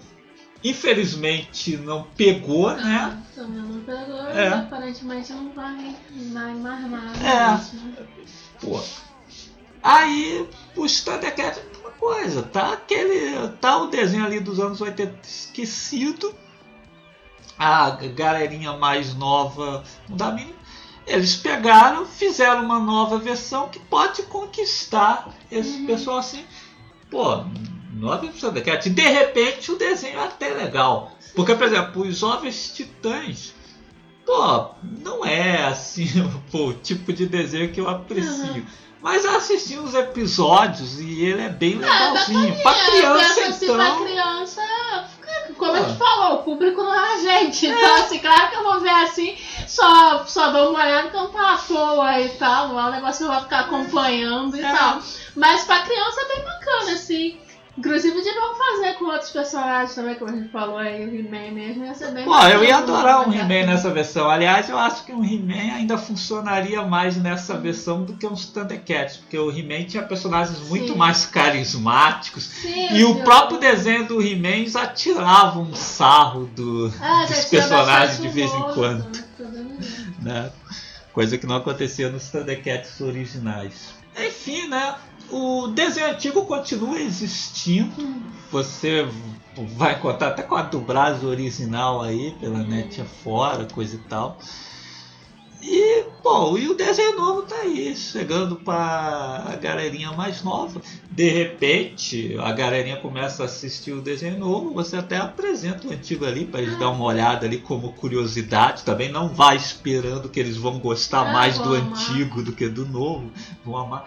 Infelizmente 0.70 1.78
não 1.78 2.04
pegou, 2.18 2.72
né? 2.76 3.12
Ah, 3.14 3.18
também 3.36 3.62
não 3.62 3.82
pegou. 3.82 4.28
É. 4.30 4.50
e 4.50 4.54
Aparentemente 4.54 5.32
não 5.34 5.52
vai 5.54 5.96
mais 6.32 6.58
mais 6.58 6.92
nada. 6.92 7.18
É. 7.20 7.76
né? 7.76 8.08
Pô. 8.60 8.82
Aí 9.84 10.50
o 10.76 10.88
Thundercats 10.88 11.60
é 11.60 11.78
uma 11.82 11.92
coisa, 11.92 12.42
tá 12.42 12.74
aquele. 12.74 13.48
tá 13.62 13.78
o 13.78 13.88
desenho 13.88 14.26
ali 14.26 14.40
dos 14.40 14.60
anos 14.60 14.82
80 14.82 15.20
esquecido. 15.24 16.34
A 17.58 17.92
galerinha 17.92 18.74
mais 18.74 19.14
nova 19.14 19.84
não 20.10 20.18
dá 20.18 20.32
mínimo. 20.32 20.56
Eles 21.06 21.36
pegaram, 21.36 22.06
fizeram 22.08 22.66
uma 22.66 22.80
nova 22.80 23.20
versão 23.20 23.70
que 23.70 23.78
pode 23.80 24.24
conquistar 24.24 25.30
esse 25.52 25.78
Uhum. 25.82 25.86
pessoal 25.86 26.18
assim. 26.18 26.44
Pô, 27.12 27.46
nova 27.96 28.18
versão 28.22 28.50
do 28.50 28.56
Thundercats. 28.56 28.88
E 28.88 28.90
de 28.90 29.02
repente 29.02 29.72
o 29.72 29.78
desenho 29.78 30.20
é 30.20 30.24
até 30.24 30.50
legal. 30.50 31.12
Porque, 31.36 31.54
por 31.56 31.66
exemplo, 31.68 32.02
os 32.04 32.18
Jovens 32.18 32.72
Titãs. 32.76 33.54
Pô, 34.26 34.70
não 35.04 35.24
é 35.26 35.66
assim 35.68 36.08
pô, 36.52 36.68
o 36.70 36.74
tipo 36.74 37.14
de 37.14 37.26
desenho 37.28 37.72
que 37.72 37.80
eu 37.80 37.88
aprecio. 37.90 38.66
Mas 39.02 39.24
eu 39.24 39.36
assisti 39.36 39.78
uns 39.78 39.94
episódios 39.94 41.00
e 41.00 41.24
ele 41.26 41.42
é 41.44 41.50
bem 41.50 41.76
legalzinho. 41.76 42.56
pra 42.64 42.72
É, 42.72 42.86
criança, 42.86 43.46
assim, 43.50 43.66
então. 43.66 43.76
pra 43.76 43.96
criança, 44.04 44.62
como 45.60 45.72
a 45.74 45.76
Ah. 45.78 45.84
gente 45.84 45.98
falou, 46.00 46.40
o 46.40 46.44
público 46.44 46.82
não 46.82 46.92
é 46.92 47.14
a 47.14 47.18
gente. 47.20 47.68
Então, 47.68 47.96
assim, 47.98 48.18
claro 48.18 48.50
que 48.50 48.56
eu 48.56 48.64
vou 48.64 48.80
ver 48.80 48.90
assim, 48.90 49.38
só, 49.68 50.26
só 50.26 50.50
dou 50.52 50.72
uma 50.72 50.84
olhada 50.84 51.10
quando 51.10 51.34
tá 51.34 51.54
à 51.54 51.58
toa 51.58 52.20
e 52.20 52.30
tal. 52.30 52.70
Não 52.70 52.80
é 52.80 52.84
um 52.86 52.92
negócio 52.94 53.18
que 53.20 53.24
eu 53.32 53.36
vou 53.36 53.44
ficar 53.44 53.60
acompanhando 53.60 54.58
e 54.58 54.64
É. 54.64 54.72
tal. 54.76 55.00
Mas 55.36 55.64
pra 55.66 55.82
criança 55.84 56.22
é 56.22 56.36
bem 56.36 56.44
bacana, 56.44 56.92
assim. 56.94 57.38
Inclusive 57.78 58.22
de 58.22 58.32
não 58.32 58.56
fazer 58.56 58.94
com 58.94 59.06
outros 59.06 59.32
personagens 59.32 59.94
também, 59.94 60.16
como 60.16 60.32
a 60.32 60.36
gente 60.36 60.48
falou 60.50 60.78
aí, 60.78 61.06
o 61.06 61.14
He-Man 61.14 61.52
mesmo, 61.52 61.84
ia 61.84 61.94
ser 61.94 62.14
bem 62.14 62.24
Pô, 62.24 62.34
eu 62.48 62.64
ia 62.64 62.78
adorar 62.78 63.28
um? 63.28 63.34
He-Man 63.34 63.66
nessa 63.66 63.90
versão. 63.92 64.30
Aliás, 64.30 64.70
eu 64.70 64.78
acho 64.78 65.04
que 65.04 65.12
um 65.12 65.22
He-Man 65.24 65.76
ainda 65.76 65.98
funcionaria 65.98 66.82
mais 66.84 67.18
nessa 67.18 67.58
versão 67.58 68.06
do 68.06 68.14
que 68.14 68.26
uns 68.26 68.46
Thundercats, 68.46 69.18
porque 69.18 69.38
o 69.38 69.52
He-Man 69.52 69.84
tinha 69.88 70.04
personagens 70.04 70.58
muito 70.70 70.94
Sim. 70.94 70.98
mais 70.98 71.26
carismáticos. 71.26 72.44
Sim, 72.46 72.94
E 72.94 73.04
o 73.04 73.24
próprio 73.24 73.60
desenho 73.60 74.06
do 74.08 74.22
He-Man 74.22 74.68
já 74.70 74.88
tirava 74.88 75.60
um 75.60 75.76
sarro 75.76 76.46
do, 76.56 76.94
Ah, 77.02 77.26
dos 77.26 77.44
personagens 77.46 78.22
de 78.22 78.30
vez 78.30 78.54
em 78.54 78.62
quando. 78.74 79.06
né? 79.38 79.76
Né? 80.22 80.52
Coisa 81.12 81.38
que 81.38 81.46
não 81.46 81.58
acontecia 81.58 82.10
nos 82.10 82.30
Thundercats 82.30 83.00
originais. 83.02 83.94
Enfim, 84.18 84.68
né? 84.70 84.96
O 85.32 85.68
desenho 85.68 86.08
antigo 86.12 86.46
continua 86.46 87.00
existindo. 87.00 87.92
Você 88.52 89.08
vai 89.76 90.00
contar 90.00 90.30
até 90.30 90.44
com 90.44 90.56
a 90.56 90.62
dublagem 90.62 91.26
original 91.28 92.02
aí 92.02 92.36
pela 92.40 92.60
net 92.60 93.02
afora, 93.02 93.66
coisa 93.66 93.96
e 93.96 94.00
tal. 94.00 94.38
E, 95.68 96.04
bom, 96.24 96.56
e 96.60 96.68
o 96.68 96.76
desenho 96.76 97.18
novo 97.18 97.42
tá 97.42 97.56
aí, 97.56 97.96
chegando 97.96 98.56
para 98.58 99.46
a 99.48 99.56
galerinha 99.56 100.12
mais 100.12 100.44
nova. 100.44 100.80
De 101.10 101.28
repente, 101.28 102.38
a 102.40 102.52
galerinha 102.52 102.98
começa 102.98 103.42
a 103.42 103.46
assistir 103.48 103.92
o 103.94 104.02
desenho 104.02 104.38
novo, 104.38 104.72
você 104.74 104.96
até 104.98 105.18
apresenta 105.18 105.88
o 105.88 105.92
antigo 105.92 106.24
ali 106.24 106.46
para 106.46 106.62
eles 106.62 106.78
dar 106.78 106.90
uma 106.92 107.04
olhada 107.06 107.48
ali 107.48 107.58
como 107.58 107.94
curiosidade. 107.94 108.84
Também 108.84 109.12
não 109.12 109.30
vai 109.30 109.56
esperando 109.56 110.30
que 110.30 110.40
eles 110.40 110.56
vão 110.58 110.78
gostar 110.78 111.22
Ah, 111.30 111.34
mais 111.34 111.58
do 111.58 111.74
amar. 111.74 111.92
antigo 111.94 112.44
do 112.44 112.52
que 112.52 112.70
do 112.70 112.86
novo. 112.86 113.32
Vão 113.64 113.76
amar. 113.78 114.06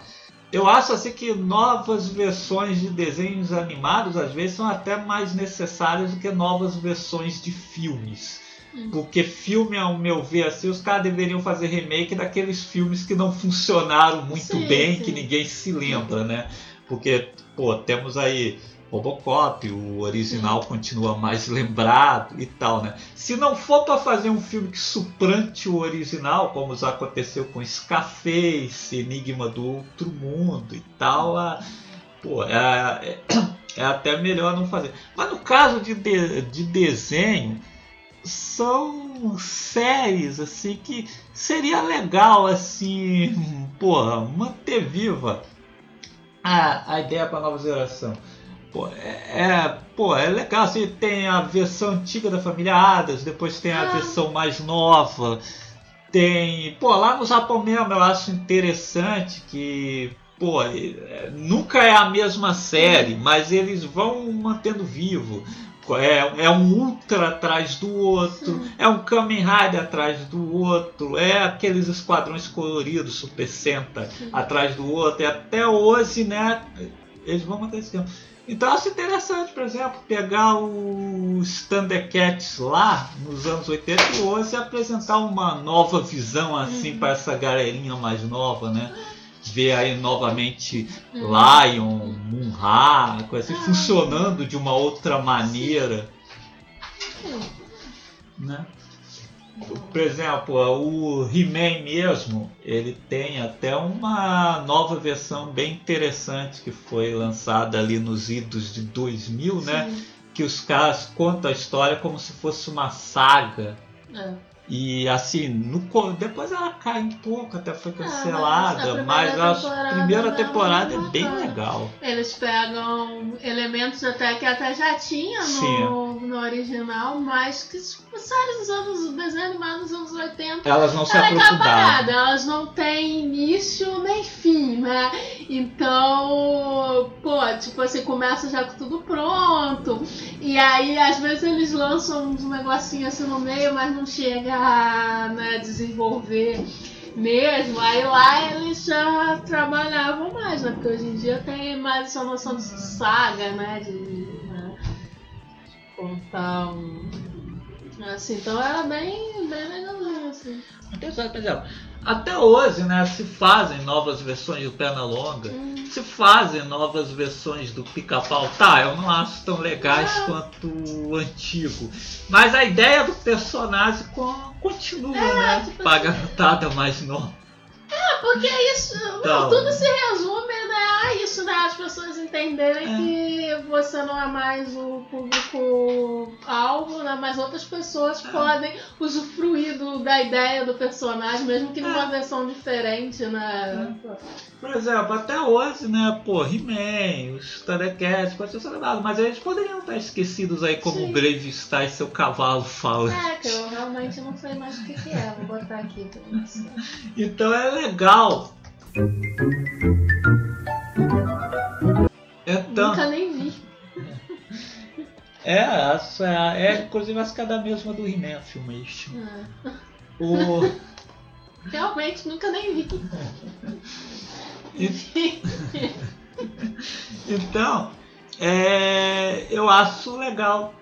Eu 0.51 0.67
acho 0.67 0.93
assim 0.93 1.11
que 1.11 1.33
novas 1.33 2.07
versões 2.07 2.81
de 2.81 2.89
desenhos 2.89 3.53
animados 3.53 4.17
às 4.17 4.33
vezes 4.33 4.55
são 4.57 4.67
até 4.67 4.97
mais 4.97 5.35
necessárias 5.35 6.11
do 6.11 6.19
que 6.19 6.31
novas 6.31 6.75
versões 6.75 7.41
de 7.41 7.51
filmes. 7.51 8.41
Hum. 8.73 8.89
Porque 8.91 9.23
filme, 9.23 9.77
ao 9.77 9.97
meu 9.97 10.23
ver, 10.23 10.47
assim, 10.47 10.69
os 10.69 10.81
caras 10.81 11.03
deveriam 11.03 11.41
fazer 11.41 11.67
remake 11.67 12.15
daqueles 12.15 12.63
filmes 12.63 13.03
que 13.03 13.15
não 13.15 13.31
funcionaram 13.31 14.23
muito 14.23 14.43
Sim, 14.43 14.67
bem, 14.67 14.97
sim. 14.97 15.03
que 15.03 15.11
ninguém 15.11 15.45
se 15.45 15.71
lembra, 15.71 16.23
né? 16.23 16.49
Porque, 16.87 17.29
pô, 17.55 17.75
temos 17.75 18.17
aí 18.17 18.59
Robocop, 18.91 19.69
o 19.69 19.99
original 19.99 20.61
continua 20.61 21.15
mais 21.17 21.47
lembrado 21.47 22.35
e 22.41 22.45
tal, 22.45 22.81
né? 22.81 22.95
Se 23.15 23.35
não 23.35 23.55
for 23.55 23.85
para 23.85 23.97
fazer 23.97 24.29
um 24.29 24.41
filme 24.41 24.69
que 24.69 24.79
suplante 24.79 25.69
o 25.69 25.77
original, 25.77 26.49
como 26.49 26.75
já 26.75 26.89
aconteceu 26.89 27.45
com 27.45 27.63
Scarface, 27.63 28.97
Enigma 28.97 29.47
do 29.47 29.65
Outro 29.65 30.09
Mundo 30.09 30.75
e 30.75 30.79
tal, 30.97 31.37
a, 31.37 31.63
pô, 32.21 32.43
é, 32.43 32.55
é, 32.55 33.19
é 33.77 33.85
até 33.85 34.19
melhor 34.21 34.55
não 34.55 34.67
fazer. 34.67 34.91
Mas 35.15 35.29
no 35.29 35.39
caso 35.39 35.79
de, 35.81 35.93
de, 35.93 36.41
de 36.41 36.63
desenho, 36.63 37.61
são 38.23 39.37
séries 39.37 40.39
assim 40.39 40.79
que 40.83 41.07
seria 41.33 41.81
legal 41.81 42.47
assim, 42.47 43.67
porra, 43.79 44.21
manter 44.21 44.83
viva 44.83 45.43
a, 46.43 46.95
a 46.95 47.01
ideia 47.01 47.27
para 47.27 47.39
nova 47.39 47.57
geração. 47.59 48.13
Pô, 48.71 48.87
é, 48.87 49.41
é, 49.41 49.77
pô, 49.95 50.15
é 50.15 50.27
legal, 50.27 50.63
assim, 50.63 50.85
tem 50.87 51.27
a 51.27 51.41
versão 51.41 51.91
antiga 51.91 52.29
da 52.29 52.39
família 52.39 52.75
Adams, 52.75 53.23
depois 53.23 53.59
tem 53.59 53.71
a 53.71 53.81
Ah. 53.81 53.93
versão 53.93 54.31
mais 54.31 54.59
nova. 54.59 55.39
Tem. 56.11 56.75
Pô, 56.79 56.95
lá 56.95 57.17
no 57.17 57.25
Japão 57.25 57.63
mesmo 57.63 57.91
eu 57.91 58.01
acho 58.03 58.31
interessante 58.31 59.43
que. 59.47 60.11
Pô, 60.39 60.63
é, 60.63 61.29
nunca 61.35 61.79
é 61.79 61.91
a 61.91 62.09
mesma 62.09 62.53
série, 62.53 63.13
mas 63.15 63.51
eles 63.51 63.83
vão 63.83 64.31
mantendo 64.31 64.83
vivo. 64.85 65.43
É, 65.97 66.43
é 66.45 66.49
um 66.51 66.71
Ultra 66.71 67.29
atrás 67.29 67.75
do 67.77 67.91
outro, 67.91 68.63
é 68.77 68.87
um 68.87 68.99
Kamen 68.99 69.39
Rider 69.39 69.81
atrás 69.81 70.19
do 70.25 70.53
outro, 70.55 71.17
é 71.17 71.41
aqueles 71.43 71.87
esquadrões 71.87 72.47
coloridos 72.47 73.15
Super 73.15 73.47
Senta 73.47 74.07
atrás 74.31 74.75
do 74.75 74.87
outro, 74.87 75.23
e 75.23 75.25
até 75.25 75.65
hoje, 75.65 76.23
né? 76.25 76.61
Eles 77.25 77.41
vão 77.41 77.59
manter 77.59 77.79
esse 77.79 77.91
tempo. 77.91 78.07
Então 78.49 78.73
acho 78.73 78.89
interessante, 78.89 79.53
por 79.53 79.61
exemplo, 79.61 80.01
pegar 80.07 80.55
os 80.55 81.61
Thundercats 81.67 82.57
lá 82.57 83.11
nos 83.23 83.45
anos 83.45 83.69
80 83.69 84.15
e 84.15 84.21
hoje 84.21 84.55
apresentar 84.55 85.19
uma 85.19 85.53
nova 85.53 86.01
visão 86.01 86.57
assim 86.57 86.97
para 86.97 87.11
essa 87.11 87.37
galerinha 87.37 87.95
mais 87.95 88.23
nova, 88.23 88.71
né? 88.71 88.91
Ver 89.53 89.73
aí 89.73 89.95
novamente 89.99 90.89
Lion, 91.13 92.11
Munra, 92.25 93.23
coisa 93.29 93.53
assim, 93.53 93.63
funcionando 93.63 94.43
de 94.43 94.57
uma 94.57 94.73
outra 94.73 95.21
maneira. 95.21 96.09
Né? 98.35 98.65
Por 99.91 100.01
exemplo, 100.01 100.55
o 100.55 101.29
He-Man 101.29 101.83
mesmo, 101.83 102.51
ele 102.63 102.97
tem 103.09 103.41
até 103.41 103.75
uma 103.75 104.61
nova 104.61 104.95
versão 104.95 105.47
bem 105.51 105.73
interessante 105.73 106.61
que 106.61 106.71
foi 106.71 107.13
lançada 107.13 107.77
ali 107.77 107.99
nos 107.99 108.29
idos 108.29 108.73
de 108.73 108.81
2000, 108.81 109.61
né? 109.61 109.93
Que 110.33 110.43
os 110.43 110.61
caras 110.61 111.11
contam 111.15 111.49
a 111.49 111.53
história 111.53 111.97
como 111.97 112.17
se 112.17 112.31
fosse 112.33 112.69
uma 112.69 112.89
saga. 112.89 113.77
É. 114.13 114.48
E 114.69 115.09
assim, 115.09 115.49
no 115.49 115.79
depois 116.13 116.51
ela 116.51 116.69
cai 116.73 117.01
um 117.01 117.09
pouco, 117.09 117.57
até 117.57 117.73
foi 117.73 117.91
mas 117.97 118.07
a 118.07 118.15
cancelada, 118.15 118.81
primeira 118.93 119.03
mas 119.03 119.39
a 119.39 119.55
temporada 119.55 119.89
primeira 119.89 120.21
dela 120.23 120.35
temporada 120.35 120.93
é 120.93 120.97
é 120.97 121.09
bem 121.09 121.35
legal. 121.35 121.89
Eles 122.01 122.33
pegam 122.33 123.33
elementos 123.43 124.03
até 124.03 124.35
que 124.35 124.45
até 124.45 124.73
já 124.75 124.93
tinha 124.95 125.41
no, 125.43 126.19
no 126.19 126.37
original, 126.39 127.19
mas 127.19 127.63
que 127.63 127.79
séries 127.79 128.57
dos 128.59 128.69
anos, 128.69 128.99
o 129.05 129.11
desenho 129.13 129.45
animado 129.45 129.79
dos 129.79 129.93
anos 129.93 130.11
80 130.11 130.69
Elas 130.69 130.93
não 130.93 131.05
se 131.05 131.15
ela 131.17 131.25
é 131.25 131.29
aprofundaram. 131.29 131.57
parada, 131.63 132.11
elas 132.11 132.45
não 132.45 132.67
têm 132.67 133.19
início 133.21 133.99
nem 133.99 134.23
fim, 134.23 134.77
né? 134.77 135.11
Então, 135.49 137.11
pô, 137.23 137.39
tipo 137.59 137.81
assim, 137.81 138.03
começa 138.03 138.49
já 138.49 138.63
com 138.65 138.77
tudo 138.77 138.99
pronto. 138.99 140.03
E 140.41 140.57
aí, 140.57 140.97
às 140.97 141.19
vezes, 141.19 141.43
eles 141.43 141.73
lançam 141.73 142.31
uns 142.31 142.43
negocinhos 142.43 143.13
assim 143.13 143.23
no 143.23 143.39
meio, 143.39 143.73
mas 143.73 143.95
não 143.95 144.05
chega 144.05 144.58
a 144.59 145.29
né, 145.29 145.59
desenvolver 145.59 146.63
mesmo. 147.15 147.79
Aí 147.79 148.03
lá 148.03 148.51
eles 148.51 148.85
já 148.85 149.37
trabalhavam 149.45 150.33
mais, 150.33 150.63
né? 150.63 150.71
Porque 150.71 150.87
hoje 150.89 151.07
em 151.07 151.15
dia 151.15 151.41
tem 151.43 151.79
mais 151.79 152.07
essa 152.07 152.23
noção 152.23 152.55
de 152.55 152.63
saga, 152.63 153.51
né? 153.51 153.79
De 153.79 153.91
né, 154.47 154.77
contar 155.95 156.73
um. 156.73 157.09
Assim, 158.13 158.35
então 158.35 158.61
era 158.61 158.83
bem, 158.83 159.47
bem 159.49 159.67
legalzinho, 159.67 160.29
assim. 160.29 160.63
Interessante, 160.93 161.31
por 161.31 161.37
exemplo, 161.39 161.63
até 162.05 162.37
hoje, 162.37 162.83
né, 162.83 163.05
se 163.05 163.23
fazem 163.23 163.81
novas 163.83 164.21
versões 164.21 164.63
do 164.63 164.71
Perna 164.71 165.03
Longa, 165.03 165.51
se 165.91 166.01
fazem 166.01 166.63
novas 166.63 167.11
versões 167.11 167.71
do 167.71 167.83
Pica-Pau. 167.83 168.49
Tá, 168.57 168.81
eu 168.81 168.95
não 168.97 169.09
acho 169.09 169.43
tão 169.43 169.59
legais 169.59 170.11
quanto 170.25 170.67
o 171.07 171.15
antigo. 171.15 171.89
Mas 172.29 172.53
a 172.55 172.63
ideia 172.63 173.03
do 173.03 173.13
personagem 173.15 174.05
co- 174.13 174.53
continua, 174.61 175.11
né? 175.15 175.61
tipo 175.65 175.83
Pra 175.83 175.95
assim. 175.95 176.03
garotada 176.05 176.69
mais 176.71 177.01
nova. 177.01 177.38
Porque 178.21 178.47
é 178.47 178.73
isso, 178.73 178.95
Então. 179.19 179.49
tudo 179.49 179.71
se 179.71 179.85
resume 179.85 180.53
né, 180.67 180.87
a 181.03 181.15
isso, 181.15 181.43
né? 181.43 181.53
As 181.53 181.75
pessoas 181.75 182.17
entenderem 182.17 182.83
É. 182.83 182.97
que 182.97 183.67
você 183.67 184.03
não 184.03 184.19
é 184.21 184.27
mais 184.27 184.75
o 184.75 185.05
público-alvo, 185.09 187.03
né? 187.03 187.17
Mas 187.19 187.37
outras 187.37 187.63
pessoas 187.63 188.23
É. 188.23 188.29
podem 188.29 188.77
usufruir 188.99 189.77
do- 189.77 189.99
da 189.99 190.21
ideia 190.21 190.65
do 190.65 190.73
personagem, 190.75 191.45
mesmo 191.45 191.71
que 191.73 191.81
numa 191.81 192.03
É. 192.05 192.09
versão 192.11 192.45
diferente, 192.47 193.25
né? 193.25 193.95
Por 194.59 194.75
exemplo, 194.75 195.13
até 195.13 195.39
hoje, 195.39 195.87
né, 195.87 196.21
pô, 196.25 196.43
He-Man, 196.45 197.37
os 197.37 197.61
Thundercats, 197.61 198.33
pode 198.33 198.51
ser 198.51 198.59
celebrado, 198.59 199.01
mas 199.01 199.17
eles 199.17 199.39
poderiam 199.39 199.79
estar 199.79 199.95
esquecidos 199.95 200.63
aí 200.63 200.75
como 200.77 200.97
Sim. 200.97 201.09
o 201.09 201.13
Brave 201.13 201.51
Star 201.51 201.85
e 201.85 201.89
seu 201.89 202.07
cavalo 202.07 202.63
fala. 202.63 203.09
É, 203.11 203.35
que 203.35 203.47
eu 203.47 203.69
realmente 203.69 204.19
não 204.21 204.35
sei 204.37 204.53
mais 204.55 204.77
o 204.79 204.85
que, 204.85 204.93
que 204.93 205.09
é. 205.09 205.33
Vou 205.39 205.57
botar 205.59 205.79
aqui 205.79 206.05
pra 206.11 206.21
você. 206.45 206.65
Então 207.15 207.53
é 207.53 207.69
legal. 207.79 208.53
Então, 212.45 212.89
Nunca 212.89 213.05
nem 213.07 213.33
vi. 213.33 213.53
é, 215.45 215.93
essa 215.93 216.27
é, 216.27 216.65
é 216.65 216.81
inclusive 216.83 217.19
acho 217.19 217.33
que 217.33 217.41
é 217.41 217.45
da 217.45 217.61
mesma 217.61 217.93
do 217.93 218.07
He-Man 218.07 218.41
Filmation. 218.41 219.11
É. 219.65 219.71
O, 220.19 220.61
Realmente 221.65 222.27
nunca 222.27 222.51
nem 222.51 222.73
vi. 222.75 222.87
então, 227.27 227.91
é, 228.39 229.47
eu 229.51 229.69
acho 229.69 230.17
legal. 230.17 230.73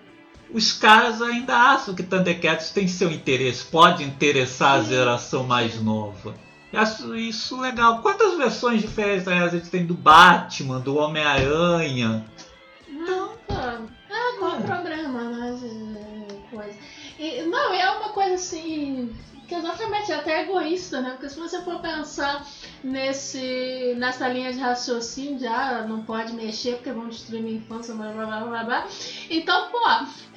Os 0.53 0.71
caras 0.71 1.21
ainda 1.21 1.53
acham 1.55 1.93
que 1.93 2.03
Thundercats 2.03 2.69
tem 2.69 2.87
seu 2.87 3.11
interesse, 3.11 3.65
pode 3.65 4.03
interessar 4.03 4.79
a 4.79 4.83
Sim. 4.83 4.89
geração 4.89 5.43
mais 5.43 5.81
nova. 5.81 6.35
Eu 6.71 6.81
acho 6.81 7.15
isso 7.15 7.59
legal. 7.59 8.01
Quantas 8.01 8.37
versões 8.37 8.81
diferentes 8.81 9.27
aliás, 9.27 9.53
a 9.53 9.57
gente 9.57 9.69
tem 9.69 9.85
do 9.85 9.93
Batman, 9.93 10.79
do 10.79 10.97
Homem-Aranha? 10.97 12.25
Não, 12.87 13.31
cara. 13.47 13.81
Ah, 14.09 14.35
qual 14.39 14.55
é 14.55 14.59
o 14.59 14.63
problema, 14.63 15.23
né? 15.23 15.55
de 15.55 16.55
Coisa. 16.55 16.77
E, 17.19 17.41
não, 17.43 17.73
é 17.73 17.89
uma 17.91 18.09
coisa 18.09 18.35
assim. 18.35 19.15
Que 19.47 19.55
exatamente 19.55 20.11
é 20.11 20.15
até 20.15 20.41
egoísta, 20.41 20.99
né? 21.01 21.11
Porque 21.11 21.29
se 21.29 21.39
você 21.39 21.61
for 21.61 21.79
pensar 21.79 22.45
nesse, 22.83 23.95
nessa 23.97 24.27
linha 24.27 24.51
de 24.51 24.59
raciocínio, 24.59 25.39
já 25.39 25.83
não 25.87 26.01
pode 26.03 26.33
mexer 26.33 26.75
porque 26.75 26.91
vão 26.91 27.07
destruir 27.07 27.41
minha 27.41 27.57
infância, 27.57 27.93
blá 27.93 28.07
blá 28.11 28.25
blá 28.25 28.39
blá 28.41 28.63
blá. 28.63 28.87
Então, 29.29 29.69
pô, 29.71 29.79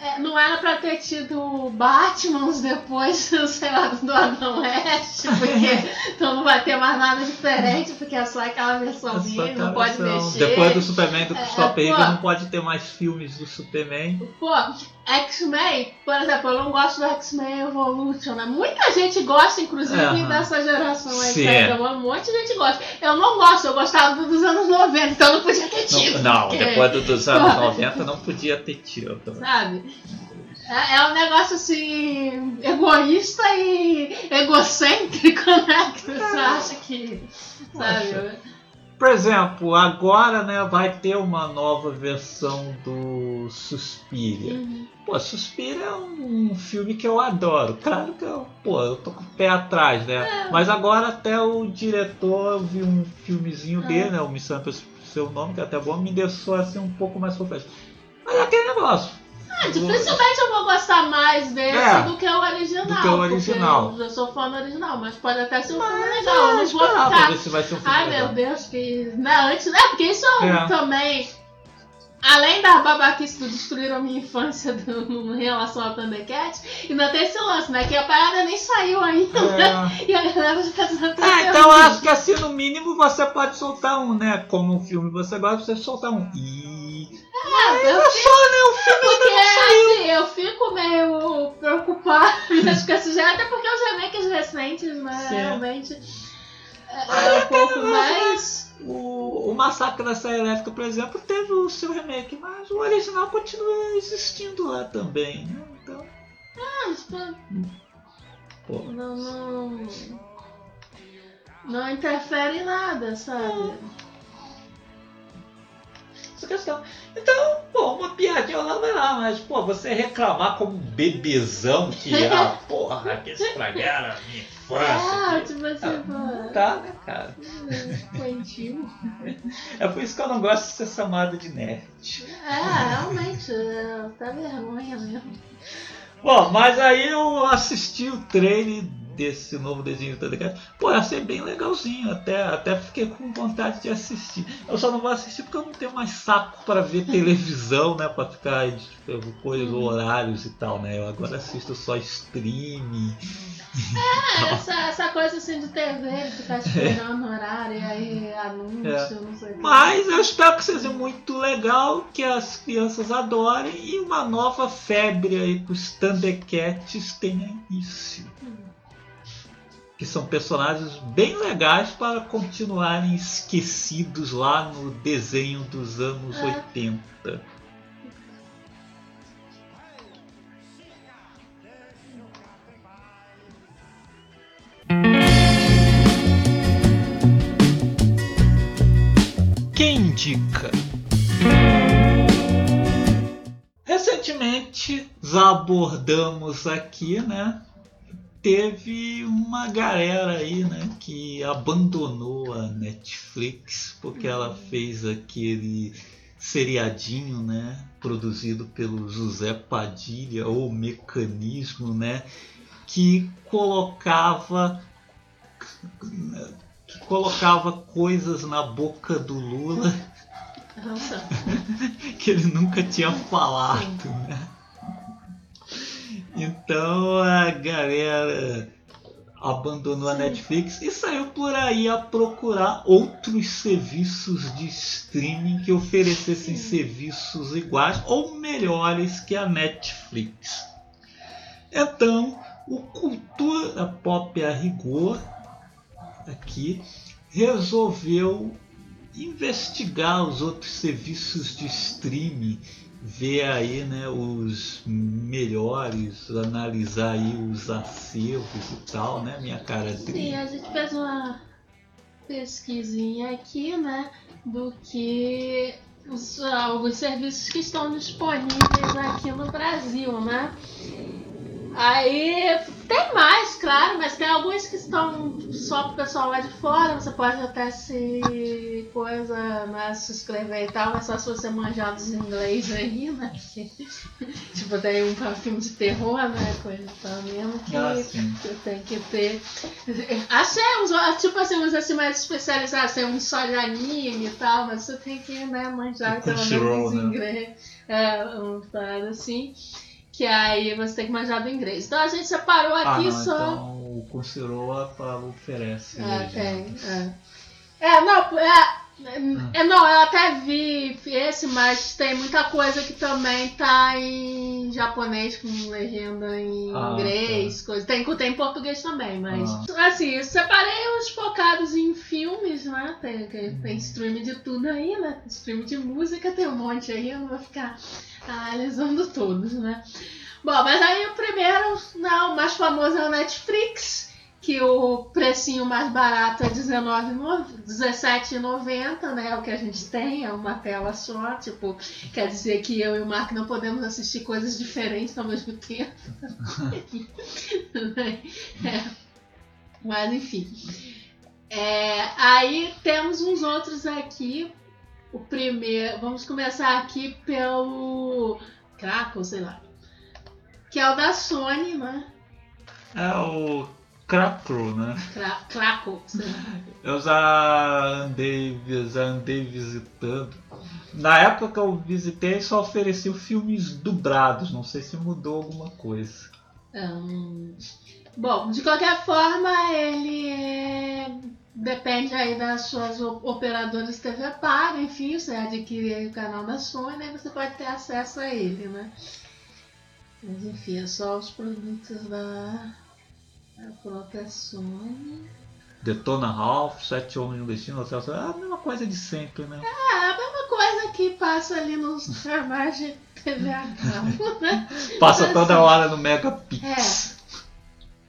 é, 0.01 0.19
não 0.19 0.39
era 0.39 0.59
pra 0.59 0.77
ter 0.77 0.99
tido 0.99 1.71
Batmans 1.71 2.61
depois, 2.61 3.17
sei 3.49 3.71
lá, 3.71 3.89
do 3.89 4.13
Adão 4.13 4.61
West, 4.61 5.27
porque 5.27 6.11
então 6.15 6.37
não 6.37 6.45
vai 6.45 6.63
ter 6.63 6.77
mais 6.77 6.99
nada 6.99 7.25
diferente, 7.25 7.93
porque 7.95 8.15
é 8.15 8.25
só 8.25 8.45
aquela 8.45 8.79
versãozinha, 8.79 9.43
Essa 9.43 9.51
ele 9.53 9.59
não 9.61 9.75
pode 9.75 9.97
versão. 9.97 10.25
mexer. 10.25 10.39
Depois 10.39 10.75
do 10.75 10.83
Superman 10.83 11.27
do 11.27 11.35
É, 11.37 11.43
Christopher 11.43 11.89
pô. 11.89 11.97
Reeve 11.97 12.11
não 12.13 12.17
pode 12.19 12.47
ter 12.47 12.63
mais 12.63 12.83
filmes 12.91 13.37
do 13.39 13.47
Superman. 13.47 14.19
Pô, 14.39 14.55
X-Men, 15.19 15.93
por 16.05 16.15
exemplo, 16.15 16.51
eu 16.51 16.65
não 16.65 16.71
gosto 16.71 16.99
do 17.01 17.07
X-Men 17.07 17.61
Evolution, 17.61 18.35
né? 18.35 18.45
Muita 18.47 18.93
gente 18.93 19.23
gosta, 19.23 19.61
inclusive, 19.61 20.01
Aham. 20.01 20.29
dessa 20.29 20.63
geração 20.63 21.13
aí, 21.13 21.33
Sim. 21.33 21.45
certo? 21.45 21.83
Um 21.83 22.01
monte 22.01 22.27
de 22.27 22.33
gente 22.33 22.55
gosta. 22.57 22.83
Eu 23.03 23.17
não 23.17 23.37
gosto, 23.37 23.67
eu 23.67 23.75
gostava 23.75 24.23
dos 24.23 24.43
anos 24.43 24.69
90, 24.69 25.07
então 25.09 25.33
não 25.35 25.41
podia 25.43 25.69
ter 25.69 25.85
tido. 25.87 26.19
Não, 26.23 26.33
não 26.33 26.49
porque, 26.49 26.65
depois 26.65 26.93
do- 26.93 27.01
dos 27.03 27.29
anos 27.29 27.55
90 27.55 28.05
não 28.05 28.19
podia 28.19 28.57
ter 28.59 28.75
tido. 28.77 29.21
Sabe? 29.39 29.95
É, 30.69 30.97
é 30.97 31.07
um 31.09 31.15
negócio 31.15 31.57
assim, 31.57 32.59
egoísta 32.63 33.43
e 33.57 34.17
egocêntrico, 34.31 35.45
né? 35.67 35.93
Que 35.97 36.03
você 36.13 36.37
acha 36.39 36.75
que. 36.77 37.23
Sabe? 37.75 38.39
Por 38.99 39.09
exemplo, 39.09 39.75
agora 39.75 40.43
né, 40.43 40.63
vai 40.71 40.99
ter 40.99 41.17
uma 41.17 41.49
nova 41.49 41.91
versão 41.91 42.77
do 42.85 43.30
Suspiria. 43.49 44.55
Uhum. 44.55 44.87
Pô, 45.07 45.19
Suspiria 45.19 45.85
é 45.85 45.95
um 45.95 46.55
filme 46.55 46.95
que 46.95 47.07
eu 47.07 47.21
adoro. 47.21 47.79
Claro 47.83 48.13
que 48.15 48.25
eu, 48.25 48.47
pô, 48.63 48.83
eu 48.83 48.97
tô 48.97 49.11
com 49.13 49.23
o 49.23 49.27
pé 49.37 49.49
atrás, 49.49 50.05
né? 50.07 50.47
É. 50.47 50.51
Mas 50.51 50.69
agora 50.69 51.09
até 51.09 51.41
o 51.41 51.67
diretor, 51.67 52.53
eu 52.55 52.61
vi 52.61 52.83
um 52.83 53.05
filmezinho 53.25 53.83
É. 53.85 53.87
dele, 53.87 54.11
né? 54.11 54.21
O 54.21 54.29
Missão 54.29 54.63
seu 55.05 55.31
nome, 55.31 55.55
que 55.55 55.61
é 55.61 55.65
até 55.65 55.79
bom, 55.79 55.97
me 55.97 56.13
deixou 56.13 56.55
assim 56.55 56.79
um 56.79 56.91
pouco 56.93 57.19
mais 57.19 57.37
confiante. 57.37 57.67
Mas 58.25 58.35
é 58.37 58.43
aquele 58.43 58.69
negócio. 58.69 59.11
Ah, 59.51 59.67
dificilmente 59.67 60.41
eu 60.41 60.49
vou 60.55 60.65
gostar 60.65 61.11
mais 61.11 61.53
desse 61.53 61.77
É, 61.77 62.03
do 62.03 62.17
que 62.17 62.27
o 62.27 62.39
original. 62.41 62.87
do 62.87 63.03
que 63.03 63.09
o 63.09 63.19
original. 63.19 63.89
porque 63.89 64.03
Eu 64.05 64.11
sou 64.11 64.33
fã 64.33 64.49
do 64.49 64.57
original, 64.57 64.97
mas 64.99 65.17
pode 65.17 65.41
até 65.41 65.61
ser 65.61 65.75
um 65.77 65.81
filme 65.81 65.99
Mas 65.99 66.15
legal. 66.21 66.35
Eu 66.37 66.49
é, 66.51 66.55
não 66.55 66.67
vou 66.67 66.89
ficar. 66.89 67.31
ver 67.31 67.37
se 67.39 67.49
vai 67.49 67.63
ser 67.65 67.75
um 67.75 67.81
filme 67.81 67.95
Ai 67.97 68.09
legal. 68.09 68.27
meu 68.27 68.35
Deus, 68.37 68.67
que. 68.69 69.13
Não, 69.19 69.49
antes. 69.49 69.67
É, 69.67 69.89
porque 69.89 70.05
isso 70.05 70.25
É. 70.45 70.67
também. 70.69 71.29
Além 72.23 72.61
da 72.61 72.79
babaquice 72.81 73.39
do 73.39 73.49
destruir 73.49 73.91
a 73.93 73.99
minha 73.99 74.21
infância 74.21 74.73
do, 74.85 75.35
em 75.35 75.43
relação 75.43 75.83
ao 75.83 75.95
Thundercat, 75.95 76.61
ainda 76.89 77.09
tem 77.09 77.25
esse 77.25 77.39
lance, 77.39 77.73
né? 77.73 77.87
Que 77.87 77.97
a 77.97 78.05
parada 78.05 78.45
nem 78.45 78.57
saiu 78.57 79.01
ainda. 79.01 79.39
É. 79.39 80.05
E 80.07 80.15
a 80.15 80.31
galera 80.31 80.63
já 80.63 80.71
tá 80.71 80.85
dizendo 80.85 81.15
que 81.15 81.23
É, 81.23 81.27
é 81.27 81.49
então 81.49 81.71
acho 81.71 82.03
que 82.03 82.09
assim, 82.09 82.35
no 82.35 82.51
mínimo, 82.51 82.97
você 82.97 83.25
pode 83.27 83.57
soltar 83.57 83.99
um, 84.01 84.15
né? 84.15 84.45
Como 84.49 84.75
um 84.75 84.81
filme 84.81 85.11
você 85.11 85.39
gosta, 85.39 85.65
você 85.65 85.77
soltar 85.77 86.11
um. 86.11 86.31
E. 86.35 87.09
É, 87.43 87.91
eu 87.91 87.97
Olha 87.97 88.11
só, 88.11 88.51
né? 88.51 88.63
O 88.69 88.75
filme 88.75 89.01
Porque 89.01 89.29
ainda 89.29 89.43
não 89.43 89.55
saiu. 89.55 89.91
assim, 89.91 90.11
eu 90.11 90.27
fico 90.27 90.75
meio 90.75 91.51
preocupada 91.59 92.37
que 92.87 92.93
esse 92.93 93.15
já, 93.15 93.33
até 93.33 93.47
porque 93.47 93.69
os 93.69 93.93
remakes 93.93 94.27
recentes, 94.27 94.97
né, 95.03 95.27
Sim. 95.29 95.35
realmente 95.37 95.95
é, 96.89 97.39
é 97.39 97.45
um 97.45 97.47
pouco 97.47 97.79
mais. 97.81 98.70
O, 98.83 99.51
o 99.51 99.55
Massacre 99.55 100.05
da 100.05 100.15
Serra 100.15 100.39
Elétrica, 100.39 100.71
por 100.71 100.85
exemplo, 100.85 101.21
teve 101.21 101.53
o 101.53 101.69
seu 101.69 101.93
remake, 101.93 102.37
mas 102.37 102.71
o 102.71 102.79
original 102.79 103.29
continua 103.31 103.97
existindo 103.97 104.67
lá 104.67 104.85
também, 104.85 105.45
né? 105.47 105.63
Então, 105.83 106.07
Ah, 106.59 106.95
tipo, 106.95 107.37
pô. 108.67 108.79
não, 108.91 109.17
não, 109.17 109.89
não 111.65 111.91
interfere 111.91 112.59
em 112.59 112.65
nada, 112.65 113.15
sabe? 113.17 113.71
essa 113.71 114.10
questão. 116.47 116.83
Então, 117.17 117.61
pô, 117.73 117.95
uma 117.95 118.15
piadinha 118.15 118.59
lá 118.59 118.79
vai 118.79 118.93
lá, 118.93 119.15
mas, 119.21 119.39
pô, 119.41 119.65
você 119.65 119.93
reclamar 119.93 120.57
como 120.57 120.73
um 120.77 120.79
bebezão 120.79 121.91
que, 121.91 122.25
ah, 122.27 122.59
porra, 122.69 123.17
que 123.19 123.31
estragaram 123.31 124.15
a 124.17 124.21
minha 124.31 124.45
Ah, 124.71 125.39
infância. 125.39 125.55
tipo 125.55 125.67
assim, 125.67 126.03
pô. 126.03 126.53
tá, 126.53 126.77
né, 126.77 126.93
cara? 127.05 127.37
Infantil. 128.15 128.89
É 129.79 129.89
por 129.89 130.03
isso 130.03 130.15
que 130.17 130.23
eu 130.23 130.29
não 130.29 130.41
gosto 130.41 130.67
de 130.67 130.73
ser 130.73 130.87
chamado 130.89 131.37
de 131.37 131.49
nerd. 131.51 131.83
É, 132.47 132.89
realmente, 132.89 133.53
tá 134.19 134.31
vergonha 134.31 134.97
mesmo. 134.97 135.33
Bom, 136.23 136.51
mas 136.51 136.79
aí 136.79 137.09
eu 137.09 137.47
assisti 137.47 138.09
o 138.09 138.21
trailer 138.25 138.85
desse 139.21 139.59
novo 139.59 139.83
desenho 139.83 140.17
do 140.17 140.21
Thundercats. 140.21 140.63
Pô, 140.79 140.91
eu 140.91 140.97
achei 140.97 141.21
bem 141.21 141.43
legalzinho, 141.43 142.11
até, 142.11 142.43
até 142.43 142.75
fiquei 142.77 143.05
com 143.05 143.31
vontade 143.35 143.83
de 143.83 143.91
assistir. 143.91 144.47
Eu 144.67 144.79
só 144.79 144.91
não 144.91 144.99
vou 144.99 145.11
assistir 145.11 145.43
porque 145.43 145.59
eu 145.59 145.67
não 145.67 145.73
tenho 145.73 145.93
mais 145.93 146.11
saco 146.11 146.65
para 146.65 146.81
ver 146.81 147.05
televisão, 147.11 147.95
né? 147.97 148.09
Pra 148.09 148.25
ficar 148.25 148.73
tipo, 148.73 149.31
coisas, 149.43 149.71
horários 149.75 150.47
e 150.47 150.51
tal, 150.51 150.81
né? 150.81 150.99
Eu 150.99 151.07
agora 151.07 151.37
assisto 151.37 151.75
só 151.75 151.97
streaming. 151.97 153.15
É, 154.41 154.55
essa, 154.55 154.73
essa 154.89 155.09
coisa 155.09 155.37
assim 155.37 155.61
de 155.61 155.69
TV, 155.69 156.09
de 156.09 156.37
ficar 156.37 156.59
esperando 156.59 157.27
horário 157.27 157.79
e 157.79 157.85
aí 157.85 158.33
anúncio, 158.33 159.21
não 159.21 159.39
sei 159.39 159.51
o 159.51 159.55
que. 159.55 159.61
Mas 159.61 160.09
eu 160.09 160.19
espero 160.19 160.57
que 160.57 160.65
seja 160.65 160.89
muito 160.89 161.37
legal, 161.37 162.09
que 162.15 162.25
as 162.25 162.57
crianças 162.57 163.13
adorem 163.13 163.75
e 163.77 163.99
uma 164.01 164.25
nova 164.25 164.67
febre 164.67 165.37
aí 165.37 165.61
que 165.61 165.73
os 165.73 165.93
Thundercats 165.93 167.13
tenha 167.21 167.55
início. 167.69 168.25
Que 170.01 170.07
são 170.07 170.25
personagens 170.25 170.95
bem 171.15 171.37
legais 171.37 171.91
para 171.91 172.23
continuarem 172.23 173.15
esquecidos 173.15 174.33
lá 174.33 174.73
no 174.73 174.93
desenho 174.93 175.61
dos 175.65 176.01
anos 176.01 176.39
É. 176.39 176.45
80. 176.75 177.43
Quem 189.75 189.97
indica? 189.99 190.71
Recentemente 193.85 195.11
abordamos 195.35 196.67
aqui, 196.67 197.21
né? 197.21 197.61
Teve 198.43 199.23
uma 199.25 199.69
galera 199.69 200.39
aí, 200.39 200.65
né, 200.65 200.97
que 200.99 201.45
abandonou 201.45 202.55
a 202.55 202.69
Netflix 202.69 203.99
porque 204.01 204.27
ela 204.27 204.55
fez 204.55 205.05
aquele 205.05 205.95
seriadinho, 206.39 207.43
né, 207.43 207.85
produzido 208.01 208.65
pelo 208.67 209.11
José 209.11 209.53
Padilha 209.53 210.49
ou 210.49 210.73
Mecanismo, 210.73 211.93
né, 211.93 212.23
que 212.87 213.31
colocava 213.51 214.83
que 216.87 216.99
colocava 217.01 217.73
coisas 217.73 218.43
na 218.45 218.63
boca 218.63 219.19
do 219.19 219.35
Lula 219.35 219.95
que 222.19 222.31
ele 222.31 222.47
nunca 222.47 222.83
tinha 222.83 223.13
falado, 223.13 224.09
né? 224.27 224.50
Então 226.43 227.19
a 227.19 227.51
galera 227.51 228.73
abandonou 229.39 230.09
a. 230.09 230.15
Netflix 230.15 230.81
e 230.81 230.91
saiu 230.91 231.27
por 231.27 231.55
aí 231.55 231.87
a 231.87 231.99
procurar 231.99 232.83
outros 232.87 233.47
serviços 233.49 234.55
de 234.57 234.67
streaming 234.69 235.63
que 235.63 235.71
oferecessem 235.71 236.57
serviços 236.57 237.55
iguais 237.55 238.03
ou 238.07 238.35
melhores 238.37 239.21
que 239.21 239.37
a 239.37 239.47
Netflix. 239.47 240.65
Então, 241.71 242.39
o 242.67 242.79
Cultura 242.79 243.87
Pop 244.03 244.43
a 244.43 244.51
Rigor 244.51 245.21
aqui 246.27 246.81
resolveu 247.29 248.57
investigar 249.15 250.27
os 250.27 250.41
outros 250.41 250.73
serviços 250.73 251.55
de 251.55 251.67
streaming, 251.67 252.59
ver 253.03 253.45
aí 253.45 253.85
né, 253.85 254.09
os 254.09 254.83
melhores, 254.87 256.31
analisar 256.31 257.13
aí 257.13 257.35
os 257.51 257.71
acervos 257.71 258.71
e 258.73 258.93
tal, 258.93 259.23
né, 259.23 259.39
minha 259.41 259.59
cara 259.59 259.97
sim, 259.97 260.35
a 260.35 260.47
gente 260.47 260.71
fez 260.71 260.93
uma 260.93 261.41
pesquisinha 262.29 263.33
aqui, 263.33 263.77
né, 263.77 264.11
do 264.45 264.73
que 264.83 265.75
os, 266.09 266.41
alguns 266.41 266.97
serviços 266.97 267.49
que 267.49 267.61
estão 267.61 267.91
disponíveis 267.91 268.97
aqui 268.97 269.31
no 269.33 269.51
Brasil, 269.51 270.21
né? 270.21 270.53
Aí 271.75 272.59
tem 272.91 273.15
mais, 273.15 273.55
claro, 273.55 273.99
mas 273.99 274.17
tem 274.17 274.29
alguns 274.29 274.67
que 274.67 274.75
estão 274.75 275.41
só 275.53 275.85
pro 275.85 275.97
pessoal 275.99 276.29
lá 276.29 276.41
de 276.41 276.49
fora. 276.55 277.01
Você 277.01 277.13
pode 277.13 277.41
até 277.41 277.71
se 277.71 278.91
coisa, 278.93 279.67
né, 279.67 279.95
se 279.95 280.11
inscrever 280.11 280.69
e 280.69 280.73
tal, 280.73 280.93
mas 280.95 281.07
só 281.07 281.17
se 281.17 281.29
você 281.29 281.49
manjar 281.49 281.95
dos 281.95 282.13
inglês 282.13 282.73
aí, 282.73 283.13
né? 283.13 283.33
Porque, 283.33 283.71
tipo, 284.53 284.77
tem 284.81 285.09
um 285.09 285.15
pra 285.15 285.33
filme 285.37 285.61
de 285.61 285.71
terror, 285.71 286.17
né? 286.29 286.57
Coisa 286.65 286.85
tal 287.01 287.23
mesmo 287.23 287.61
que 287.61 287.77
Ah, 287.77 287.95
você 287.95 288.57
tem 288.65 288.83
que 288.83 288.99
ter. 288.99 289.41
Achei 290.29 290.63
uns, 290.83 291.21
tipo 291.21 291.39
assim, 291.39 291.59
uns 291.59 291.75
assim 291.75 291.95
mais 291.95 292.19
especializados, 292.19 292.93
tem 292.93 293.05
uns 293.05 293.23
só 293.23 293.47
de 293.47 293.55
anime 293.55 294.27
e 294.27 294.31
tal, 294.31 294.67
mas 294.67 294.83
você 294.83 294.97
tem 294.97 295.19
que, 295.21 295.45
né, 295.47 295.69
manjar 295.69 296.21
pelo 296.21 296.45
menos 296.45 296.93
né? 296.93 297.03
inglês. 297.03 297.49
É, 297.87 298.25
parada 298.73 299.11
assim. 299.11 299.55
Que 300.21 300.27
aí 300.27 300.75
você 300.75 300.97
tem 300.97 301.07
que 301.07 301.13
manjar 301.13 301.43
do 301.43 301.49
inglês. 301.49 301.87
Então 301.87 301.99
a 301.99 302.07
gente 302.07 302.29
separou 302.29 302.75
Ah, 302.77 302.97
aqui 302.97 303.05
não, 303.05 303.25
só. 303.25 303.35
então 303.37 303.99
o 304.01 304.07
Consiroa 304.13 304.95
oferece. 305.31 305.99
É, 305.99 306.05
legenda. 306.05 306.31
tem. 306.31 306.77
É. 307.81 307.89
É, 307.89 308.01
não, 308.03 308.39
é, 308.39 308.80
é, 309.55 309.65
não, 309.65 309.89
eu 309.89 310.01
até 310.01 310.35
vi 310.41 310.99
esse, 311.07 311.47
mas 311.49 311.95
tem 311.95 312.15
muita 312.15 312.45
coisa 312.45 312.83
que 312.83 312.93
também 312.93 313.49
tá 313.51 313.97
em 313.97 314.71
japonês 314.73 315.37
com 315.37 315.49
legenda 315.71 316.39
em 316.39 316.75
Ah, 316.75 316.93
inglês, 316.93 317.63
coisa. 317.63 317.87
Tem, 317.87 318.05
tem 318.17 318.33
em 318.33 318.37
português 318.37 318.83
também, 318.83 319.19
mas. 319.19 319.51
Ah. 319.51 319.87
Assim, 319.87 320.11
eu 320.11 320.25
separei 320.25 320.99
os 320.99 321.11
focados 321.11 321.75
em 321.75 321.95
filmes, 321.95 322.65
né? 322.65 322.97
Tem, 323.01 323.27
tem, 323.27 323.59
tem 323.59 323.77
stream 323.77 324.23
de 324.23 324.35
tudo 324.37 324.69
aí, 324.69 324.99
né? 325.01 325.21
Stream 325.27 325.65
de 325.65 325.79
música 325.79 326.33
tem 326.33 326.47
um 326.47 326.57
monte 326.57 326.93
aí, 326.93 327.11
eu 327.11 327.21
não 327.21 327.29
vou 327.29 327.39
ficar 327.39 327.79
analisando 328.29 329.07
todos, 329.09 329.53
né? 329.55 329.83
Bom, 330.43 330.63
mas 330.65 330.81
aí 330.81 331.07
o 331.07 331.15
primeiro, 331.15 331.79
não, 331.97 332.33
o 332.33 332.37
mais 332.37 332.55
famoso 332.55 332.97
é 332.97 333.07
o 333.07 333.11
Netflix 333.11 334.10
que 334.41 334.61
o 334.61 335.05
precinho 335.05 335.65
mais 335.67 335.93
barato 335.93 336.43
é 336.43 336.47
R$17,90, 336.47 339.15
né? 339.15 339.37
O 339.37 339.43
que 339.43 339.51
a 339.51 339.57
gente 339.57 339.85
tem, 339.91 340.25
é 340.25 340.33
uma 340.33 340.55
tela 340.55 340.95
só. 340.95 341.35
Tipo, 341.35 341.77
quer 342.15 342.29
dizer 342.29 342.63
que 342.63 342.81
eu 342.81 342.97
e 342.97 343.01
o 343.01 343.07
Marco 343.07 343.35
não 343.35 343.47
podemos 343.47 343.85
assistir 343.85 344.21
coisas 344.21 344.59
diferentes 344.59 345.19
ao 345.19 345.25
mesmo 345.25 345.53
tempo. 345.55 345.93
É. 348.65 348.85
Mas 349.85 350.13
enfim. 350.13 350.47
É, 351.49 352.03
aí 352.19 352.75
temos 352.83 353.23
uns 353.23 353.43
outros 353.43 353.87
aqui 353.87 354.53
o 355.13 355.19
primeiro. 355.19 355.99
Vamos 356.01 356.25
começar 356.25 356.79
aqui 356.79 357.17
pelo. 357.25 358.39
Crackle, 358.79 359.25
sei 359.25 359.41
lá. 359.41 359.61
Que 360.71 360.79
é 360.79 360.91
o 360.91 360.95
da 360.95 361.13
Sony, 361.13 361.77
né? 361.77 362.07
É 362.95 363.17
o 363.17 363.69
Crackle, 364.11 364.75
né? 364.75 364.97
Cra. 365.15 365.39
Eu 366.83 367.01
já 367.01 367.87
andei, 368.05 368.61
já 368.93 369.03
andei 369.03 369.45
visitando. 369.47 370.35
Na 370.93 371.19
época 371.19 371.53
que 371.53 371.59
eu 371.61 371.77
visitei, 371.77 372.41
só 372.41 372.61
ofereciam 372.61 373.15
filmes 373.15 373.73
dublados. 373.73 374.51
Não 374.53 374.65
sei 374.65 374.83
se 374.83 374.97
mudou 374.97 375.37
alguma 375.37 375.71
coisa. 375.71 376.29
Hum, 376.75 377.57
bom, 378.17 378.51
de 378.51 378.63
qualquer 378.63 379.05
forma, 379.05 379.73
ele 379.73 380.29
é- 380.29 381.13
depende 381.55 382.13
aí 382.15 382.37
das 382.37 382.63
suas 382.63 383.01
operadoras 383.01 383.99
TV 383.99 384.31
paga, 384.41 384.81
enfim, 384.81 385.19
você 385.19 385.35
adquire 385.35 386.07
o 386.07 386.13
canal 386.13 386.45
da 386.45 386.59
Sony, 386.59 387.05
aí 387.05 387.13
você 387.17 387.31
pode 387.31 387.55
ter 387.55 387.67
acesso 387.67 388.21
a 388.21 388.33
ele, 388.33 388.69
né? 388.69 388.91
Mas 390.23 390.45
enfim, 390.45 390.79
é 390.79 390.87
só 390.87 391.19
os 391.19 391.31
produtos 391.31 392.07
da, 392.09 392.73
da 393.61 393.71
própria 393.83 394.29
Sony. 394.29 395.29
Detona 395.83 396.31
Ralph, 396.31 396.83
Sete 396.83 397.19
Homens 397.19 397.41
no 397.41 397.47
Destino, 397.47 397.81
Hotel 397.81 398.03
Céu, 398.03 398.15
é 398.15 398.19
a 398.19 398.33
mesma 398.35 398.59
coisa 398.59 398.87
de 398.87 398.97
sempre, 398.97 399.45
né? 399.45 399.61
É 399.63 400.11
a 400.11 400.17
mesma 400.17 400.49
coisa 400.49 400.93
que 400.93 401.11
passa 401.11 401.55
ali 401.57 401.77
nos 401.77 402.23
canais 402.23 402.77
de 402.77 402.95
TV 403.23 403.51
a 403.51 403.63
cabo, 403.63 404.41
né? 404.41 404.69
Passa 404.99 405.25
Mas, 405.25 405.33
toda 405.33 405.55
assim, 405.55 405.63
hora 405.63 405.89
no 405.89 405.97
Megapix. 405.97 407.17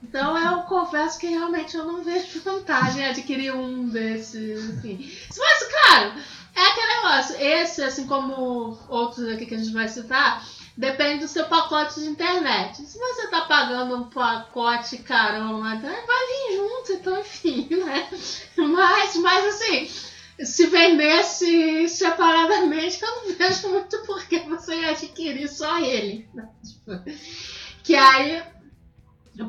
Então 0.03 0.37
eu 0.37 0.63
confesso 0.63 1.19
que 1.19 1.27
realmente 1.27 1.77
eu 1.77 1.85
não 1.85 2.03
vejo 2.03 2.41
vantagem 2.41 3.03
em 3.03 3.09
adquirir 3.09 3.55
um 3.55 3.87
desses, 3.87 4.69
enfim. 4.69 5.09
Mas, 5.37 5.63
claro, 5.69 6.13
é 6.55 6.61
aquele 6.61 6.95
negócio. 6.95 7.35
Esse, 7.39 7.83
assim 7.83 8.05
como 8.05 8.77
outros 8.89 9.27
aqui 9.29 9.45
que 9.45 9.55
a 9.55 9.57
gente 9.57 9.71
vai 9.71 9.87
citar, 9.87 10.43
depende 10.77 11.19
do 11.19 11.27
seu 11.27 11.45
pacote 11.45 11.99
de 11.99 12.07
internet. 12.07 12.81
Se 12.83 12.97
você 12.97 13.27
tá 13.27 13.41
pagando 13.41 13.95
um 13.95 14.09
pacote 14.09 14.97
carão 14.99 15.63
internet, 15.63 16.05
vai 16.05 16.27
vir 16.27 16.57
junto, 16.57 16.93
então 16.93 17.19
enfim, 17.19 17.67
né? 17.71 18.09
Mas, 18.57 19.15
mas 19.17 19.45
assim, 19.55 19.89
se 20.45 20.67
vendesse 20.67 21.89
separadamente, 21.89 23.01
eu 23.03 23.15
não 23.15 23.33
vejo 23.35 23.69
muito 23.69 23.99
por 24.05 24.25
que 24.25 24.39
você 24.39 24.73
adquirir 24.85 25.47
só 25.47 25.79
ele. 25.79 26.29
né? 26.33 26.47
Tipo, 26.63 27.03
Que 27.83 27.95
aí 27.95 28.43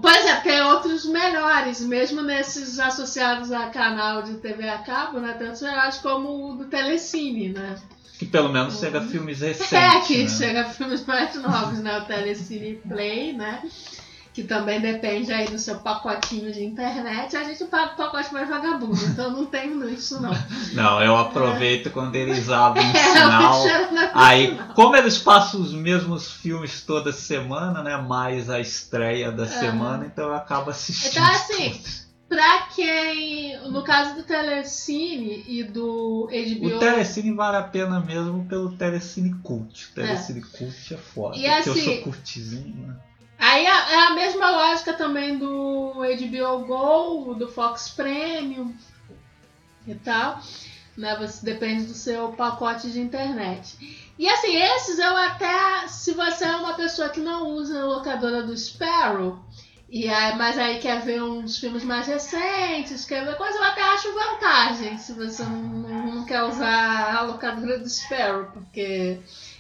por 0.01 0.11
exemplo, 0.11 0.43
tem 0.43 0.61
outros 0.62 1.05
melhores, 1.07 1.80
mesmo 1.80 2.22
nesses 2.22 2.78
associados 2.78 3.51
a 3.53 3.66
canal 3.70 4.22
de 4.22 4.34
TV 4.34 4.68
a 4.68 4.78
cabo, 4.78 5.20
né? 5.20 5.34
Tantos 5.38 5.61
melhores 5.62 5.99
como 5.99 6.53
o 6.53 6.57
do 6.57 6.64
Telecine, 6.66 7.51
né? 7.51 7.76
Que 8.18 8.26
pelo 8.26 8.49
menos 8.51 8.78
chega 8.78 9.01
filmes 9.01 9.43
É, 9.43 9.49
recentes. 9.49 10.07
que 10.07 10.22
né? 10.22 10.28
chega 10.28 10.64
filmes 10.64 11.05
mais 11.05 11.34
novos, 11.34 11.80
né? 11.80 11.99
O 11.99 12.05
Telecine 12.05 12.80
Play, 12.88 13.32
né? 13.32 13.62
Que 14.33 14.43
também 14.43 14.80
depende 14.80 15.30
aí 15.30 15.47
do 15.47 15.59
seu 15.59 15.78
pacotinho 15.80 16.51
de 16.51 16.64
internet. 16.64 17.37
A 17.37 17.45
gente 17.45 17.64
paga 17.66 17.93
o 17.93 17.97
pacote 17.97 18.33
mais 18.33 18.49
vagabundo, 18.49 19.05
então 19.05 19.30
não 19.30 19.45
tem 19.45 19.70
isso 19.93 20.20
não. 20.22 20.33
Não, 20.72 21.03
eu 21.03 21.16
aproveito 21.18 21.91
quando 21.91 22.14
eles 22.16 22.49
abrem 22.49 22.87
um 22.87 22.93
É, 22.97 23.09
o 23.09 23.12
sinal. 23.12 23.68
é 23.68 24.11
Aí, 24.14 24.59
como 24.74 24.97
eles 24.97 25.18
passam 25.18 25.61
os 25.61 25.74
mesmos 25.74 26.30
filmes 26.30 26.80
toda 26.80 27.12
semana, 27.12 27.83
né? 27.83 27.97
Mais 27.99 28.49
a 28.49 28.59
estreia 28.59 29.30
da 29.30 29.47
semana, 29.47 30.07
então 30.07 30.28
eu 30.28 30.35
acabo 30.35 30.70
assistindo. 30.70 31.11
Então, 31.11 31.24
assim, 31.24 31.83
pra 32.26 32.62
quem. 32.74 33.61
No 33.70 33.85
caso 33.85 34.14
do 34.14 34.22
Telecine 34.22 35.45
e 35.47 35.62
do 35.62 36.26
HBO. 36.30 36.76
O 36.76 36.78
Telecine 36.78 37.33
vale 37.35 37.59
a 37.59 37.62
pena 37.62 38.01
mesmo 38.01 38.47
pelo 38.47 38.72
Telecine 38.76 39.35
Cult. 39.43 39.91
O 39.91 39.95
Telecine 39.95 40.41
Cult 40.41 40.95
é 40.95 40.97
foda. 40.97 41.37
E 41.37 41.43
porque 41.43 41.68
eu 41.68 41.72
assim- 41.72 41.85
sou 41.85 42.03
curtizinho, 42.03 42.87
né? 42.87 42.95
Aí 43.43 43.66
é 43.66 43.70
é 43.70 44.07
a 44.07 44.11
mesma 44.14 44.51
lógica 44.51 44.93
também 44.93 45.36
do 45.36 45.95
HBO 45.95 46.64
Go, 46.64 47.34
do 47.34 47.49
Fox 47.49 47.88
Premium 47.88 48.72
e 49.84 49.97
tal. 49.97 50.40
Né? 50.97 51.16
Você 51.16 51.45
depende 51.45 51.86
do 51.86 51.93
seu 51.93 52.28
pacote 52.34 52.88
de 52.93 53.01
internet. 53.01 54.12
E 54.16 54.28
assim, 54.28 54.55
esses 54.55 54.97
eu 55.01 55.16
até. 55.16 55.88
Se 55.88 56.12
você 56.12 56.45
é 56.45 56.55
uma 56.55 56.74
pessoa 56.74 57.09
que 57.09 57.18
não 57.18 57.49
usa 57.49 57.82
a 57.82 57.84
locadora 57.84 58.45
do 58.45 58.57
Sparrow, 58.57 59.40
e 59.90 60.09
aí, 60.09 60.36
mas 60.36 60.57
aí 60.57 60.78
quer 60.78 61.01
ver 61.01 61.20
uns 61.20 61.59
filmes 61.59 61.82
mais 61.82 62.07
recentes, 62.07 63.05
quer 63.05 63.24
ver 63.24 63.36
coisa, 63.36 63.59
eu 63.59 63.64
até 63.64 63.82
acho 63.82 64.14
vantagem 64.14 64.97
se 64.99 65.14
você 65.14 65.43
não, 65.43 66.14
não 66.14 66.24
quer 66.24 66.45
usar 66.45 67.16
a 67.16 67.22
locadora 67.22 67.80
do 67.80 67.90
Sparrow, 67.90 68.45
porque 68.53 69.18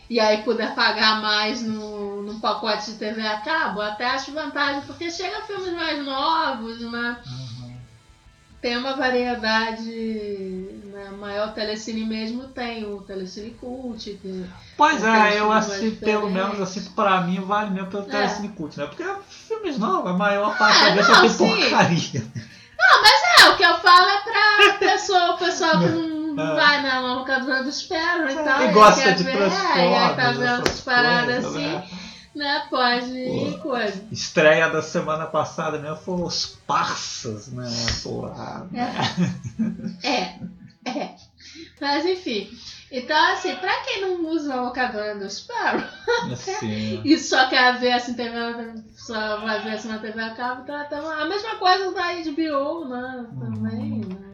e 0.08 0.20
aí 0.20 0.42
puder 0.42 0.74
pagar 0.74 1.20
mais 1.20 1.62
no, 1.62 2.22
no 2.22 2.40
pacote 2.40 2.92
de 2.92 2.98
TV 2.98 3.26
a 3.26 3.40
cabo, 3.40 3.80
até 3.80 4.06
acho 4.06 4.32
vantagem, 4.32 4.82
porque 4.82 5.10
chega 5.10 5.42
filmes 5.42 5.72
mais 5.72 6.04
novos, 6.04 6.80
né? 6.80 7.16
Uhum. 7.26 7.76
Tem 8.60 8.76
uma 8.76 8.94
variedade 8.94 9.90
né, 10.84 11.10
maior, 11.18 11.52
Telecine 11.52 12.04
mesmo 12.04 12.44
tem 12.48 12.84
o 12.84 13.00
Telecine 13.00 13.50
Cult, 13.50 14.18
que 14.22 14.46
Pois 14.76 15.02
é, 15.02 15.40
eu 15.40 15.48
mais 15.48 15.66
pelo 15.98 16.30
menos 16.30 16.60
assim, 16.60 16.84
pra 16.94 17.22
mim 17.22 17.40
vale 17.40 17.70
mesmo 17.70 17.90
pelo 17.90 18.04
É. 18.04 18.06
Telecine 18.06 18.48
Cult, 18.50 18.78
né? 18.78 18.86
Porque 18.86 19.04
filmes 19.28 19.78
novos, 19.78 20.10
a 20.10 20.14
maior 20.14 20.56
parte 20.56 20.78
Ah, 20.78 20.88
da 20.90 20.94
vez 20.94 21.06
só 21.06 21.12
não, 21.12 21.20
tem 21.22 21.30
sim. 21.30 21.60
porcaria. 21.60 22.32
É, 23.38 23.48
o 23.48 23.56
que 23.56 23.64
eu 23.64 23.78
falo 23.78 24.08
é 24.08 24.18
pra 24.20 24.72
pessoa, 24.78 25.34
o 25.34 25.38
pessoal 25.38 25.80
que 25.80 25.86
não 25.88 26.21
É. 26.40 26.54
vai 26.54 26.82
na 26.82 27.00
locadora 27.14 27.62
do 27.62 27.72
Sparrow 27.72 28.28
e 28.30 28.34
tal. 28.34 28.62
E 28.62 28.72
gosta 28.72 29.02
quer 29.02 29.14
de 29.14 29.24
ver, 29.24 29.42
é, 29.42 30.12
e 30.12 30.16
tá 30.16 30.32
vendo 30.32 30.44
essas 30.44 30.80
paradas 30.80 31.44
coisas, 31.44 31.56
assim, 31.56 31.66
né? 31.66 31.88
né? 32.34 32.66
Pode 32.70 33.12
ir 33.18 33.58
coisa. 33.58 34.04
Estreia 34.10 34.68
da 34.70 34.82
semana 34.82 35.26
passada 35.26 35.78
mesmo 35.78 35.96
foram 35.96 36.24
os 36.24 36.46
Parsas, 36.66 37.48
né? 37.48 37.68
Porra, 38.02 38.66
É, 40.02 40.38
é. 40.90 41.14
Mas 41.80 42.04
enfim. 42.06 42.48
Então, 42.90 43.32
assim, 43.32 43.54
pra 43.56 43.72
quem 43.84 44.02
não 44.02 44.26
usa 44.28 44.52
a 44.54 44.60
locadora 44.60 45.14
do 45.18 45.28
Sparrow 45.30 45.82
assim. 46.30 47.00
e 47.04 47.18
só 47.18 47.48
quer 47.48 47.78
ver 47.78 47.92
assim, 47.92 48.12
TV, 48.14 48.34
só 48.96 49.40
vai 49.40 49.60
ver 49.62 49.70
assim 49.76 49.88
na 49.88 49.98
TV 49.98 50.20
a 50.20 50.34
cabo, 50.34 50.64
tá, 50.64 50.84
tá 50.84 50.98
a 50.98 51.24
mesma 51.24 51.54
coisa 51.56 51.90
da 51.92 52.12
HBO, 52.12 52.84
né? 52.88 53.26
Também, 53.40 53.92
Uhum. 54.02 54.08
né? 54.08 54.31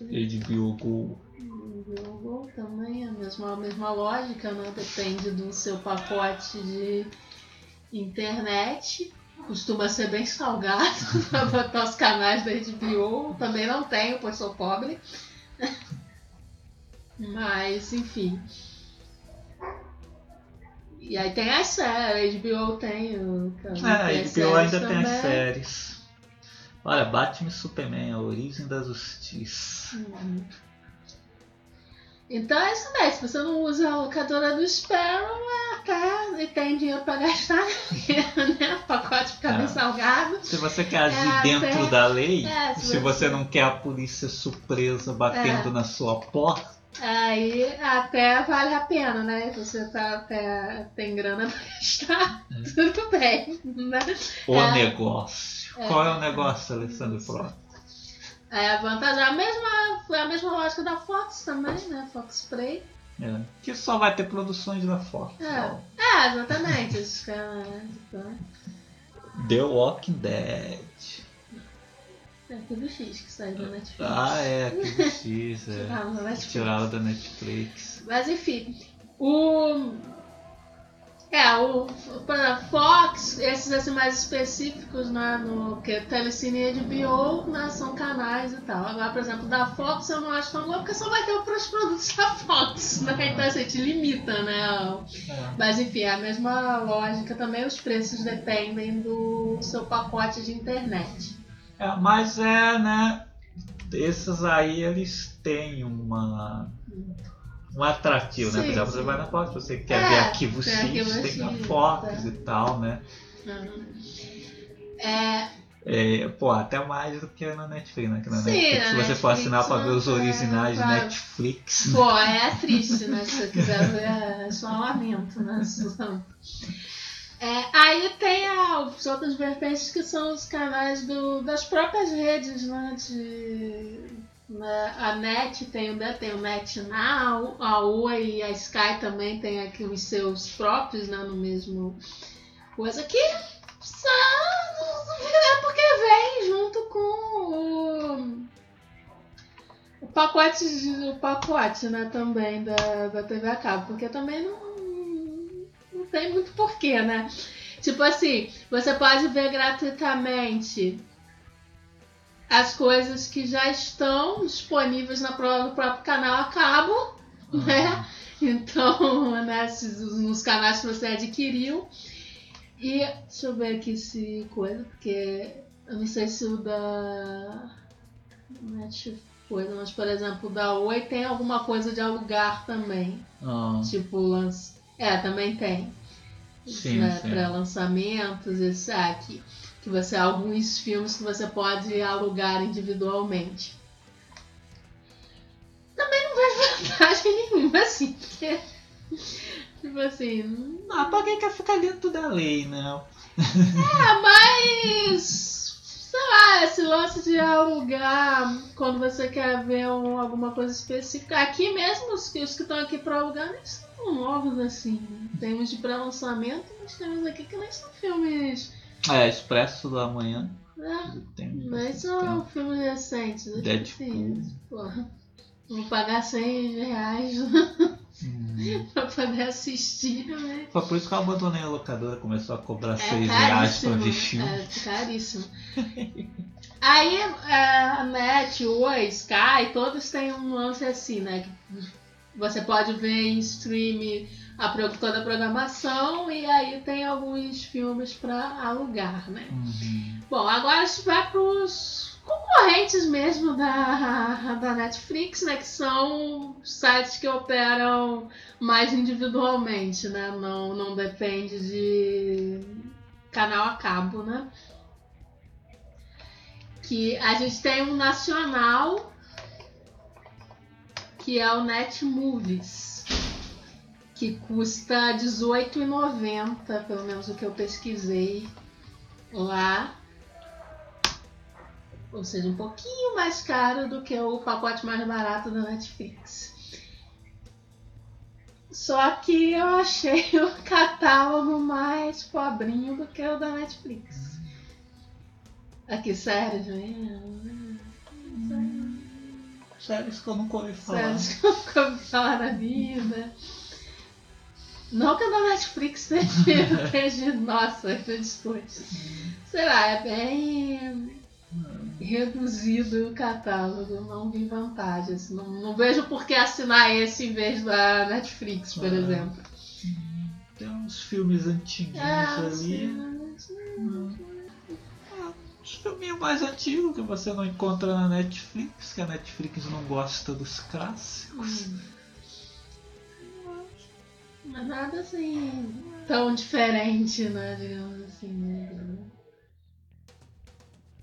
HBO 0.00 0.76
Go. 0.76 1.18
HBO 1.38 2.18
Go 2.18 2.50
também 2.54 3.04
é 3.04 3.08
a 3.08 3.12
mesma, 3.12 3.52
a 3.52 3.56
mesma 3.56 3.90
lógica, 3.92 4.52
né? 4.52 4.72
Depende 4.74 5.30
do 5.30 5.52
seu 5.52 5.78
pacote 5.78 6.62
de 6.62 7.06
internet. 7.92 9.12
Costuma 9.46 9.88
ser 9.88 10.08
bem 10.10 10.24
salgado 10.24 10.88
pra 11.30 11.44
botar 11.46 11.84
os 11.84 11.94
canais 11.96 12.44
da 12.44 12.52
HBO. 12.52 13.34
Também 13.38 13.66
não 13.66 13.84
tenho, 13.84 14.18
pois 14.18 14.36
sou 14.36 14.54
pobre. 14.54 14.98
Mas, 17.18 17.92
enfim. 17.92 18.40
E 21.00 21.16
aí 21.18 21.32
tem 21.32 21.50
as 21.50 21.66
séries, 21.68 22.34
a 22.34 22.38
HBO 22.38 22.76
tem. 22.78 23.18
o- 23.18 23.50
também 23.62 23.84
É, 23.84 23.94
a 23.94 24.06
HBO 24.08 24.54
ainda 24.56 24.70
séries 24.70 24.70
tem 24.70 24.96
as 24.96 25.08
também. 25.08 25.20
séries. 25.20 25.93
Olha, 26.84 27.04
Batman 27.06 27.48
e 27.48 27.52
Superman, 27.52 28.12
a 28.12 28.18
origem 28.18 28.66
da 28.66 28.82
justiça. 28.82 29.96
Uhum. 29.96 30.44
Então 32.28 32.58
é 32.58 32.72
isso 32.72 32.92
mesmo, 32.92 33.12
se 33.12 33.28
você 33.28 33.38
não 33.38 33.60
usa 33.62 33.88
a 33.90 33.96
locadora 33.96 34.56
do 34.56 34.66
Sparrow, 34.66 35.38
é 35.50 35.74
até 35.76 36.42
e 36.42 36.46
tem 36.48 36.76
dinheiro 36.78 37.02
pra 37.02 37.16
gastar, 37.16 37.62
né? 38.58 38.80
Pacote 38.88 39.32
fica 39.32 39.52
bem 39.52 39.64
É. 39.64 39.68
salgado. 39.68 40.38
Se 40.42 40.56
você 40.56 40.84
quer 40.84 40.98
agir 41.04 41.28
É, 41.38 41.42
dentro 41.42 41.68
tem- 41.70 41.90
da 41.90 42.06
lei, 42.06 42.46
é, 42.46 42.74
se 42.74 42.98
você 42.98 43.28
não 43.28 43.44
quer 43.44 43.62
a 43.64 43.70
polícia 43.72 44.28
surpresa 44.28 45.12
batendo 45.12 45.68
É. 45.68 45.72
na 45.72 45.84
sua 45.84 46.20
porta, 46.20 46.72
Aí 47.00 47.74
até 47.82 48.40
vale 48.44 48.72
a 48.72 48.78
pena, 48.80 49.24
né? 49.24 49.50
Você 49.56 49.84
tá 49.90 50.14
até 50.14 50.88
tem 50.94 51.16
grana 51.16 51.48
pra 51.50 51.58
gastar, 51.74 52.46
tudo 52.72 53.10
bem, 53.10 53.60
né? 53.64 53.98
o 54.46 54.54
É. 54.54 54.72
negócio. 54.72 55.63
É. 55.76 55.88
Qual 55.88 56.06
é 56.06 56.16
o 56.16 56.20
negócio, 56.20 56.74
Alessandro 56.74 57.20
Frota? 57.20 57.54
Aí 58.50 58.66
a 58.66 58.80
vantagem 58.80 59.20
é 59.20 59.26
a 59.26 59.32
mesma, 59.32 60.04
foi 60.06 60.18
a 60.18 60.28
mesma 60.28 60.50
lógica 60.52 60.84
da 60.84 60.96
Fox 60.98 61.44
também, 61.44 61.76
né? 61.88 62.08
Fox 62.12 62.46
Play. 62.48 62.82
É, 63.20 63.40
que 63.62 63.74
só 63.74 63.98
vai 63.98 64.14
ter 64.14 64.28
produções 64.28 64.84
da 64.84 64.98
Fox. 64.98 65.34
É. 65.40 65.76
É, 65.98 66.32
exatamente. 66.32 66.96
Esses 66.98 67.24
caras, 67.24 67.66
então, 67.66 68.38
The 69.48 69.62
Walking 69.62 70.12
Dead. 70.12 70.78
é 72.50 72.56
tudo 72.68 72.88
X 72.88 73.20
que 73.20 73.32
saiu 73.32 73.56
da 73.56 73.66
Netflix. 73.66 74.12
Ah, 74.12 74.38
é, 74.40 74.66
aquele 74.68 75.10
X, 75.10 75.68
é. 75.68 75.84
Da 75.84 76.04
Netflix. 76.04 76.52
Tiraram 76.52 76.90
da 76.90 76.98
Netflix. 77.00 78.02
Mas 78.06 78.28
enfim, 78.28 78.76
o. 79.18 79.94
É, 81.34 81.56
o 81.56 81.88
para 82.28 82.58
Fox, 82.58 83.40
esses 83.40 83.72
assim 83.72 83.90
mais 83.90 84.20
específicos, 84.20 85.10
né, 85.10 85.36
no 85.38 85.82
que 85.82 86.00
Telecine 86.02 86.70
e 86.70 86.72
HBO, 86.74 87.50
né, 87.50 87.68
são 87.70 87.92
canais 87.96 88.52
e 88.52 88.60
tal. 88.60 88.86
Agora, 88.86 89.10
por 89.10 89.20
exemplo, 89.20 89.48
da 89.48 89.66
Fox 89.66 90.08
eu 90.10 90.20
não 90.20 90.30
acho 90.30 90.52
tão 90.52 90.64
bom 90.64 90.74
porque 90.74 90.94
só 90.94 91.10
vai 91.10 91.26
ter 91.26 91.32
os 91.32 91.66
produtos 91.66 92.14
da 92.14 92.34
Fox, 92.36 93.00
né? 93.02 93.32
Então 93.32 93.44
assim, 93.44 93.64
te 93.64 93.78
limita, 93.78 94.44
né? 94.44 94.96
Mas 95.58 95.80
enfim, 95.80 96.02
é 96.02 96.14
a 96.14 96.18
mesma 96.18 96.78
lógica 96.78 97.34
também, 97.34 97.66
os 97.66 97.80
preços 97.80 98.22
dependem 98.22 99.00
do 99.00 99.58
seu 99.60 99.86
pacote 99.86 100.40
de 100.40 100.52
internet. 100.52 101.36
É, 101.80 101.96
mas 101.96 102.38
é, 102.38 102.78
né? 102.78 103.26
Esses 103.92 104.44
aí 104.44 104.84
eles 104.84 105.36
têm 105.42 105.82
uma 105.82 106.70
um 107.74 107.82
atrativo, 107.82 108.52
né? 108.52 108.62
Por 108.62 108.66
Sim, 108.66 108.70
exemplo, 108.72 108.92
sim. 108.92 108.98
você 108.98 109.02
vai 109.02 109.16
na 109.18 109.26
Fox, 109.26 109.52
você 109.54 109.78
quer 109.78 110.02
É, 110.02 110.08
ver 110.08 110.16
arquivo 110.16 110.62
X, 110.62 110.72
arquivo 110.80 111.20
tem 111.20 111.36
na 111.36 111.50
X, 111.52 111.66
Fox 111.66 112.24
é. 112.24 112.28
e 112.28 112.32
tal, 112.32 112.80
né? 112.80 113.02
Uhum. 113.46 113.84
É, 114.98 115.48
É, 115.86 116.28
pô, 116.28 116.50
até 116.50 116.82
mais 116.84 117.20
do 117.20 117.28
que 117.28 117.46
na 117.54 117.68
Netflix, 117.68 118.10
né? 118.10 118.20
Que 118.22 118.30
na 118.30 118.42
Sim, 118.42 118.42
Netflix, 118.42 118.84
na 118.84 118.90
se 118.90 118.94
você 118.94 119.14
for 119.14 119.28
assinar 119.28 119.66
pra 119.66 119.78
ver 119.78 119.90
os 119.90 120.08
é, 120.08 120.10
originais 120.10 120.78
de 120.78 120.82
claro. 120.82 121.02
Netflix. 121.02 121.88
Pô, 121.92 122.10
é 122.18 122.56
triste, 122.56 123.06
né? 123.06 123.24
Se 123.24 123.32
você 123.32 123.48
quiser 123.48 123.90
ver, 123.90 124.46
é 124.46 124.50
só 124.50 124.68
um 124.68 124.80
lamento, 124.80 125.42
né? 125.42 125.62
É, 127.40 127.76
aí 127.76 128.10
tem 128.18 128.46
a, 128.48 128.80
os 128.80 129.04
outras 129.06 129.36
vertentes 129.36 129.90
que 129.90 130.02
são 130.02 130.32
os 130.32 130.46
canais 130.46 131.06
do, 131.06 131.42
das 131.42 131.64
próprias 131.64 132.10
redes, 132.10 132.66
né? 132.66 132.96
De, 132.96 134.00
né, 134.00 134.24
a 134.98 135.16
NET 135.16 135.64
tem 135.66 135.90
o, 135.90 136.18
tem 136.18 136.34
o 136.34 136.38
NetNow, 136.38 137.56
a 137.58 137.80
Oi 137.80 138.36
e 138.36 138.42
a 138.42 138.50
Sky 138.50 139.00
também 139.00 139.40
tem 139.40 139.62
aqui 139.62 139.84
os 139.84 140.02
seus 140.02 140.50
próprios, 140.50 141.08
né? 141.08 141.16
No 141.16 141.36
mesmo 141.36 141.98
coisa 142.76 143.02
que 143.04 143.16
é 143.16 143.56
porque 145.62 145.80
vem 145.80 146.46
junto 146.48 146.82
com 146.86 146.98
o 146.98 148.44
o 150.00 150.06
pacote, 150.06 150.64
o 151.10 151.16
pacote, 151.16 151.88
né, 151.88 152.10
também 152.12 152.62
da, 152.62 153.08
da 153.08 153.22
TV 153.22 153.48
a 153.48 153.56
cabo, 153.56 153.86
porque 153.86 154.08
também 154.08 154.44
não, 154.44 154.58
não 155.92 156.06
tem 156.06 156.30
muito 156.32 156.52
porquê, 156.52 157.00
né? 157.00 157.28
Tipo 157.80 158.02
assim, 158.02 158.52
você 158.70 158.94
pode 158.94 159.28
ver 159.28 159.50
gratuitamente 159.50 161.00
as 162.48 162.74
coisas 162.76 163.26
que 163.28 163.46
já 163.46 163.70
estão 163.70 164.44
disponíveis 164.46 165.20
na, 165.20 165.32
pró- 165.32 165.64
no 165.64 165.74
próprio 165.74 166.04
canal 166.04 166.40
a 166.40 166.44
cabo, 166.44 166.92
né? 167.52 168.04
Então, 168.40 169.30
né, 169.44 169.66
nos 170.18 170.42
canais 170.42 170.80
que 170.80 170.86
você 170.88 171.06
adquiriu. 171.06 171.88
E 172.78 172.98
deixa 172.98 173.46
eu 173.46 173.54
ver 173.56 173.76
aqui 173.76 173.96
se 173.96 174.46
coisa, 174.50 174.84
porque 174.84 175.54
eu 175.86 175.98
não 175.98 176.06
sei 176.06 176.28
se 176.28 176.44
o 176.44 176.56
da 176.58 177.70
Netflix 178.60 179.20
coisa, 179.48 179.74
mas 179.74 179.90
por 179.92 180.06
exemplo, 180.08 180.48
o 180.48 180.52
da 180.52 180.74
Oi 180.78 181.02
tem 181.02 181.24
alguma 181.24 181.64
coisa 181.64 181.92
de 181.92 182.00
alugar 182.00 182.64
também. 182.66 183.24
Ah, 183.42 183.80
Tipo, 183.88 184.18
lance... 184.18 184.74
é, 184.98 185.16
também 185.18 185.56
tem. 185.56 185.92
Sim, 186.66 186.98
né, 186.98 187.20
sim. 187.20 187.28
Pré-lançamentos, 187.30 188.58
esse 188.60 188.90
aqui. 188.90 189.42
Que 189.84 189.90
você 189.90 190.16
alguns 190.16 190.78
filmes 190.78 191.16
que 191.16 191.22
você 191.22 191.46
pode 191.46 192.00
alugar 192.00 192.62
individualmente. 192.64 193.76
Também 195.94 196.24
não 196.24 196.34
vejo 196.36 196.84
vantagem 196.88 197.50
nenhuma, 197.50 197.78
assim, 197.80 198.12
porque. 198.14 198.58
Tipo 199.82 200.00
assim. 200.00 200.78
ah, 200.90 201.04
pra 201.04 201.22
quem 201.22 201.38
quer 201.38 201.52
ficar 201.52 201.78
dentro 201.78 202.08
da 202.10 202.26
lei, 202.28 202.64
né? 202.66 202.80
Ah, 203.38 204.20
mas. 204.22 205.62
Sei 205.84 206.20
lá, 206.30 206.64
esse 206.64 206.82
lance 206.82 207.22
de 207.24 207.38
alugar 207.38 208.56
quando 208.76 209.00
você 209.00 209.28
quer 209.28 209.64
ver 209.64 209.88
um- 209.90 210.18
alguma 210.18 210.52
coisa 210.52 210.72
específica. 210.72 211.36
Aqui 211.42 211.74
mesmo, 211.74 212.14
os, 212.14 212.26
os 212.34 212.54
que 212.54 212.62
estão 212.62 212.78
aqui 212.78 212.96
pra 212.98 213.16
alugar 213.18 213.50
nem 213.52 213.64
são 213.64 214.14
novos 214.14 214.58
assim. 214.60 215.06
Tem 215.40 215.54
uns 215.60 215.68
de 215.70 215.76
pré-lançamento, 215.78 216.72
mas 216.80 216.96
tem 216.96 217.10
uns 217.10 217.26
aqui 217.26 217.44
que 217.44 217.56
nem 217.56 217.70
são 217.70 217.90
filmes. 218.00 218.72
É, 219.10 219.28
Expresso 219.28 219.88
da 219.90 220.06
Manhã. 220.08 220.50
Né? 220.76 221.22
Tem 221.36 221.48
Nem 221.48 221.70
bastante 221.70 221.98
são 222.00 222.20
tempo. 222.40 222.50
filmes 222.52 222.78
recentes. 222.78 223.46
eu 223.46 223.62
Deadpool. 223.62 224.42
porra, 224.68 225.10
Vou 225.68 225.84
pagar 225.84 226.22
100 226.22 226.74
reais 226.84 227.38
Hum. 228.22 228.86
pra 228.94 229.06
poder 229.06 229.42
assistir, 229.42 230.26
né? 230.26 230.66
Foi 230.70 230.82
por 230.82 230.96
isso 230.96 231.08
que 231.08 231.14
eu 231.14 231.18
abandonei 231.18 231.62
a 231.62 231.68
locadora, 231.68 232.16
começou 232.16 232.54
a 232.54 232.58
cobrar 232.58 232.94
É 232.94 232.96
6 232.96 233.28
reais 233.30 233.78
pra 233.80 233.90
ver 233.90 234.12
filme. 234.12 234.48
É 234.48 234.66
caríssimo. 234.84 235.44
Aí 236.80 237.16
é, 237.16 237.54
a 237.98 238.04
Net, 238.04 238.64
o 238.66 238.80
Oi, 238.82 239.06
Sky, 239.06 239.72
todos 239.72 240.10
têm 240.10 240.32
um 240.32 240.54
lance 240.54 240.84
assim, 240.84 241.20
né? 241.20 241.48
Você 242.36 242.60
pode 242.60 242.92
ver 242.94 243.28
em 243.28 243.38
stream 243.38 244.26
a, 244.58 244.68
toda 244.98 245.18
a 245.18 245.22
programação 245.22 246.30
e 246.30 246.46
aí 246.46 246.80
tem 246.80 247.04
alguns 247.04 247.64
filmes 247.64 248.14
pra 248.14 248.60
alugar, 248.62 249.30
né? 249.30 249.46
Uhum. 249.50 250.20
Bom, 250.30 250.48
agora 250.48 250.80
a 250.80 250.86
gente 250.86 251.04
vai 251.04 251.30
pros 251.30 252.18
concorrentes 252.24 253.06
mesmo 253.06 253.56
da, 253.56 254.54
da 254.60 254.74
Netflix, 254.74 255.42
né? 255.42 255.56
Que 255.56 255.66
são 255.66 256.56
sites 256.62 257.18
que 257.18 257.28
operam 257.28 258.28
mais 258.58 258.92
individualmente, 258.92 260.08
né? 260.08 260.30
Não, 260.30 260.74
não 260.74 260.94
depende 260.94 261.58
de 261.58 262.60
canal 263.30 263.66
a 263.66 263.76
cabo, 263.76 264.22
né? 264.22 264.48
Que 266.82 267.16
a 267.18 267.34
gente 267.34 267.60
tem 267.60 267.82
um 267.82 267.96
nacional 267.96 269.12
que 271.18 271.38
é 271.38 271.50
o 271.54 271.64
Netmovies, 271.64 273.04
que 274.24 274.38
custa 274.38 275.12
R$18,90, 275.12 276.84
pelo 276.86 277.04
menos 277.04 277.28
o 277.28 277.34
que 277.34 277.44
eu 277.44 277.50
pesquisei 277.50 278.48
lá. 279.30 279.96
Ou 282.10 282.24
seja, 282.24 282.48
um 282.48 282.56
pouquinho 282.56 283.14
mais 283.14 283.42
caro 283.42 283.86
do 283.86 284.00
que 284.00 284.18
o 284.18 284.38
pacote 284.38 284.86
mais 284.86 285.06
barato 285.06 285.50
da 285.50 285.60
Netflix. 285.60 286.54
Só 288.70 289.16
que 289.16 289.52
eu 289.52 289.66
achei 289.76 290.30
o 290.40 290.62
catálogo 290.62 291.58
mais 291.58 292.22
pobrinho 292.22 292.96
do 292.96 293.06
que 293.06 293.26
o 293.28 293.38
da 293.38 293.50
Netflix. 293.50 294.38
Aqui, 295.86 296.14
Sérgio? 296.14 296.74
Séries 299.78 300.18
que 300.18 300.28
eu 300.28 300.36
nunca 300.36 300.56
ouvi 300.56 300.72
falar. 300.72 301.18
Sérgio, 301.18 301.40
que 301.40 301.46
eu 301.46 301.52
nunca 301.52 301.80
ouvi 301.90 302.04
falar 302.04 302.38
na 302.38 302.52
vida. 302.52 303.34
Não 304.94 305.16
que 305.16 305.24
o 305.24 305.30
da 305.30 305.42
Netflix 305.50 306.00
seja, 306.44 306.88
seja 306.90 307.32
nossa, 307.34 307.98
seja 308.04 308.30
coisas. 308.42 308.86
Sei 309.50 309.64
lá, 309.64 309.86
é 309.88 310.02
bem 310.02 311.20
reduzido 312.00 313.08
o 313.08 313.14
catálogo, 313.14 314.00
não 314.02 314.30
vi 314.30 314.44
vantagens. 314.46 315.30
Não, 315.30 315.48
não 315.50 315.74
vejo 315.76 316.04
por 316.04 316.24
que 316.26 316.34
assinar 316.34 316.94
esse 316.94 317.26
em 317.26 317.32
vez 317.32 317.62
da 317.62 318.06
Netflix, 318.06 318.74
por 318.74 318.84
Ah. 318.84 318.94
exemplo. 318.96 319.42
Tem 320.58 320.68
uns 320.68 321.02
filmes 321.02 321.46
antiguinhos 321.46 321.98
Ah, 322.00 322.40
ali. 322.46 322.54
sim, 322.54 323.34
sim. 323.38 324.18
Os 325.62 325.74
filminhos 325.76 326.18
mais 326.18 326.42
antigos 326.42 326.94
que 326.94 327.00
você 327.02 327.32
não 327.32 327.44
encontra 327.44 327.94
na 327.94 328.08
Netflix, 328.08 328.92
que 328.92 329.00
a 329.00 329.06
Netflix 329.06 329.64
não 329.70 329.82
gosta 329.84 330.34
dos 330.34 330.60
clássicos. 330.60 331.66
Hum. 331.66 331.78
Mas 334.44 334.66
nada 334.66 335.00
assim 335.00 335.82
tão 336.06 336.34
diferente, 336.34 337.28
né? 337.28 337.56
Digamos 337.56 338.02
assim. 338.02 338.28
Né? 338.28 338.96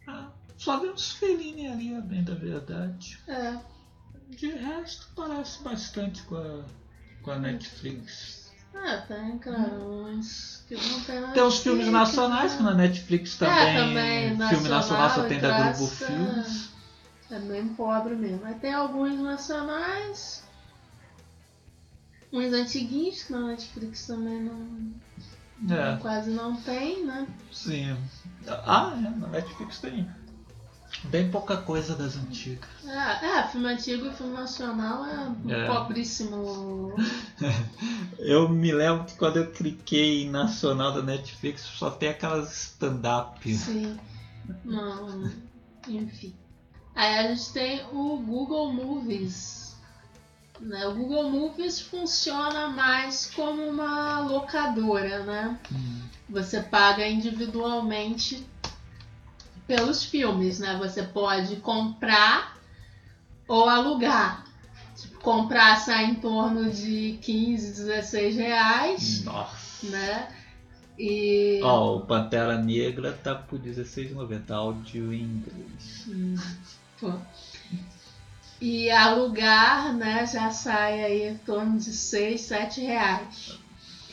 Ah, 0.07 0.29
só 0.57 0.79
vê 0.79 0.89
uns 0.89 1.11
Fellini 1.13 1.67
ali, 1.67 1.95
a 1.95 2.01
bem 2.01 2.23
da 2.23 2.35
verdade. 2.35 3.19
É. 3.27 3.57
De 4.29 4.47
resto, 4.51 5.07
parece 5.15 5.61
bastante 5.63 6.23
com 6.23 6.35
a, 6.37 6.63
com 7.21 7.31
a 7.31 7.39
Netflix. 7.39 8.51
Ah, 8.73 9.03
tem, 9.05 9.37
claro, 9.39 10.05
uns 10.05 10.63
que 10.67 10.75
não 10.75 11.01
tem 11.01 11.33
Tem 11.33 11.43
os 11.43 11.59
a 11.59 11.61
filmes 11.61 11.87
nacionais 11.87 12.55
que 12.55 12.63
na 12.63 12.73
Netflix 12.73 13.35
também. 13.35 13.57
É, 13.57 13.75
também, 13.75 14.49
filme 14.49 14.69
nacional 14.69 15.09
só 15.09 15.23
nacional 15.23 15.27
tem 15.27 15.37
e 15.37 15.41
da 15.41 15.61
Globo 15.61 15.87
Filmes. 15.87 16.69
É 17.29 17.39
bem 17.39 17.67
pobre 17.69 18.15
mesmo. 18.15 18.41
Mas 18.43 18.59
tem 18.59 18.73
alguns 18.73 19.19
nacionais. 19.19 20.43
Uns 22.31 22.53
antiguinhos 22.53 23.23
que 23.23 23.31
na 23.33 23.47
Netflix 23.47 24.07
também 24.07 24.41
não, 24.41 25.75
É, 25.75 25.97
quase 25.97 26.31
não 26.31 26.55
tem, 26.55 27.05
né? 27.05 27.27
sim. 27.51 27.95
Ah, 28.47 28.93
é, 28.97 29.19
na 29.19 29.27
Netflix 29.27 29.79
tem. 29.79 30.07
Bem 31.05 31.31
pouca 31.31 31.57
coisa 31.57 31.95
das 31.95 32.15
antigas. 32.15 32.69
É, 32.85 33.25
é, 33.39 33.47
filme 33.47 33.67
antigo 33.67 34.05
e 34.07 34.13
filme 34.13 34.33
nacional 34.33 35.05
é, 35.05 35.31
É. 35.51 35.67
pobríssimo. 35.67 36.93
Eu 38.19 38.47
me 38.49 38.71
lembro 38.71 39.05
que 39.05 39.15
quando 39.15 39.37
eu 39.37 39.49
cliquei 39.51 40.23
em 40.25 40.29
nacional 40.29 40.93
da 40.93 41.01
Netflix 41.01 41.61
só 41.61 41.89
tem 41.89 42.09
aquelas 42.09 42.51
stand-up. 42.71 43.51
Sim. 43.55 43.97
Não, 44.63 45.31
enfim. 45.87 46.35
Aí 46.93 47.17
a 47.19 47.27
gente 47.33 47.51
tem 47.53 47.83
o 47.91 48.17
Google 48.17 48.71
Movies. 48.71 49.60
Né? 50.61 50.87
O 50.87 50.93
Google 50.93 51.29
Movies 51.29 51.81
funciona 51.81 52.67
mais 52.67 53.31
como 53.35 53.67
uma 53.67 54.19
locadora, 54.21 55.23
né? 55.23 55.59
Hum. 55.71 56.01
Você 56.29 56.61
paga 56.61 57.07
individualmente 57.07 58.45
pelos 59.67 60.03
filmes, 60.03 60.59
né? 60.59 60.77
Você 60.77 61.03
pode 61.03 61.57
comprar 61.57 62.57
ou 63.47 63.67
alugar. 63.67 64.45
Tipo, 64.95 65.19
comprar 65.19 65.77
sai 65.77 66.05
em 66.05 66.15
torno 66.15 66.69
de 66.69 67.17
15, 67.21 67.73
16 67.83 68.35
reais, 68.35 69.23
Nossa. 69.23 69.87
né? 69.87 70.27
E. 70.97 71.59
Ó, 71.63 71.97
o 71.97 72.01
Pantera 72.01 72.57
Negra 72.57 73.11
tá 73.11 73.33
por 73.33 73.59
R$16,90, 73.59 74.51
áudio 74.51 75.11
em 75.11 75.21
inglês. 75.21 76.05
Hum, 76.07 76.35
pô. 76.99 77.13
E 78.61 78.91
alugar, 78.91 79.91
né, 79.95 80.25
já 80.27 80.51
sai 80.51 81.03
aí 81.03 81.27
em 81.29 81.37
torno 81.37 81.79
de 81.79 81.91
6, 81.91 82.41
7 82.41 82.81
reais. 82.81 83.57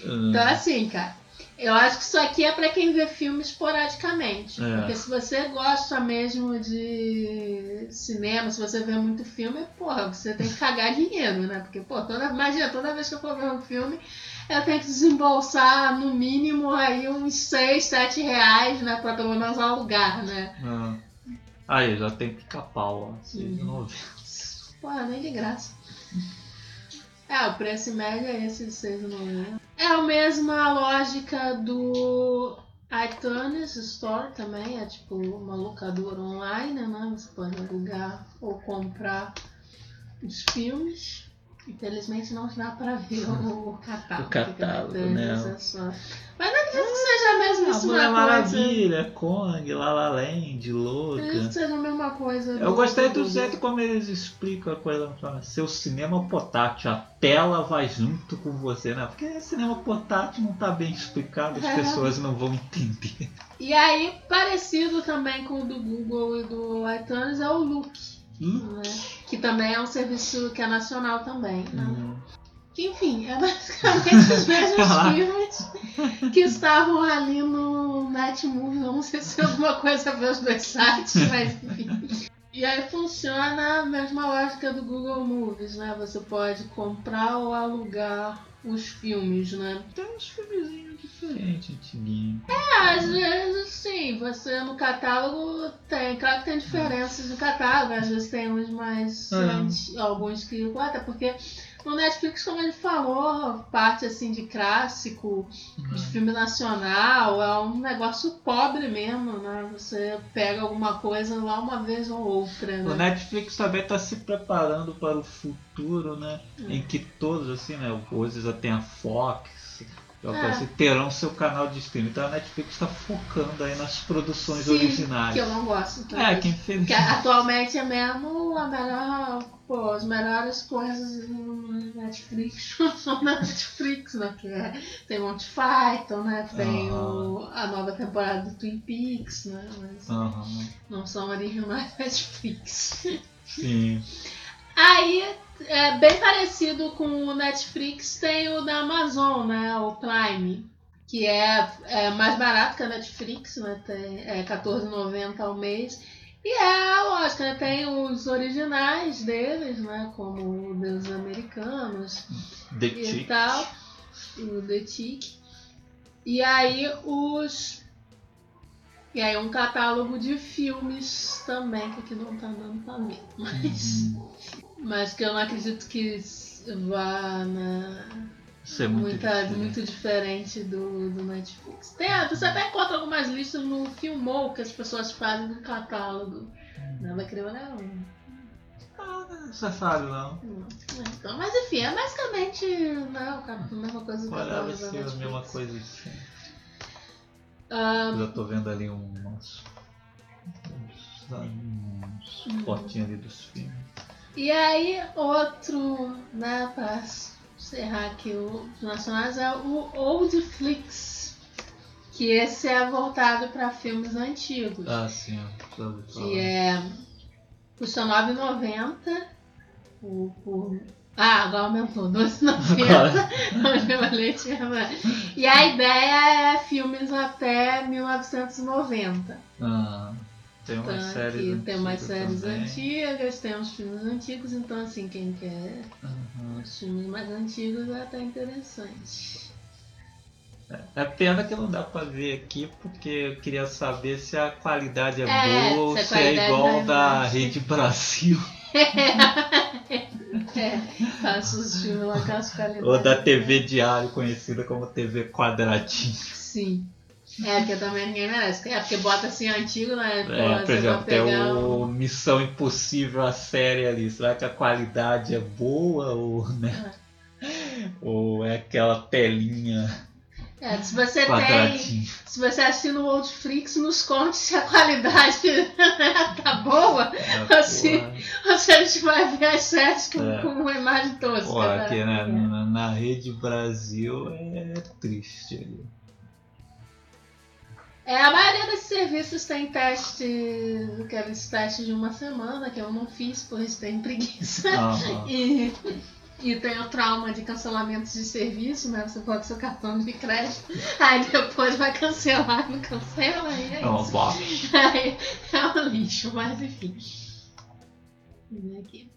Hum, 0.02 0.30
Então, 0.30 0.42
assim, 0.42 0.88
cara, 0.88 1.14
eu 1.58 1.74
acho 1.74 1.98
que 1.98 2.04
isso 2.04 2.18
aqui 2.18 2.44
é 2.44 2.52
pra 2.52 2.70
quem 2.70 2.92
vê 2.94 3.06
filme 3.06 3.42
esporadicamente. 3.42 4.64
É. 4.64 4.76
Porque 4.78 4.94
se 4.94 5.10
você 5.10 5.48
gosta 5.48 6.00
mesmo 6.00 6.58
de 6.58 7.88
cinema, 7.90 8.50
se 8.50 8.60
você 8.60 8.80
vê 8.84 8.92
muito 8.92 9.24
filme, 9.24 9.66
porra, 9.76 10.06
você 10.12 10.32
tem 10.32 10.48
que 10.48 10.54
cagar 10.54 10.94
dinheiro, 10.94 11.40
né? 11.42 11.60
Porque, 11.60 11.80
pô, 11.80 12.00
toda, 12.02 12.26
imagina, 12.26 12.70
toda 12.70 12.94
vez 12.94 13.08
que 13.08 13.16
eu 13.16 13.20
for 13.20 13.36
ver 13.36 13.50
um 13.52 13.60
filme, 13.60 13.98
eu 14.48 14.64
tenho 14.64 14.80
que 14.80 14.86
desembolsar 14.86 15.98
no 15.98 16.14
mínimo 16.14 16.72
aí 16.72 17.06
uns 17.08 17.34
6, 17.34 17.84
7 17.84 18.22
reais, 18.22 18.80
né? 18.80 18.96
Pra 19.02 19.14
pelo 19.14 19.34
menos 19.34 19.58
alugar, 19.58 20.24
né? 20.24 20.56
ah. 20.64 20.94
Aí, 21.66 21.98
já 21.98 22.10
tem 22.10 22.32
pica-pau, 22.32 23.12
ó. 23.12 23.38
R$6,90. 23.38 23.90
Porra, 24.80 25.06
nem 25.06 25.20
de 25.20 25.30
graça. 25.30 25.74
É, 27.28 27.46
o 27.48 27.54
preço 27.54 27.92
médio 27.94 28.26
é 28.26 28.46
esse 28.46 28.64
de 28.64 28.72
6,90. 28.72 29.60
É 29.76 29.86
a 29.86 30.02
mesma 30.02 30.72
lógica 30.72 31.54
do 31.54 32.58
iTunes 32.90 33.76
Store 33.76 34.32
também, 34.32 34.80
é 34.80 34.86
tipo 34.86 35.14
uma 35.14 35.54
locadora 35.54 36.20
online, 36.20 36.86
né? 36.86 37.10
Você 37.16 37.28
pode 37.32 37.56
alugar 37.58 38.26
ou 38.40 38.58
comprar 38.60 39.34
os 40.22 40.42
filmes. 40.50 41.27
Infelizmente 41.68 42.32
não 42.32 42.48
dá 42.56 42.70
pra 42.70 42.94
ver 42.96 43.28
o 43.28 43.78
catálogo. 43.84 44.26
O 44.28 44.30
catálogo, 44.30 44.92
né? 44.94 45.34
iTunes 45.34 45.74
é 45.74 45.78
Mas 46.38 46.52
não 46.52 46.60
acredito 46.60 46.92
que 46.92 46.96
seja 46.96 47.30
a 47.30 47.38
mesma 47.38 47.66
Ah, 47.66 47.70
isso 47.70 47.86
Mulher 47.86 48.08
uma 48.08 48.26
coisa. 48.26 48.26
Maravilha, 48.56 49.10
Kong, 49.14 49.74
La 49.74 49.92
La 49.92 50.08
Land, 50.08 50.38
Acredito 50.38 50.62
que 50.62 50.72
Louca. 50.72 51.52
seja 51.52 51.74
a 51.74 51.76
mesma 51.78 52.10
coisa. 52.12 52.52
Eu 52.52 52.74
gostei 52.74 53.08
do 53.10 53.28
jeito 53.28 53.58
como 53.58 53.80
eles 53.80 54.08
explicam 54.08 54.72
a 54.72 54.76
coisa. 54.76 55.12
Seu 55.42 55.68
cinema 55.68 56.26
portátil, 56.28 56.90
a 56.90 56.96
tela 56.96 57.62
vai 57.64 57.86
junto 57.88 58.36
com 58.38 58.52
você, 58.52 58.94
né? 58.94 59.06
Porque 59.06 59.38
cinema 59.40 59.76
portátil 59.76 60.44
não 60.44 60.54
tá 60.54 60.70
bem 60.70 60.90
explicado, 60.92 61.58
as 61.58 61.64
É. 61.66 61.74
pessoas 61.76 62.18
não 62.18 62.34
vão 62.34 62.54
entender. 62.54 63.30
E 63.60 63.74
aí, 63.74 64.14
parecido 64.28 65.02
também 65.02 65.44
com 65.44 65.60
o 65.62 65.66
do 65.66 65.78
Google 65.82 66.40
e 66.40 66.44
do 66.44 66.90
iTunes, 66.90 67.40
é 67.40 67.48
o 67.50 67.58
Look, 67.58 67.90
Hum? 68.40 68.80
Que 69.26 69.36
também 69.36 69.74
é 69.74 69.80
um 69.80 69.86
serviço 69.86 70.50
que 70.50 70.62
é 70.62 70.66
nacional 70.66 71.24
também. 71.24 71.64
Né? 71.72 71.82
Hum. 71.82 72.16
Enfim, 72.78 73.26
é 73.26 73.36
basicamente 73.38 74.32
os 74.32 74.46
mesmos 74.46 74.86
filmes 75.12 76.32
que 76.32 76.40
estavam 76.40 77.02
ali 77.02 77.42
no 77.42 78.08
Netmovie. 78.08 78.78
Não 78.78 79.02
sei 79.02 79.20
se 79.20 79.36
tem 79.36 79.44
alguma 79.44 79.74
coisa 79.80 80.14
ver 80.14 80.30
os 80.30 80.38
dois 80.38 80.62
sites, 80.62 81.14
mas 81.28 81.62
enfim. 81.64 82.28
E 82.52 82.64
aí 82.64 82.88
funciona 82.88 83.80
a 83.80 83.86
mesma 83.86 84.26
lógica 84.26 84.72
do 84.72 84.82
Google 84.82 85.24
Movies, 85.24 85.76
né? 85.76 85.94
Você 85.98 86.20
pode 86.20 86.64
comprar 86.64 87.36
ou 87.38 87.52
alugar 87.52 88.46
os 88.64 88.88
filmes, 88.88 89.52
né? 89.52 89.82
Tem 89.94 90.04
uns 90.16 90.28
filmezinhos 90.28 91.00
diferentes, 91.00 91.76
antiguinhos. 91.76 92.42
Às 92.80 93.06
vezes, 93.06 93.72
sim, 93.98 94.18
você 94.18 94.60
no 94.60 94.76
catálogo 94.76 95.70
tem, 95.88 96.16
claro 96.16 96.38
que 96.40 96.44
tem 96.50 96.58
diferenças 96.58 97.28
de 97.28 97.36
catálogo, 97.36 97.94
às 97.94 98.08
vezes 98.08 98.30
tem 98.30 98.50
uns 98.50 98.70
mais. 98.70 99.32
Anti- 99.32 99.98
alguns 99.98 100.44
que. 100.44 100.72
Até 100.78 101.00
porque 101.00 101.34
no 101.84 101.96
Netflix, 101.96 102.44
como 102.44 102.60
gente 102.60 102.76
falou, 102.76 103.60
parte 103.70 104.04
assim 104.06 104.32
de 104.32 104.42
clássico, 104.42 105.48
de 105.78 106.06
filme 106.06 106.32
nacional, 106.32 107.42
é 107.42 107.60
um 107.60 107.78
negócio 107.80 108.32
pobre 108.44 108.88
mesmo, 108.88 109.38
né? 109.38 109.68
Você 109.72 110.18
pega 110.34 110.62
alguma 110.62 110.98
coisa 110.98 111.42
lá 111.42 111.58
uma 111.60 111.82
vez 111.82 112.10
ou 112.10 112.20
outra, 112.20 112.72
O 112.82 112.94
né? 112.94 113.10
Netflix 113.10 113.56
também 113.56 113.82
está 113.82 113.98
se 113.98 114.16
preparando 114.16 114.94
para 114.94 115.18
o 115.18 115.24
futuro, 115.24 116.16
né? 116.16 116.40
Hum. 116.60 116.70
Em 116.70 116.82
que 116.82 116.98
todos, 116.98 117.48
assim, 117.48 117.76
né? 117.76 118.00
Hoje 118.10 118.40
já 118.40 118.52
tem 118.52 118.70
a 118.70 118.80
Fox, 118.80 119.50
É. 120.24 120.46
assim, 120.46 120.66
terão 120.66 121.10
seu 121.10 121.30
canal 121.30 121.68
de 121.68 121.78
streaming. 121.78 122.08
Então 122.10 122.26
a 122.26 122.30
Netflix 122.30 122.72
está 122.72 122.86
focando 122.88 123.62
aí 123.62 123.76
nas 123.76 124.00
produções 124.00 124.64
Sim, 124.64 124.72
originais. 124.74 125.32
Que 125.34 125.40
eu 125.40 125.46
não 125.48 125.64
gosto. 125.64 126.00
É, 126.00 126.34
também. 126.34 126.34
que 126.36 126.40
Que 126.40 126.48
infelizmente. 126.48 126.92
atualmente 126.92 127.78
é 127.78 127.84
mesmo 127.84 128.58
a 128.58 128.66
melhor, 128.66 129.44
pô, 129.68 129.90
as 129.92 130.04
melhores 130.04 130.62
coisas 130.62 131.28
no 131.28 131.72
Netflix 131.94 132.76
são 132.98 133.22
na 133.22 133.40
Netflix, 133.40 134.14
né? 134.14 134.34
Que 134.40 134.48
é, 134.48 134.72
tem 135.06 135.20
Monty 135.20 135.46
Python, 135.50 136.22
né? 136.22 136.48
Tem 136.54 136.90
o, 136.90 137.48
a 137.52 137.68
nova 137.68 137.92
temporada 137.92 138.50
do 138.50 138.56
Twin 138.56 138.80
Peaks, 138.80 139.44
né? 139.44 139.70
Mas 139.78 140.08
não 140.90 141.06
são 141.06 141.28
originais 141.28 141.96
Netflix. 141.96 143.06
sim. 143.46 144.02
Aí, 144.80 145.34
é 145.66 145.98
bem 145.98 146.18
parecido 146.18 146.92
com 146.92 147.06
o 147.06 147.34
Netflix, 147.34 148.18
tem 148.18 148.48
o 148.48 148.62
da 148.62 148.78
Amazon, 148.80 149.46
né? 149.46 149.76
O 149.78 149.96
Prime. 149.96 150.68
Que 151.06 151.26
é, 151.26 151.72
é 151.86 152.10
mais 152.10 152.38
barato 152.38 152.76
que 152.76 152.82
a 152.82 152.88
Netflix, 152.88 153.56
né? 153.56 153.80
Tem, 153.86 154.20
é 154.20 154.42
R$14,90 154.42 155.40
ao 155.40 155.54
mês. 155.54 156.02
E 156.44 156.50
é 156.62 156.92
a 156.92 157.02
lógica, 157.04 157.44
né? 157.44 157.54
Tem 157.54 157.86
os 157.86 158.26
originais 158.26 159.24
deles, 159.24 159.78
né? 159.80 160.12
Como 160.14 160.70
o 160.70 160.74
Deus 160.74 161.10
Americanos 161.10 162.26
The 162.78 162.86
e 162.86 163.04
Chick. 163.06 163.26
tal. 163.26 163.66
O 164.38 164.62
The 164.62 164.80
Tick. 164.80 165.38
E 166.26 166.42
aí 166.42 166.92
os. 167.04 167.82
E 169.14 169.20
aí 169.22 169.36
um 169.38 169.48
catálogo 169.50 170.18
de 170.18 170.36
filmes 170.36 171.42
também, 171.46 171.90
que 171.92 172.00
aqui 172.00 172.14
não 172.14 172.36
tá 172.36 172.48
dando 172.48 172.84
pra 172.84 172.98
ver. 172.98 173.20
Mas, 173.38 174.02
Uhum. 174.02 174.67
Mas 174.78 175.12
que 175.12 175.24
eu 175.24 175.32
não 175.32 175.40
acredito 175.40 175.86
que 175.86 176.18
vá 176.88 177.44
na. 177.44 178.08
Isso 178.64 178.82
é 178.82 178.86
muito 178.86 179.02
Muita, 179.08 179.16
diferente. 179.44 179.52
muito 179.58 179.82
diferente 179.82 180.62
do, 180.64 181.10
do 181.10 181.24
Netflix. 181.24 181.90
Tem, 181.90 182.08
você 182.28 182.44
até 182.44 182.68
encontra 182.68 182.96
algumas 182.96 183.26
listas 183.28 183.64
no 183.64 183.86
Filmou 183.92 184.52
que 184.52 184.60
as 184.60 184.70
pessoas 184.70 185.10
fazem 185.10 185.48
no 185.48 185.60
catálogo. 185.62 186.46
Não 187.00 187.16
vai 187.16 187.24
querer 187.24 187.44
olhar 187.44 187.74
um. 187.76 188.02
Ah, 188.98 189.24
Você 189.50 189.70
sabe, 189.70 190.04
não. 190.06 190.38
Não. 190.42 190.68
Então, 191.18 191.36
mas 191.38 191.54
enfim, 191.54 191.78
é 191.80 191.94
basicamente 191.94 192.66
né, 192.66 193.34
o 193.34 193.42
ca- 193.42 193.68
a 193.70 193.74
mesma 193.74 194.00
coisa 194.04 194.26
do 194.28 194.34
Olha, 194.34 194.44
catálogo 194.44 194.66
vai 194.66 194.80
da 194.80 194.90
ser 194.90 195.08
a 195.08 195.14
mesma 195.16 195.42
coisa 195.42 195.76
assim. 195.78 196.10
Eu 197.70 198.18
já 198.18 198.26
tô 198.28 198.44
vendo 198.44 198.68
ali 198.68 198.88
umas. 198.88 199.62
uns, 200.70 201.26
uns 201.30 202.46
Hum. 202.46 202.64
fotinhos 202.64 203.08
ali 203.08 203.16
dos 203.16 203.44
filmes. 203.46 203.77
E 204.36 204.50
aí, 204.50 205.00
outro, 205.16 206.16
né, 206.32 206.70
pra 206.74 207.02
encerrar 207.58 208.06
aqui 208.06 208.32
os 208.32 208.82
nacionais, 208.82 209.36
é 209.36 209.54
o 209.56 209.90
Old 209.94 210.40
Flix. 210.42 211.36
Que 212.12 212.32
esse 212.32 212.66
é 212.66 212.90
voltado 212.90 213.48
para 213.48 213.70
filmes 213.70 214.16
antigos. 214.16 214.88
Ah, 214.88 215.08
sim, 215.08 215.38
ouvi 215.78 216.02
falar. 216.12 216.26
Que 216.26 216.38
é. 216.38 216.82
Custa 217.78 218.04
R$ 218.04 218.34
9,90 218.34 219.22
por, 220.00 220.34
por. 220.42 220.80
Ah, 221.16 221.44
agora 221.44 221.64
aumentou, 221.64 222.08
R$ 222.08 222.18
12,90. 222.18 224.10
Leite, 224.12 224.48
né? 224.50 225.00
e 225.36 225.46
a 225.46 225.66
ideia 225.66 226.54
é 226.54 226.58
filmes 226.58 227.12
até 227.12 227.86
1990. 227.86 229.38
Ah, 229.60 230.12
tem 230.68 230.78
umas 230.78 231.02
Então, 231.02 231.12
séries 231.12 231.52
aqui 231.52 231.64
tem 231.64 231.76
umas 231.76 232.00
séries 232.00 232.42
também. 232.42 232.60
antigas, 232.62 233.40
tem 233.40 233.56
uns 233.56 233.70
filmes 233.74 234.02
antigos, 234.04 234.52
então 234.52 234.80
assim, 234.80 235.08
quem 235.08 235.32
quer 235.32 235.82
Aham. 236.04 236.60
os 236.62 236.78
filmes 236.78 237.06
mais 237.06 237.30
antigos 237.30 237.88
é 237.88 238.02
até 238.02 238.20
interessante. 238.20 239.48
É 240.94 241.04
pena 241.04 241.42
que 241.44 241.54
não 241.56 241.70
dá 241.70 241.82
pra 241.82 242.04
ver 242.04 242.42
aqui, 242.44 242.68
porque 242.82 243.08
eu 243.08 243.40
queria 243.40 243.66
saber 243.66 244.18
se 244.18 244.36
a 244.36 244.50
qualidade 244.50 245.22
é, 245.22 245.26
É, 245.26 245.70
boa 245.70 245.80
ou 245.80 245.96
se 245.96 246.04
se 246.04 246.14
é 246.14 246.34
igual 246.34 246.64
vai 246.74 246.84
da. 246.84 247.22
Rede 247.24 247.60
Brasil 247.60 248.38
É, 250.56 250.78
faço 251.22 251.58
os 251.60 251.80
filmes 251.80 252.06
lá 252.06 252.20
com 252.20 252.32
as 252.32 252.50
qualidades. 252.54 252.86
ou 252.88 252.98
da 253.02 253.14
TV 253.14 253.60
Diário, 253.60 254.10
conhecida 254.10 254.64
como 254.64 254.86
TV 254.86 255.24
Quadradinho. 255.30 256.14
Sim. 256.14 256.86
É, 257.44 257.58
porque 257.58 257.76
também 257.76 258.06
ninguém 258.08 258.28
merece. 258.30 258.68
É, 258.68 258.80
porque 258.80 258.96
bota 258.98 259.28
assim 259.28 259.48
antigo, 259.48 259.94
né? 259.94 260.24
Pô, 260.24 260.32
É, 260.32 260.58
por 260.64 260.74
exemplo, 260.74 261.04
tem 261.04 261.20
o 261.20 261.82
um- 261.84 261.86
Missão 261.86 262.40
Impossível, 262.42 263.22
a 263.26 263.32
série 263.32 263.86
ali. 263.86 264.10
Será 264.10 264.34
que 264.34 264.44
a 264.44 264.48
qualidade 264.48 265.34
é 265.34 265.38
boa 265.40 266.12
ou, 266.14 266.48
né? 266.48 266.92
ou 268.02 268.44
é 268.44 268.56
aquela 268.56 269.00
telinha 269.02 269.88
É, 270.60 270.76
se 270.78 270.92
você 270.92 271.24
tem. 271.26 272.04
Se 272.26 272.40
você 272.40 272.60
assina 272.62 272.98
o 272.98 273.06
Oldflix, 273.06 273.76
nos 273.76 274.02
conte 274.02 274.36
se 274.36 274.56
a 274.56 274.62
qualidade 274.62 275.38
tá 276.42 276.54
boa 276.64 277.12
É, 277.14 277.54
Assim, 277.58 277.98
porra. 278.00 278.12
ou 278.46 278.58
se 278.58 278.72
a 278.72 278.82
gente 278.84 278.98
vai 279.04 279.36
ver 279.36 279.46
as 279.46 279.60
séries 279.62 280.08
com, 280.12 280.20
É. 280.28 280.42
com 280.42 280.48
uma 280.48 280.72
imagem 280.72 281.14
tosca. 281.16 281.46
Pô, 281.46 281.62
né? 281.62 281.84
aqui 281.84 282.04
né, 282.04 282.26
na, 282.26 282.64
na 282.66 282.90
Rede 282.90 283.30
Brasil 283.34 284.28
é 284.34 284.74
triste 285.00 285.54
ali. 285.54 285.84
É, 288.08 288.22
a 288.22 288.30
maioria 288.30 288.64
desses 288.68 288.86
serviços 288.86 289.44
tem 289.44 289.70
teste, 289.70 290.24
aqueles 291.04 291.46
testes 291.46 291.84
de 291.84 291.92
uma 291.92 292.10
semana, 292.10 292.70
que 292.70 292.80
eu 292.80 292.90
não 292.90 293.06
fiz, 293.06 293.42
por 293.42 293.60
isso 293.60 293.78
tenho 293.78 294.00
preguiça. 294.00 294.70
Aham. 294.70 295.26
E, 295.28 295.74
e 296.40 296.58
tem 296.58 296.78
o 296.80 296.88
trauma 296.88 297.34
de 297.34 297.42
cancelamentos 297.42 298.14
de 298.14 298.24
serviço, 298.24 298.90
né? 298.90 299.06
Você 299.06 299.18
bota 299.18 299.42
seu 299.42 299.58
cartão 299.58 299.98
de 299.98 300.10
crédito, 300.14 300.72
aí 300.98 301.22
depois 301.26 301.76
vai 301.76 301.92
cancelar, 301.92 302.70
não 302.70 302.80
cancela, 302.80 303.52
e 303.52 303.74
é 303.74 303.82
É 303.82 303.86
uma 303.86 304.40
isso. 304.40 304.74
Aí 304.74 305.18
é 305.52 305.66
um 305.66 305.88
lixo, 305.88 306.30
mas 306.32 306.62
enfim. 306.62 306.96
Aqui. 308.78 309.12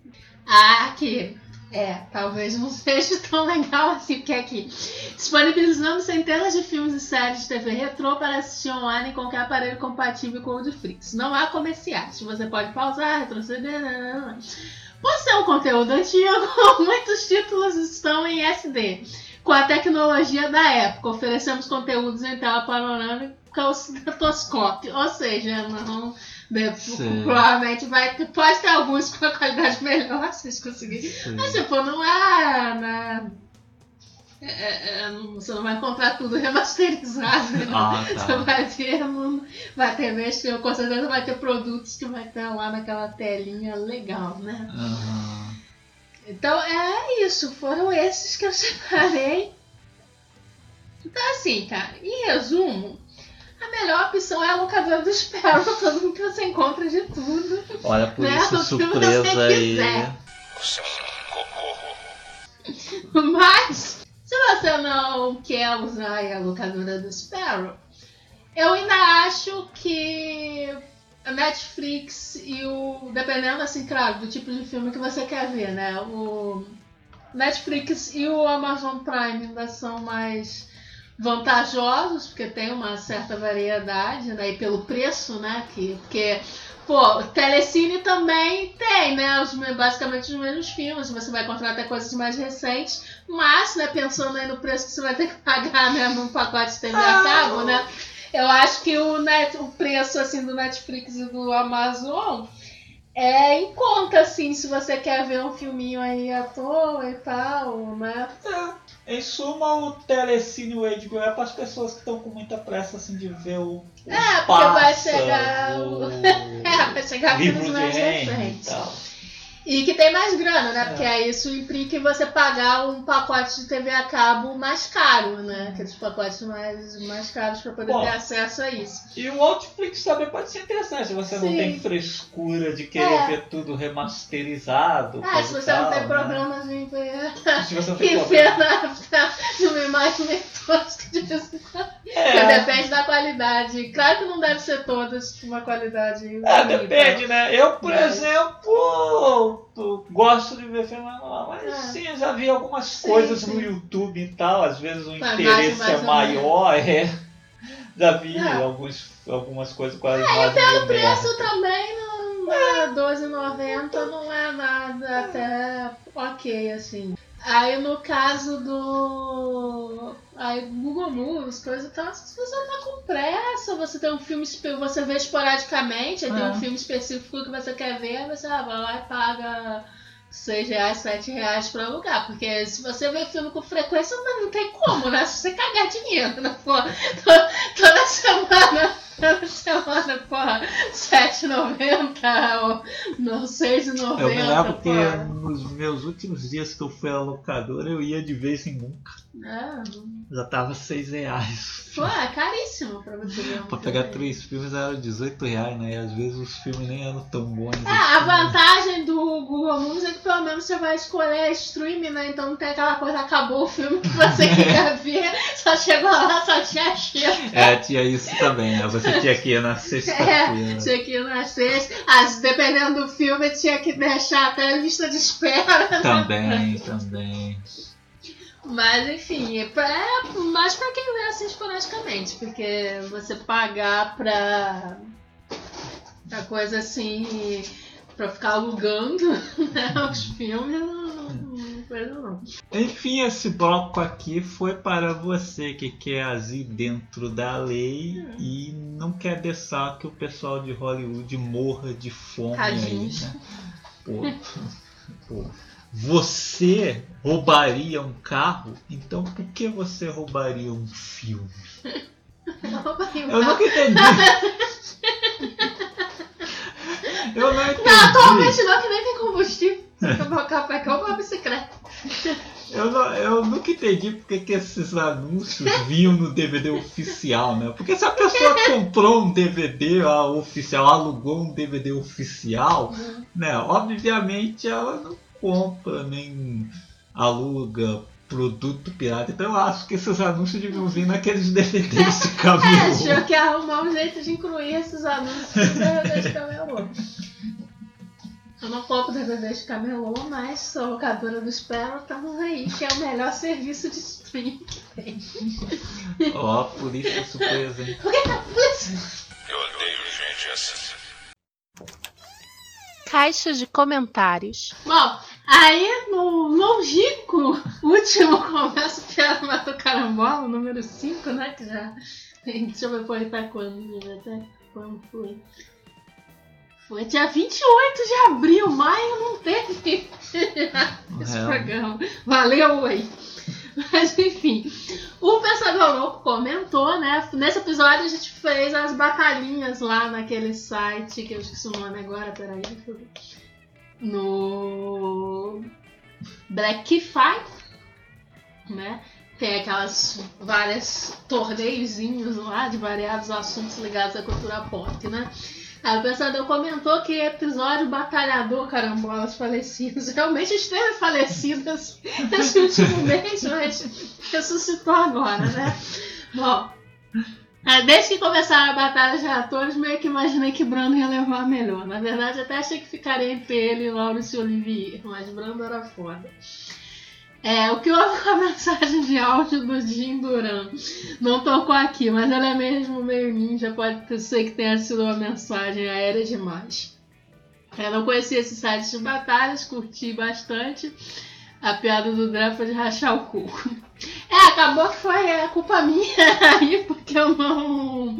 Ah, 0.45 0.87
aqui. 0.87 1.39
É, 1.71 1.93
talvez 2.11 2.59
não 2.59 2.69
seja 2.71 3.19
tão 3.29 3.45
legal 3.45 3.91
assim, 3.91 4.17
porque 4.17 4.33
aqui. 4.33 4.63
Disponibilizando 5.15 6.01
centenas 6.01 6.53
de 6.53 6.63
filmes 6.63 6.93
e 6.93 6.99
séries 6.99 7.41
de 7.41 7.47
TV 7.47 7.71
retrô 7.71 8.17
para 8.17 8.37
assistir 8.37 8.69
online 8.69 9.09
em 9.09 9.13
qualquer 9.13 9.41
aparelho 9.41 9.79
compatível 9.79 10.41
com 10.41 10.51
o 10.51 10.61
de 10.61 10.71
Flix. 10.71 11.13
Não 11.13 11.33
há 11.33 11.47
comerciais. 11.47 12.19
Você 12.21 12.45
pode 12.47 12.73
pausar, 12.73 13.19
retroceder. 13.19 13.79
nananana. 13.79 14.37
Por 15.01 15.11
ser 15.13 15.35
um 15.35 15.43
conteúdo 15.43 15.91
antigo, 15.91 16.47
muitos 16.79 17.27
títulos 17.27 17.75
estão 17.75 18.27
em 18.27 18.43
SD. 18.43 19.03
Com 19.43 19.51
a 19.51 19.63
tecnologia 19.63 20.49
da 20.51 20.71
época, 20.71 21.09
oferecemos 21.09 21.67
conteúdos 21.67 22.21
em 22.21 22.37
tela 22.37 22.61
panorâmica 22.61 23.67
ou 23.67 23.73
cinetoscópio. 23.73 24.95
Ou 24.95 25.07
seja, 25.09 25.67
não. 25.67 26.15
Né, 26.51 26.75
provavelmente 27.23 27.85
vai 27.85 28.15
ter, 28.15 28.27
pode 28.27 28.59
ter 28.59 28.67
alguns 28.67 29.15
com 29.15 29.25
a 29.25 29.37
qualidade 29.37 29.83
melhor, 29.83 30.31
se 30.33 30.41
vocês 30.41 30.59
conseguirem. 30.59 31.09
Sim. 31.09 31.35
Mas 31.35 31.53
tipo, 31.53 31.75
não 31.77 32.03
é. 32.03 32.73
Né, 32.79 33.31
é, 34.41 34.47
é, 34.51 35.01
é, 35.03 35.11
você 35.35 35.53
não 35.53 35.63
vai 35.63 35.75
encontrar 35.77 36.17
tudo 36.17 36.35
remasterizado. 36.37 37.51
né? 37.53 37.67
Ah, 37.73 38.03
Você 38.07 38.15
tá. 38.15 38.37
vai 38.37 38.65
ter, 38.67 38.99
não- 38.99 39.45
vai 39.75 39.95
ter 39.95 40.13
que 40.41 40.57
com 40.59 40.73
certeza 40.75 41.07
vai 41.07 41.23
ter 41.23 41.37
produtos 41.37 41.95
que 41.95 42.05
vai 42.05 42.27
ter 42.27 42.47
lá 42.49 42.71
naquela 42.71 43.07
telinha 43.09 43.75
legal, 43.75 44.37
né? 44.39 44.67
Aham. 44.73 45.55
Então 46.27 46.61
é 46.61 47.23
isso, 47.25 47.51
foram 47.55 47.91
esses 47.91 48.35
que 48.35 48.45
eu 48.45 48.51
separei. 48.53 49.51
Então 51.05 51.31
assim, 51.31 51.65
cara, 51.67 51.95
em 52.01 52.25
resumo, 52.27 52.99
a 53.61 53.69
melhor 53.69 54.07
opção 54.09 54.43
é 54.43 54.49
a 54.49 54.55
locadora 54.55 55.01
do 55.01 55.13
Sparrow, 55.13 55.63
todo 55.79 56.01
mundo 56.01 56.13
que 56.13 56.23
você 56.23 56.45
encontra 56.45 56.89
de 56.89 57.01
tudo. 57.01 57.63
Olha, 57.83 58.07
por 58.07 58.23
Né? 58.23 58.37
isso, 58.37 58.55
O 58.55 58.63
surpresa 58.63 59.43
aí. 59.45 59.75
quiser. 59.75 60.11
Mas, 63.13 64.05
se 64.23 64.35
você 64.37 64.77
não 64.77 65.35
quer 65.41 65.75
usar 65.77 66.25
a 66.35 66.39
locadora 66.39 66.99
do 66.99 67.11
Sparrow, 67.11 67.75
eu 68.55 68.73
ainda 68.73 68.93
acho 69.25 69.67
que 69.73 70.69
a 71.25 71.31
Netflix 71.31 72.35
e 72.43 72.65
o. 72.65 73.11
Dependendo, 73.13 73.61
assim, 73.61 73.85
claro, 73.85 74.19
do 74.19 74.27
tipo 74.27 74.51
de 74.51 74.65
filme 74.65 74.91
que 74.91 74.97
você 74.97 75.25
quer 75.25 75.51
ver, 75.51 75.71
né? 75.71 75.99
O 76.01 76.65
Netflix 77.33 78.13
e 78.13 78.27
o 78.27 78.47
Amazon 78.47 78.99
Prime 78.99 79.45
ainda 79.47 79.67
são 79.67 79.99
mais 79.99 80.67
vantajosos, 81.21 82.27
porque 82.27 82.47
tem 82.47 82.71
uma 82.71 82.97
certa 82.97 83.37
variedade, 83.37 84.33
né? 84.33 84.49
E 84.49 84.57
pelo 84.57 84.85
preço, 84.85 85.39
né? 85.39 85.67
Que, 85.73 85.95
porque 86.01 86.41
Pô, 86.87 87.23
Telecine 87.23 87.99
também 87.99 88.75
tem, 88.77 89.15
né? 89.15 89.39
Os, 89.41 89.53
basicamente 89.53 90.33
os 90.33 90.39
mesmos 90.39 90.69
filmes. 90.71 91.11
Você 91.11 91.29
vai 91.29 91.43
encontrar 91.43 91.71
até 91.71 91.83
coisas 91.83 92.11
mais 92.13 92.37
recentes. 92.37 93.03
Mas, 93.29 93.75
né, 93.75 93.87
pensando 93.87 94.37
aí 94.37 94.47
no 94.47 94.57
preço 94.57 94.87
que 94.87 94.91
você 94.93 95.01
vai 95.01 95.15
ter 95.15 95.27
que 95.27 95.35
pagar, 95.35 95.93
né, 95.93 96.09
num 96.09 96.27
pacote 96.27 96.73
de 96.73 96.81
TV 96.81 96.97
a 96.97 97.23
cabo, 97.23 97.63
né? 97.63 97.87
Eu 98.33 98.47
acho 98.47 98.81
que 98.81 98.97
o, 98.97 99.19
net, 99.19 99.57
o 99.57 99.67
preço 99.67 100.19
assim 100.19 100.45
do 100.45 100.55
Netflix 100.55 101.15
e 101.15 101.25
do 101.25 101.51
Amazon 101.51 102.45
é 103.15 103.59
em 103.61 103.73
conta, 103.73 104.21
assim, 104.21 104.53
se 104.53 104.67
você 104.67 104.97
quer 104.97 105.25
ver 105.27 105.43
um 105.43 105.53
filminho 105.53 105.99
aí 105.99 106.31
à 106.31 106.43
toa 106.43 107.09
e 107.09 107.15
tal, 107.15 107.77
né? 107.95 108.27
Em 109.07 109.21
suma, 109.21 109.75
o 109.87 109.91
Telecine 109.91 110.73
e 110.73 110.77
o 110.77 110.81
HBO 110.81 111.19
é 111.19 111.31
para 111.31 111.43
as 111.43 111.51
pessoas 111.51 111.93
que 111.93 111.99
estão 111.99 112.19
com 112.19 112.29
muita 112.29 112.57
pressa 112.57 112.97
assim, 112.97 113.17
de 113.17 113.27
ver 113.29 113.59
o. 113.59 113.77
o 113.77 113.85
É, 114.07 114.41
porque 114.45 114.63
vai 114.63 114.93
Pássaro, 114.93 115.17
chegar 115.17 115.79
o- 115.81 116.03
É, 116.63 116.93
vai 116.93 117.03
chegar 117.07 117.37
filmes 117.37 117.69
mais 117.69 117.95
recentes. 117.95 119.10
E 119.73 119.83
que 119.85 119.93
tem 119.93 120.11
mais 120.11 120.35
grana, 120.37 120.73
né? 120.73 120.81
É. 120.81 120.85
Porque 120.85 121.03
aí 121.03 121.29
isso 121.29 121.49
implica 121.49 121.95
em 121.95 122.01
você 122.01 122.25
pagar 122.25 122.89
um 122.89 123.03
pacote 123.03 123.61
de 123.61 123.67
TV 123.67 123.89
a 123.89 124.03
cabo 124.03 124.53
mais 124.57 124.87
caro, 124.87 125.37
né? 125.37 125.69
Aqueles 125.73 125.93
pacotes 125.95 126.41
mais, 126.41 126.99
mais 127.03 127.31
caros 127.31 127.61
para 127.61 127.71
poder 127.71 127.93
Bom. 127.93 128.01
ter 128.01 128.09
acesso 128.09 128.63
a 128.63 128.69
isso. 128.69 129.01
E 129.15 129.29
o 129.29 129.41
Outflix 129.41 130.03
também 130.03 130.29
pode 130.29 130.51
ser 130.51 130.59
interessante 130.63 131.07
se 131.07 131.13
você 131.13 131.35
não 131.35 131.47
Sim. 131.47 131.55
tem 131.55 131.79
frescura 131.79 132.73
de 132.75 132.83
querer 132.85 133.13
É. 133.13 133.27
ver 133.27 133.45
tudo 133.49 133.73
remasterizado. 133.75 135.21
Ah, 135.23 135.33
coisa 135.35 135.47
se 135.47 135.53
você 135.53 135.71
não 135.71 135.81
tal, 135.83 135.91
tem 135.91 136.01
né? 136.01 136.07
problema 136.07 136.59
de 136.61 136.85
ver, 136.85 137.63
Se 137.65 137.75
você 137.75 137.89
não 137.91 137.97
tem 137.97 138.13
em 138.13 138.19
problema. 138.19 138.55
ver 138.57 139.09
na, 139.11 139.33
numa 139.61 139.79
imagem 139.85 140.25
meio 140.25 140.43
tosca 140.65 141.03
de 141.13 141.21
vez 141.21 141.53
em 141.53 141.59
quando. 141.59 141.91
É, 142.13 142.59
Depende 142.59 142.87
da 142.89 143.03
qualidade. 143.03 143.83
Claro 143.93 144.19
que 144.19 144.25
não 144.25 144.39
deve 144.41 144.59
ser 144.59 144.83
todas 144.83 145.41
uma 145.43 145.61
qualidade. 145.61 146.41
é, 146.45 146.63
depende, 146.65 147.27
né? 147.27 147.55
Eu, 147.55 147.73
por 147.77 147.91
Mas- 147.91 148.17
exemplo, 148.17 149.60
gosto 150.11 150.57
de 150.57 150.65
ver 150.67 150.87
filme 150.87 151.03
lá, 151.05 151.45
mas 151.49 151.63
É. 151.63 151.71
sim, 151.71 152.07
eu 152.07 152.17
já 152.17 152.31
vi 152.33 152.49
algumas 152.49 152.85
Sim, 152.85 153.07
coisas 153.09 153.39
sim. 153.41 153.53
no 153.53 153.61
YouTube 153.61 154.19
e 154.19 154.27
tal, 154.29 154.63
às 154.63 154.79
vezes 154.79 155.05
o 155.07 155.11
Mas 155.17 155.33
interesse 155.39 155.77
mais- 155.79 156.03
mais 156.03 156.29
é 156.29 156.33
maior, 156.33 156.73
é. 156.75 157.19
Já 157.97 158.17
vi 158.17 158.37
É. 158.37 158.53
alguns, 158.63 159.11
algumas 159.27 159.73
coisas 159.73 159.99
com 159.99 160.07
as 160.07 160.19
E 160.19 160.23
imagens 160.23 160.53
pelo 160.71 160.87
preço 160.87 161.37
também 161.37 161.95
não 161.99 162.10
é 162.49 162.85
R$12,90 162.85 163.93
não 164.09 164.31
é 164.31 164.51
nada 164.53 165.19
até 165.19 165.91
ok, 166.15 166.71
assim. 166.71 167.15
Aí 167.43 167.81
no 167.81 167.97
caso 167.97 168.59
do. 168.63 170.15
Aí 170.35 170.61
Google 170.61 171.09
Movies, 171.09 171.59
coisa 171.63 171.87
e 171.87 171.91
tal, 171.91 172.13
se 172.13 172.35
você 172.35 172.55
tá 172.55 172.77
com 172.85 173.01
pressa, 173.03 173.75
você 173.75 173.99
tem 173.99 174.13
um 174.13 174.19
filme, 174.19 174.45
você 174.45 175.03
vê 175.03 175.15
esporadicamente, 175.17 176.25
aí 176.25 176.31
tem 176.31 176.41
É. 176.41 176.45
um 176.49 176.59
filme 176.59 176.75
específico 176.75 177.43
que 177.43 177.49
você 177.49 177.73
quer 177.73 177.99
ver, 177.99 178.27
você 178.27 178.47
ah, 178.47 178.61
vai 178.61 178.77
lá 178.77 178.95
e 178.95 179.09
paga 179.09 179.83
6 180.29 180.69
reais, 180.69 180.97
7 180.99 181.31
reais 181.31 181.69
pra 181.69 181.85
alugar. 181.85 182.27
Porque 182.27 182.65
se 182.65 182.81
você 182.83 183.09
vê 183.11 183.25
filme 183.25 183.49
com 183.51 183.61
frequência, 183.61 184.15
não, 184.17 184.43
não 184.43 184.51
tem 184.51 184.71
como, 184.71 185.09
né? 185.09 185.25
Se 185.25 185.41
você 185.41 185.51
cagar 185.51 185.87
dinheiro, 185.89 186.41
né? 186.41 186.55
Pô, 186.63 186.73
to- 186.81 187.49
toda 187.75 188.05
semana, 188.05 188.95
semana, 189.47 190.17
porra, 190.29 190.61
7,90 190.93 192.61
ou 192.63 192.83
não, 193.19 193.43
6,90. 193.43 194.19
Eu 194.19 194.29
me 194.29 194.41
lembro 194.41 194.73
que 194.75 194.83
porra. 194.83 195.23
nos 195.23 195.71
meus 195.71 196.03
últimos 196.03 196.49
dias 196.49 196.73
que 196.73 196.81
eu 196.81 196.89
fui 196.89 197.09
à 197.09 197.19
locadora, 197.19 197.89
eu 197.89 198.01
ia 198.01 198.21
de 198.21 198.33
vez 198.33 198.65
em 198.67 198.75
nunca. 198.75 199.11
É, 199.33 199.83
Já 200.35 200.43
tava 200.45 200.73
6 200.73 201.09
reais. 201.11 201.89
pô, 201.95 202.05
é 202.05 202.27
caríssimo 202.27 203.01
pra 203.01 203.15
você 203.15 203.41
ver 203.41 203.61
um 203.61 203.65
Pra 203.65 203.77
pegar 203.77 204.01
filme. 204.03 204.13
três 204.17 204.43
filmes 204.43 204.73
era 204.73 204.93
18 204.95 205.45
reais, 205.45 205.79
né? 205.79 205.93
E 205.93 205.95
às 205.95 206.11
vezes 206.13 206.35
os 206.37 206.57
filmes 206.57 206.85
nem 206.87 207.07
eram 207.07 207.21
tão 207.29 207.45
bons. 207.45 207.71
É, 207.85 207.89
a 207.89 208.17
assim. 208.17 208.25
vantagem 208.25 209.05
do 209.05 209.15
Google 209.45 209.79
Movies 209.79 210.03
é 210.03 210.11
que 210.11 210.19
pelo 210.19 210.43
menos 210.43 210.65
você 210.65 210.77
vai 210.77 210.95
escolher 210.95 211.49
streaming, 211.53 212.09
né? 212.09 212.29
Então 212.29 212.49
não 212.49 212.57
tem 212.57 212.69
aquela 212.69 212.95
coisa, 212.95 213.19
acabou 213.19 213.63
o 213.63 213.67
filme 213.69 214.01
que 214.01 214.09
você 214.09 214.47
queria 214.53 214.95
ver, 214.97 215.31
só 215.55 215.77
chegou 215.77 216.11
lá, 216.11 216.45
só 216.45 216.61
tinha 216.61 216.93
cheiro. 216.95 217.33
É, 217.53 217.77
tinha 217.77 218.03
isso 218.03 218.37
também, 218.37 218.77
né? 218.77 218.87
Você 218.87 219.19
tinha 219.21 219.37
que 219.41 219.49
ir 219.51 219.61
na 219.61 219.71
É, 219.71 219.75
sexta-feira. 219.75 220.77
tinha 220.81 221.03
que 221.05 221.11
ir 221.15 221.23
nas 221.23 221.49
sexta. 221.51 221.95
As, 222.05 222.39
dependendo 222.41 223.01
do 223.01 223.07
filme, 223.07 223.49
tinha 223.51 223.79
que 223.79 223.93
deixar 223.93 224.49
até 224.49 224.73
a 224.73 224.77
lista 224.77 225.09
de 225.09 225.15
espera. 225.15 225.89
né? 225.89 225.99
Também, 226.01 226.77
também. 226.79 227.57
Mas 228.65 229.09
enfim, 229.09 229.57
é 229.57 229.69
pra, 229.69 229.89
é 229.89 230.33
mais 230.51 230.75
pra 230.75 230.91
quem 230.93 231.13
vê 231.13 231.27
assim 231.29 231.45
esporadicamente, 231.45 232.35
porque 232.35 232.99
você 233.09 233.35
pagar 233.35 234.15
pra, 234.15 234.99
pra 236.29 236.43
coisa 236.43 236.79
assim, 236.79 237.63
pra 238.15 238.29
ficar 238.29 238.51
alugando 238.51 239.29
né, 239.73 239.93
os 240.11 240.25
filmes, 240.25 240.79
não, 240.79 241.29
não, 241.29 241.83
coisa 241.83 242.13
não. 242.13 242.41
Enfim, 242.71 243.21
esse 243.21 243.49
bloco 243.49 243.99
aqui 243.99 244.41
foi 244.41 244.75
para 244.75 245.11
você 245.11 245.73
que 245.73 245.89
quer 245.89 246.23
agir 246.23 246.63
dentro 246.63 247.29
da 247.29 247.57
lei 247.57 248.23
e 248.37 248.71
não 248.73 249.11
quer 249.11 249.41
deixar 249.41 249.97
que 249.97 250.05
o 250.05 250.11
pessoal 250.11 250.61
de 250.61 250.71
Hollywood 250.71 251.35
morra 251.35 251.93
de 251.93 252.11
fome 252.11 252.61
aí, 252.61 252.79
Tadinhos. 252.79 253.21
né? 253.21 253.41
Pô, 254.05 254.21
pô. 255.27 255.45
Você 255.93 257.03
roubaria 257.23 258.01
um 258.01 258.13
carro? 258.13 258.73
Então 258.89 259.23
por 259.23 259.45
que 259.53 259.67
você 259.67 260.09
roubaria 260.09 260.71
um 260.71 260.87
filme? 260.87 261.49
Eu 263.29 263.43
nunca 263.43 263.63
entendi. 263.63 263.99
Eu 267.35 267.53
não 267.53 267.63
entendi. 267.63 267.81
Não, 267.83 268.09
atualmente 268.09 268.63
não, 268.63 268.81
que 268.81 268.89
nem 268.89 269.03
tem 269.03 269.17
combustível. 269.19 269.83
Você 269.99 270.15
quer 270.15 270.23
o 270.31 270.45
café, 270.47 270.83
é 270.85 270.89
uma 270.93 271.15
bicicleta. 271.15 271.69
Eu, 272.71 272.89
não- 272.91 273.13
eu 273.15 273.45
nunca 273.45 273.69
entendi 273.71 274.11
porque 274.11 274.39
que 274.39 274.53
esses 274.53 274.95
anúncios 274.95 275.69
vinham 275.87 276.13
no 276.13 276.33
DVD 276.33 276.71
oficial, 276.71 277.55
né? 277.55 277.73
Porque 277.77 277.95
se 277.95 278.03
a 278.05 278.11
pessoa 278.11 278.55
comprou 278.65 279.23
um 279.25 279.31
DVD 279.33 280.01
ah, 280.01 280.23
oficial, 280.25 280.87
alugou 280.87 281.41
um 281.43 281.53
DVD 281.53 281.91
oficial, 281.91 282.93
né? 283.35 283.55
Obviamente 283.57 284.67
ela 284.67 284.95
não 284.97 285.15
compra 285.41 286.03
nem 286.03 286.69
aluga 287.13 288.03
produto 288.29 288.91
pirata. 288.91 289.31
Então 289.31 289.47
eu 289.51 289.57
acho 289.57 289.87
que 289.87 289.95
esses 289.95 290.21
anúncios 290.21 290.61
deviam 290.61 290.87
vir 290.87 291.05
naqueles 291.05 291.49
DVDs 291.51 292.19
de 292.21 292.27
É, 292.39 292.41
camelô. 292.41 292.77
achou 292.77 293.25
que 293.25 293.33
ia 293.33 293.43
arrumar 293.43 293.81
um 293.81 293.91
jeito 293.91 294.21
de 294.23 294.31
incluir 294.31 294.75
esses 294.75 295.03
anúncios 295.03 295.55
no 295.55 295.79
DVD 295.79 296.21
de 296.21 296.31
camelô. 296.33 296.87
Eu 298.61 298.69
não 298.69 298.83
compro 298.83 299.11
DVD 299.11 299.51
de 299.53 299.63
camelô, 299.65 300.13
mas 300.29 300.59
sou 300.59 300.91
locadora 300.91 301.41
do 301.41 301.51
Sparrow, 301.51 301.97
estamos 301.97 302.39
aí, 302.39 302.69
que 302.69 302.85
é 302.85 302.87
o 302.89 302.95
melhor 302.99 303.33
serviço 303.33 303.89
de 303.89 303.97
streaming 303.97 304.59
que 304.59 304.79
tem. 304.95 305.19
Ó, 306.35 306.63
polícia 306.65 307.25
surpresa, 307.25 307.81
hein? 307.81 307.97
O 308.03 308.09
que 308.11 308.15
é 308.17 308.31
a 308.31 308.37
polícia? 308.37 308.99
Eu 309.49 309.57
odeio 309.57 309.97
gente 310.05 310.51
assim. 310.53 310.91
Caixa 313.09 313.51
de 313.51 313.65
comentários. 313.67 314.73
Bom, 314.85 315.19
aí 315.51 316.07
no 316.11 316.47
longínquo 316.47 317.59
último 317.83 318.41
Conversa 318.51 319.01
Piada 319.13 319.45
Matou 319.45 319.73
Carambola, 319.75 320.47
número 320.47 320.81
5, 320.81 321.29
né? 321.31 321.53
Que 321.53 321.65
já. 321.65 321.93
Deixa 322.45 322.85
eu 322.85 322.89
ver 322.91 323.05
foi 323.05 323.25
até 323.25 323.43
quando, 323.43 323.97
até 324.19 324.41
quando 324.73 325.01
foi. 325.11 325.37
Foi 326.87 327.05
dia 327.05 327.27
28 327.27 328.07
de 328.07 328.13
abril, 328.31 328.69
maio 328.69 329.19
não 329.19 329.37
teve 329.39 330.09
esse 331.21 331.37
É. 331.37 331.45
programa. 331.45 331.99
Valeu, 332.25 332.79
oi! 332.81 333.07
Mas 333.93 334.17
enfim, 334.19 334.69
o 335.21 335.39
Pensador 335.39 335.97
Louco 335.99 336.19
comentou, 336.23 336.99
né? 336.99 337.29
Nesse 337.31 337.59
episódio 337.59 338.03
a 338.05 338.07
gente 338.09 338.29
fez 338.31 338.73
as 338.73 338.93
batalhinhas 338.93 339.79
lá 339.79 340.09
naquele 340.09 340.53
site, 340.53 341.23
que 341.23 341.33
eu 341.33 341.39
esqueci 341.39 341.67
o 341.69 341.79
nome 341.79 341.99
agora, 341.99 342.31
peraí, 342.33 342.59
deixa 342.61 342.83
eu 342.91 342.97
ver. 342.97 343.07
No 344.01 345.63
Black 346.49 346.99
Fight, 346.99 347.45
né? 348.69 349.01
Tem 349.37 349.61
aquelas 349.61 350.23
várias 350.39 351.17
torneiozinhos 351.27 352.37
lá 352.37 352.67
de 352.67 352.77
variados 352.77 353.31
assuntos 353.31 353.77
ligados 353.77 354.15
à 354.15 354.21
cultura 354.21 354.61
pop, 354.69 355.07
né? 355.07 355.29
O 355.83 356.01
pensador 356.03 356.45
comentou 356.45 357.01
que 357.01 357.19
episódio 357.19 357.89
batalhador 357.89 358.67
carambolas 358.67 359.35
falecidos 359.35 360.09
realmente 360.13 360.53
esteve 360.53 360.93
falecido 360.99 361.67
esse 361.73 361.99
esse 362.31 362.59
último 362.59 362.97
mês, 363.03 363.43
mas 363.43 364.19
ressuscitou 364.31 364.93
agora, 364.93 365.45
né? 365.47 365.75
Bom, 366.35 366.71
desde 367.85 368.15
que 368.15 368.19
começaram 368.19 368.71
a 368.71 368.75
batalha 368.75 369.19
de 369.19 369.27
atores, 369.27 369.75
meio 369.75 369.99
que 369.99 370.07
imaginei 370.07 370.51
que 370.51 370.63
Brando 370.63 370.97
ia 370.97 371.07
levar 371.07 371.41
a 371.41 371.47
melhor. 371.47 371.85
Na 371.85 371.99
verdade, 371.99 372.41
até 372.41 372.57
achei 372.57 372.79
que 372.79 372.87
ficaria 372.87 373.31
entre 373.31 373.55
ele 373.55 373.85
e 373.85 373.91
Laurence 373.91 374.35
Olivier, 374.37 375.01
mas 375.03 375.29
Brando 375.29 375.63
era 375.63 375.83
foda. 375.83 376.29
É, 377.43 377.71
o 377.71 377.79
que 377.79 377.91
houve 377.91 378.21
com 378.21 378.29
a 378.29 378.37
mensagem 378.49 379.01
de 379.01 379.17
áudio 379.17 379.65
do 379.65 379.81
Jim 379.81 380.19
Duran? 380.19 380.69
Não 381.19 381.43
tocou 381.43 381.73
aqui, 381.73 382.11
mas 382.11 382.31
ela 382.31 382.49
é 382.49 382.53
mesmo 382.53 383.03
meio 383.03 383.33
ninja, 383.33 383.71
pode 383.71 384.19
ser 384.19 384.43
que 384.45 384.51
tenha 384.51 384.77
sido 384.77 385.03
uma 385.03 385.17
mensagem 385.17 385.89
aérea 385.89 386.23
demais. 386.23 386.97
Eu 387.77 387.91
não 387.91 388.05
conhecia 388.05 388.39
esse 388.39 388.55
site 388.55 388.91
de 388.91 388.99
batalhas, 388.99 389.63
curti 389.63 390.13
bastante. 390.13 390.93
A 391.61 391.75
piada 391.75 392.11
do 392.11 392.31
Drá 392.31 392.51
foi 392.51 392.65
de 392.65 392.73
rachar 392.73 393.15
o 393.15 393.25
cu. 393.27 393.45
É, 394.29 394.35
acabou 394.47 394.89
que 394.89 394.97
foi 394.97 395.31
a 395.41 395.47
culpa 395.49 395.81
minha 395.81 396.05
aí, 396.59 396.83
porque 396.87 397.17
eu 397.17 397.35
não. 397.35 398.17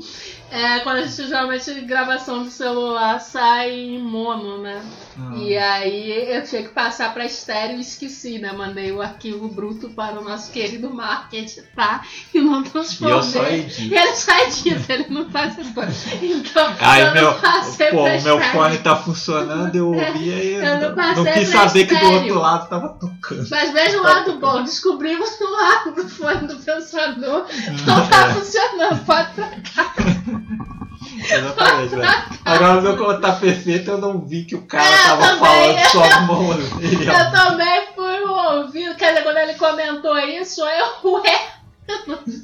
É, 0.51 0.79
quando 0.81 0.97
a 0.97 1.01
gente 1.05 1.27
geralmente 1.29 1.71
gravação 1.81 2.43
do 2.43 2.49
celular 2.49 3.19
sai 3.21 3.71
em 3.71 3.99
mono, 4.01 4.61
né? 4.61 4.81
Ah. 5.17 5.35
E 5.37 5.57
aí 5.57 6.35
eu 6.35 6.43
tinha 6.43 6.61
que 6.63 6.69
passar 6.69 7.13
pra 7.13 7.25
estéreo 7.25 7.77
e 7.77 7.81
esqueci, 7.81 8.37
né? 8.37 8.51
Mandei 8.51 8.91
o 8.91 9.01
arquivo 9.01 9.47
bruto 9.47 9.89
para 9.91 10.19
o 10.19 10.23
nosso 10.23 10.51
querido 10.51 10.93
Mark 10.93 11.31
editar 11.33 12.05
e 12.33 12.41
não 12.41 12.61
E 12.61 12.69
transformei. 12.69 13.17
eu 13.17 13.23
só 13.23 13.45
edito. 13.47 13.81
E 13.81 13.95
ele 13.97 14.15
só 14.15 14.37
edita, 14.39 14.93
ele 14.93 15.05
não 15.09 15.29
faz 15.29 15.55
depois. 15.55 16.05
Então, 16.21 16.75
Aí 16.81 17.01
eu 17.03 17.13
meu, 17.13 17.31
não 17.31 17.39
passei 17.39 17.87
pô, 17.87 18.03
pra 18.03 18.03
o 18.03 18.05
meu 18.05 18.17
estéreo. 18.17 18.51
fone 18.51 18.77
tá 18.79 18.95
funcionando, 18.97 19.75
eu 19.75 19.87
ouvia 19.87 20.43
e 20.43 20.53
eu 20.55 20.61
não 20.95 20.95
não, 21.15 21.33
quis 21.33 21.47
saber 21.47 21.85
que 21.85 21.95
do 21.95 21.95
estéreo. 21.95 22.17
outro 22.23 22.39
lado 22.39 22.69
tava 22.69 22.89
tocando. 22.89 23.47
Mas 23.49 23.71
veja 23.71 23.97
o 23.99 24.03
lado 24.03 24.33
bom, 24.39 24.63
descobrimos 24.63 25.29
que 25.29 25.43
o 25.45 25.51
lado 25.51 25.91
do 25.95 26.09
fone 26.09 26.47
do 26.47 26.57
pensador 26.57 27.45
não 27.85 28.07
tá 28.09 28.33
funcionando. 28.33 29.05
Pode 29.05 29.33
trocar. 29.33 30.10
Exatamente, 31.29 31.95
velho. 31.95 32.23
Agora 32.45 32.81
meu 32.81 32.97
como 32.97 33.19
tá 33.19 33.33
perfeito, 33.33 33.91
eu 33.91 33.97
não 33.97 34.19
vi 34.25 34.43
que 34.45 34.55
o 34.55 34.63
cara 34.63 34.83
É, 34.85 35.03
tava 35.03 35.21
também. 35.27 35.39
falando 35.39 36.27
só 36.27 36.33
orelha. 36.33 37.11
Eu 37.13 37.31
também 37.31 37.87
fui 37.95 38.19
ouvido, 38.21 38.95
quer 38.95 39.09
dizer, 39.11 39.23
quando 39.23 39.37
ele 39.37 39.53
comentou 39.55 40.17
isso, 40.17 40.61
eu, 40.61 41.11
ué, 41.11 41.47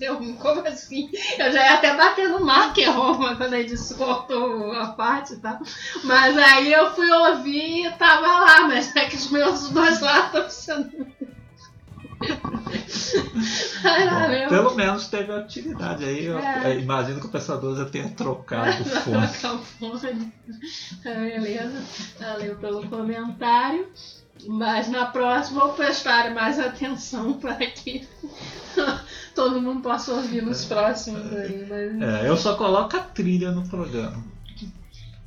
eu, 0.01 0.35
como 0.39 0.67
assim? 0.67 1.09
Eu 1.37 1.51
já 1.51 1.63
ia 1.63 1.73
até 1.75 1.95
bater 1.95 2.29
no 2.29 2.43
Mark 2.43 2.77
Roma 2.85 3.35
quando 3.35 3.53
ele 3.53 3.75
cortou 3.97 4.71
a 4.73 4.87
parte 4.87 5.33
e 5.33 5.37
tal. 5.37 5.57
Mas 6.03 6.37
aí 6.37 6.71
eu 6.71 6.93
fui 6.93 7.09
ouvir 7.09 7.85
e 7.85 7.91
tava 7.93 8.27
lá, 8.27 8.67
mas 8.67 8.95
é 8.95 9.05
que 9.05 9.15
os 9.15 9.31
meus 9.31 9.69
dois 9.69 9.99
lados 10.01 10.25
estão 10.27 10.43
funcionando. 10.83 11.07
Bom, 13.83 14.49
pelo 14.49 14.75
menos 14.75 15.07
teve 15.07 15.31
utilidade 15.31 16.03
aí. 16.03 16.25
Eu, 16.25 16.37
É. 16.37 16.73
eu 16.73 16.79
imagino 16.79 17.19
que 17.19 17.25
o 17.27 17.29
pensador 17.29 17.75
já 17.77 17.85
tenha 17.85 18.09
trocado 18.09 18.81
o 18.81 18.85
fone. 18.85 19.27
Trocar 19.27 19.55
o 19.55 19.59
fone. 19.59 20.33
Beleza. 21.03 21.83
Valeu 22.19 22.55
pelo 22.57 22.87
comentário. 22.87 23.87
Mas 24.47 24.87
na 24.87 25.07
próxima 25.07 25.61
vou 25.61 25.73
prestar 25.73 26.31
mais 26.31 26.59
atenção 26.59 27.33
para 27.33 27.55
que 27.55 28.07
todo 29.33 29.59
mundo 29.59 29.81
possa 29.81 30.13
ouvir 30.13 30.43
nos 30.43 30.63
próximos 30.63 31.33
aí. 31.33 31.65
Mas... 31.67 32.23
É, 32.23 32.29
eu 32.29 32.37
só 32.37 32.55
coloco 32.55 32.95
a 32.95 32.99
trilha 32.99 33.51
no 33.51 33.67
programa. 33.67 34.23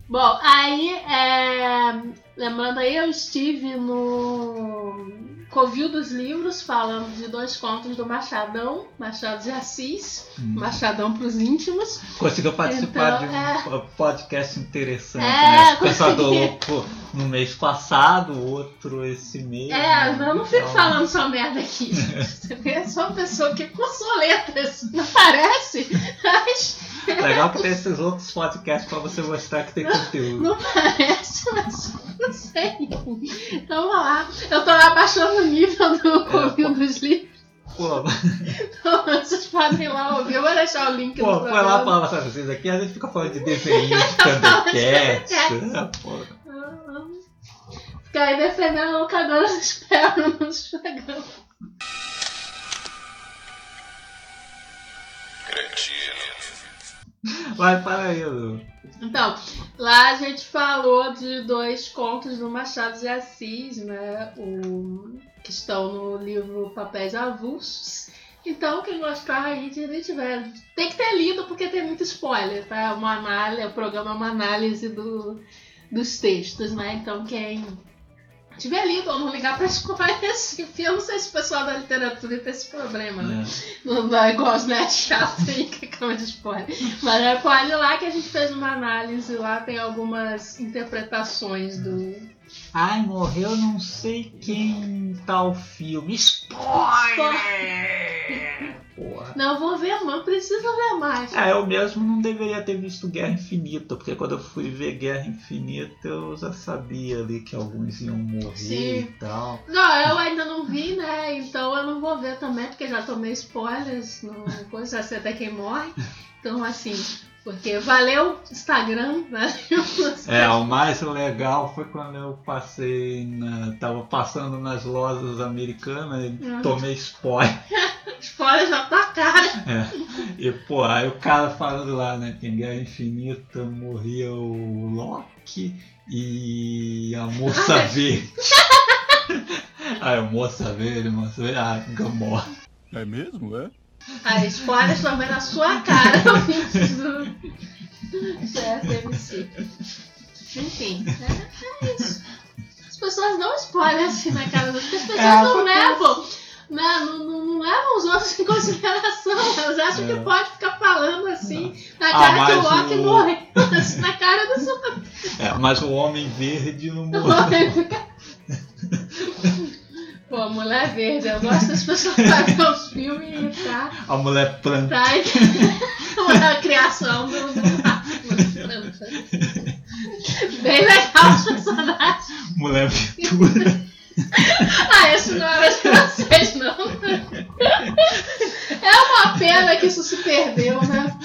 Bom, 0.08 0.38
aí, 0.42 0.90
é, 0.94 2.02
lembrando 2.40 2.78
aí, 2.78 2.96
eu 2.96 3.10
estive 3.10 3.76
no 3.76 5.12
Covil 5.50 5.90
dos 5.90 6.10
Livros, 6.10 6.62
falando 6.62 7.14
de 7.16 7.28
dois 7.28 7.56
contos 7.56 7.96
do 7.96 8.06
Machadão, 8.06 8.86
Machado 8.98 9.42
de 9.42 9.50
Assis, 9.50 10.26
Hum. 10.38 10.54
Machadão 10.56 11.12
para 11.12 11.26
os 11.26 11.38
íntimos. 11.38 12.00
Conseguiu 12.18 12.52
participar 12.54 13.22
Então, 13.24 13.78
de 13.78 13.84
um 13.84 13.88
podcast 13.96 14.58
interessante, 14.58 15.24
É, 15.24 15.26
né? 15.72 15.76
Pensador 15.76 16.28
consegui. 16.30 16.40
Louco 16.70 16.86
no 17.12 17.28
mês 17.28 17.54
passado, 17.54 18.46
outro 18.46 19.04
esse 19.04 19.42
mês. 19.42 19.70
É, 19.70 20.12
né? 20.12 20.28
eu 20.28 20.34
não 20.34 20.44
fico 20.44 20.62
Então, 20.62 20.72
falando 20.72 21.06
só 21.08 21.28
merda 21.28 21.60
aqui. 21.60 21.92
Você 21.94 22.54
vê, 22.54 22.86
sou 22.88 23.04
uma 23.04 23.12
pessoa 23.12 23.54
que 23.54 23.66
cursou 23.68 24.18
letras, 24.18 24.82
não 24.92 25.04
parece? 25.06 25.88
Mas 26.22 26.78
Legal 27.06 27.50
que 27.50 27.62
tem 27.62 27.70
esses 27.72 27.98
outros 27.98 28.30
podcasts 28.30 28.88
pra 28.88 28.98
você 28.98 29.22
mostrar 29.22 29.64
que 29.64 29.72
tem 29.72 29.84
conteúdo. 29.84 30.42
não 30.42 30.56
parece, 30.56 31.52
mas 31.52 31.94
não 32.18 32.32
sei. 32.32 32.76
Então 33.52 33.88
vamos 33.88 33.96
lá. 33.96 34.28
Eu 34.50 34.64
tô 34.64 34.70
lá 34.70 34.90
baixando 34.94 35.42
o 35.42 35.46
nível 35.46 35.98
do 35.98 36.26
Covil 36.26 36.74
dos 36.74 36.98
Livros. 36.98 37.30
Pô, 37.76 38.04
Então 38.80 39.04
vocês 39.06 39.46
podem 39.46 39.86
ir 39.86 39.88
lá 39.88 40.18
ouvir. 40.18 40.34
Eu 40.34 40.42
vou 40.42 40.54
deixar 40.54 40.90
o 40.90 40.96
link 40.96 41.18
pô, 41.18 41.26
no 41.26 41.40
foi 41.40 41.50
programa. 41.50 41.76
lá 41.78 41.84
falar, 41.84 42.08
sabe, 42.08 42.30
vocês 42.30 42.50
aqui, 42.50 42.68
a 42.68 42.78
gente 42.78 42.92
fica 42.92 43.08
falando 43.08 43.32
de 43.32 43.40
desenho 43.40 43.88
de 43.88 44.16
Thundercats. 44.16 45.62
né, 45.62 45.90
pô. 46.02 46.39
Fica 48.10 48.24
aí 48.24 48.36
defendendo 48.38 48.96
a 48.96 48.98
locadora 48.98 49.46
do 49.46 49.62
Sparrow 49.62 50.30
nos 50.40 50.68
programas. 50.68 51.26
Cretino. 55.46 55.94
Vai 57.54 57.80
para 57.82 58.08
aí, 58.08 58.24
Lu. 58.24 58.60
Então, 59.00 59.36
lá 59.78 60.10
a 60.10 60.14
gente 60.16 60.44
falou 60.44 61.12
de 61.12 61.42
dois 61.42 61.88
contos 61.88 62.38
do 62.38 62.50
Machado 62.50 62.98
de 62.98 63.06
Assis, 63.06 63.76
né? 63.76 64.32
O, 64.36 65.20
que 65.44 65.52
estão 65.52 65.92
no 65.92 66.16
livro 66.16 66.72
Papéis 66.74 67.14
Avulsos. 67.14 68.10
Então, 68.44 68.82
quem 68.82 68.98
gostar 68.98 69.44
aí 69.44 69.70
de 69.70 70.02
tiver. 70.02 70.52
Tem 70.74 70.90
que 70.90 70.96
ter 70.96 71.16
lido 71.16 71.44
porque 71.44 71.68
tem 71.68 71.86
muito 71.86 72.02
spoiler, 72.02 72.66
tá? 72.66 72.92
Uma 72.94 73.18
análise, 73.18 73.68
o 73.68 73.72
programa 73.72 74.10
é 74.10 74.14
uma 74.14 74.30
análise 74.30 74.88
do, 74.88 75.40
dos 75.92 76.18
textos, 76.18 76.74
né? 76.74 76.94
Então, 76.94 77.24
quem 77.24 77.64
tiver 78.58 78.86
lido 78.86 79.10
ou 79.10 79.18
não 79.18 79.32
ligar 79.32 79.56
pra 79.56 79.66
spoilers, 79.66 80.58
enfim, 80.58 80.82
eu 80.82 80.94
não 80.94 81.00
sei 81.00 81.18
se 81.18 81.28
o 81.30 81.32
pessoal 81.32 81.66
da 81.66 81.78
literatura 81.78 82.38
tem 82.38 82.52
esse 82.52 82.68
problema, 82.68 83.22
né? 83.22 83.46
Não 83.84 84.08
vai 84.08 84.34
igual 84.34 84.54
os 84.54 84.66
net 84.66 84.92
chato 84.92 85.42
aí 85.48 85.64
que 85.64 85.86
cama 85.86 86.16
de 86.16 86.24
spoiler. 86.24 86.66
Mas 87.02 87.22
é, 87.22 87.36
pode 87.36 87.70
ir 87.70 87.76
lá 87.76 87.96
que 87.98 88.04
a 88.04 88.10
gente 88.10 88.28
fez 88.28 88.50
uma 88.50 88.72
análise 88.72 89.34
lá, 89.36 89.60
tem 89.60 89.78
algumas 89.78 90.60
interpretações 90.60 91.78
do. 91.78 92.14
Ai, 92.74 93.02
morreu 93.02 93.56
não 93.56 93.78
sei 93.78 94.32
quem 94.40 95.16
tal 95.26 95.54
filme. 95.54 96.14
Spoiler! 96.14 97.40
Porra. 99.20 99.34
Não, 99.36 99.52
eu 99.54 99.60
vou 99.60 99.76
ver, 99.76 100.02
mano, 100.02 100.24
preciso 100.24 100.62
ver 100.62 100.98
mais. 100.98 101.34
É, 101.34 101.52
eu 101.52 101.66
mesmo 101.66 102.02
não 102.02 102.22
deveria 102.22 102.62
ter 102.62 102.78
visto 102.78 103.06
Guerra 103.06 103.34
Infinita, 103.34 103.94
porque 103.94 104.14
quando 104.14 104.32
eu 104.32 104.38
fui 104.38 104.70
ver 104.70 104.92
Guerra 104.92 105.26
Infinita 105.26 106.08
eu 106.08 106.34
já 106.36 106.52
sabia 106.52 107.18
ali 107.18 107.40
que 107.40 107.54
alguns 107.54 108.00
iam 108.00 108.16
morrer 108.16 108.56
Sim. 108.56 108.98
e 109.00 109.14
tal. 109.18 109.62
Não, 109.68 109.96
eu 110.08 110.16
ainda 110.18 110.46
não 110.46 110.64
vi, 110.64 110.96
né? 110.96 111.34
Então 111.38 111.76
eu 111.76 111.84
não 111.84 112.00
vou 112.00 112.18
ver 112.18 112.38
também, 112.38 112.66
porque 112.68 112.88
já 112.88 113.02
tomei 113.02 113.32
spoilers, 113.32 114.22
não 114.22 114.44
coisa, 114.70 115.02
sei 115.02 115.18
até 115.18 115.34
quem 115.34 115.52
morre. 115.52 115.92
Então, 116.40 116.64
assim, 116.64 116.94
porque 117.44 117.78
valeu 117.78 118.38
Instagram, 118.50 119.24
valeu. 119.30 119.84
É, 120.28 120.48
o 120.48 120.64
mais 120.64 121.00
legal 121.00 121.74
foi 121.74 121.84
quando 121.86 122.16
eu 122.16 122.38
passei 122.44 123.24
na. 123.26 123.72
tava 123.80 124.02
passando 124.04 124.58
nas 124.58 124.84
lojas 124.84 125.40
americanas 125.40 126.24
e 126.24 126.44
Uhum. 126.44 126.62
tomei 126.62 126.92
spoiler. 126.94 127.58
Spoiler 128.20 128.68
já 128.68 128.84
tá 128.84 129.06
cara. 129.06 129.46
É. 129.66 129.86
E 130.38 130.52
pô, 130.52 130.84
aí 130.84 131.08
o 131.08 131.12
cara 131.18 131.48
falando 131.50 131.94
lá, 131.96 132.18
né, 132.18 132.36
que 132.38 132.46
em 132.48 132.56
Guerra 132.56 132.74
Infinita 132.74 133.62
morria 133.64 134.30
o 134.30 134.90
Loki 134.94 135.74
e 136.10 137.14
a 137.14 137.26
moça 137.26 137.78
verde. 137.86 138.30
Aí 140.00 140.18
a 140.18 140.22
moça 140.22 140.72
verde, 140.72 141.08
a 141.08 141.10
moça 141.10 141.40
verde, 141.42 141.58
ah, 141.58 141.84
Gamora. 141.90 142.44
É 142.92 143.04
mesmo, 143.04 143.56
é? 143.56 143.70
Aí, 144.24 144.48
spoilers 144.48 145.00
também 145.00 145.28
na 145.28 145.40
sua 145.40 145.80
cara, 145.82 146.18
do 146.24 147.36
CFMC. 148.46 149.48
Enfim, 150.56 151.04
é, 151.08 151.86
é 151.86 151.96
isso. 151.96 152.22
As 152.88 152.96
pessoas 152.96 153.38
dão 153.38 153.54
spoiler 153.56 154.06
assim 154.08 154.30
na 154.32 154.48
cara 154.48 154.72
das 154.72 154.84
pessoas, 154.84 155.02
as 155.02 155.06
pessoas 155.16 155.24
É, 155.24 155.42
não 155.42 155.64
levam. 155.64 156.24
né, 156.70 157.00
Não, 157.06 157.18
não, 157.18 157.46
não 157.46 157.58
levam 157.60 157.98
os 157.98 158.04
outros 158.04 158.38
em 158.38 158.44
consideração. 158.44 159.32
Elas 159.58 159.78
acham 159.78 160.04
É. 160.04 160.14
que 160.14 160.20
pode 160.20 160.50
ficar 160.50 160.78
falando 160.78 161.26
assim 161.28 161.74
na 161.98 162.08
Ah, 162.08 162.12
cara 162.12 162.46
que 162.46 162.52
o 162.52 162.62
Loki 162.62 162.94
o- 162.94 163.02
morreu. 163.04 163.38
Assim, 163.78 164.00
na 164.00 164.12
cara 164.14 164.46
da 164.48 164.58
sua 164.62 164.80
É, 165.38 165.54
mas 165.58 165.80
o 165.82 165.90
Homem 165.90 166.28
Verde 166.30 166.90
não 166.90 167.02
O 167.04 167.06
morreu. 167.06 167.28
Loki 167.28 167.70
fica- 167.72 168.10
Pô, 170.30 170.48
mulher 170.48 170.94
verde, 170.94 171.26
eu 171.26 171.40
gosto 171.40 171.66
das 171.66 171.82
pessoas 171.82 172.14
fazerem 172.14 172.70
os 172.70 172.92
filmes 172.92 173.58
e 173.58 173.64
tá. 173.64 173.90
A 174.06 174.16
mulher 174.16 174.60
planta. 174.62 174.94
Tá, 174.94 175.04
a 176.50 176.54
criação 176.62 177.26
do, 177.26 177.52
do 177.52 177.60
Bem 180.62 180.82
legal 180.82 181.34
os 181.34 181.42
personagens. 181.42 182.26
Mulher 182.56 182.86
Aventura. 182.86 183.80
Ah, 184.92 185.14
esse 185.14 185.32
não 185.32 185.46
era 185.46 185.70
de 185.70 185.88
vocês, 185.88 186.54
não. 186.56 186.76
É 188.82 188.92
uma 188.92 189.38
pena 189.38 189.76
que 189.76 189.86
isso 189.86 190.02
se 190.02 190.16
perdeu, 190.18 190.78
né? 190.82 191.16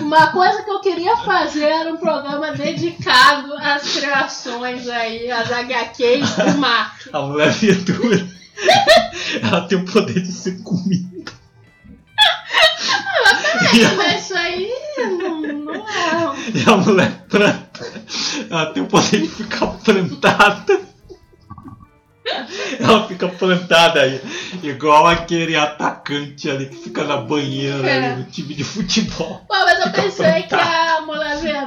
Uma 0.00 0.28
coisa 0.28 0.62
que 0.62 0.70
eu 0.70 0.80
queria 0.80 1.14
fazer 1.18 1.64
era 1.64 1.92
um 1.92 1.98
programa 1.98 2.52
dedicado 2.52 3.52
às 3.54 3.82
criações 3.92 4.88
aí, 4.88 5.30
às 5.30 5.50
HQs 5.52 6.36
do 6.36 6.58
Mark. 6.58 7.08
A 7.12 7.20
mulher 7.20 7.48
Aventura. 7.48 8.38
Ela 9.42 9.60
tem 9.62 9.78
o 9.78 9.84
poder 9.84 10.20
de 10.20 10.32
ser 10.32 10.62
comida. 10.62 11.32
E 13.74 13.84
a, 13.84 13.94
Mas 13.94 14.24
isso 14.24 14.34
aí 14.36 14.70
não, 15.18 15.40
não 15.42 15.74
é. 15.74 16.34
e 16.54 16.64
a 16.70 16.76
mulher 16.76 17.24
planta. 17.28 17.86
Ela 18.50 18.66
tem 18.72 18.82
o 18.82 18.86
poder 18.86 19.20
de 19.22 19.28
ficar 19.28 19.66
plantada. 19.66 20.80
Ela 22.78 23.08
fica 23.08 23.26
plantada 23.28 24.02
aí, 24.02 24.20
igual 24.62 25.06
aquele 25.06 25.56
atacante 25.56 26.48
ali 26.50 26.66
que 26.66 26.76
fica 26.76 27.02
na 27.04 27.16
banheira 27.16 27.88
É. 27.88 28.12
ali, 28.12 28.22
no 28.22 28.30
time 28.30 28.54
de 28.54 28.64
futebol. 28.64 29.44
Pô, 29.48 29.54
mas 29.54 29.80
eu 29.80 29.90
pensei 29.92 30.42
que 30.42 30.54
a 30.54 31.00
mulher 31.06 31.36
obrigava 31.38 31.66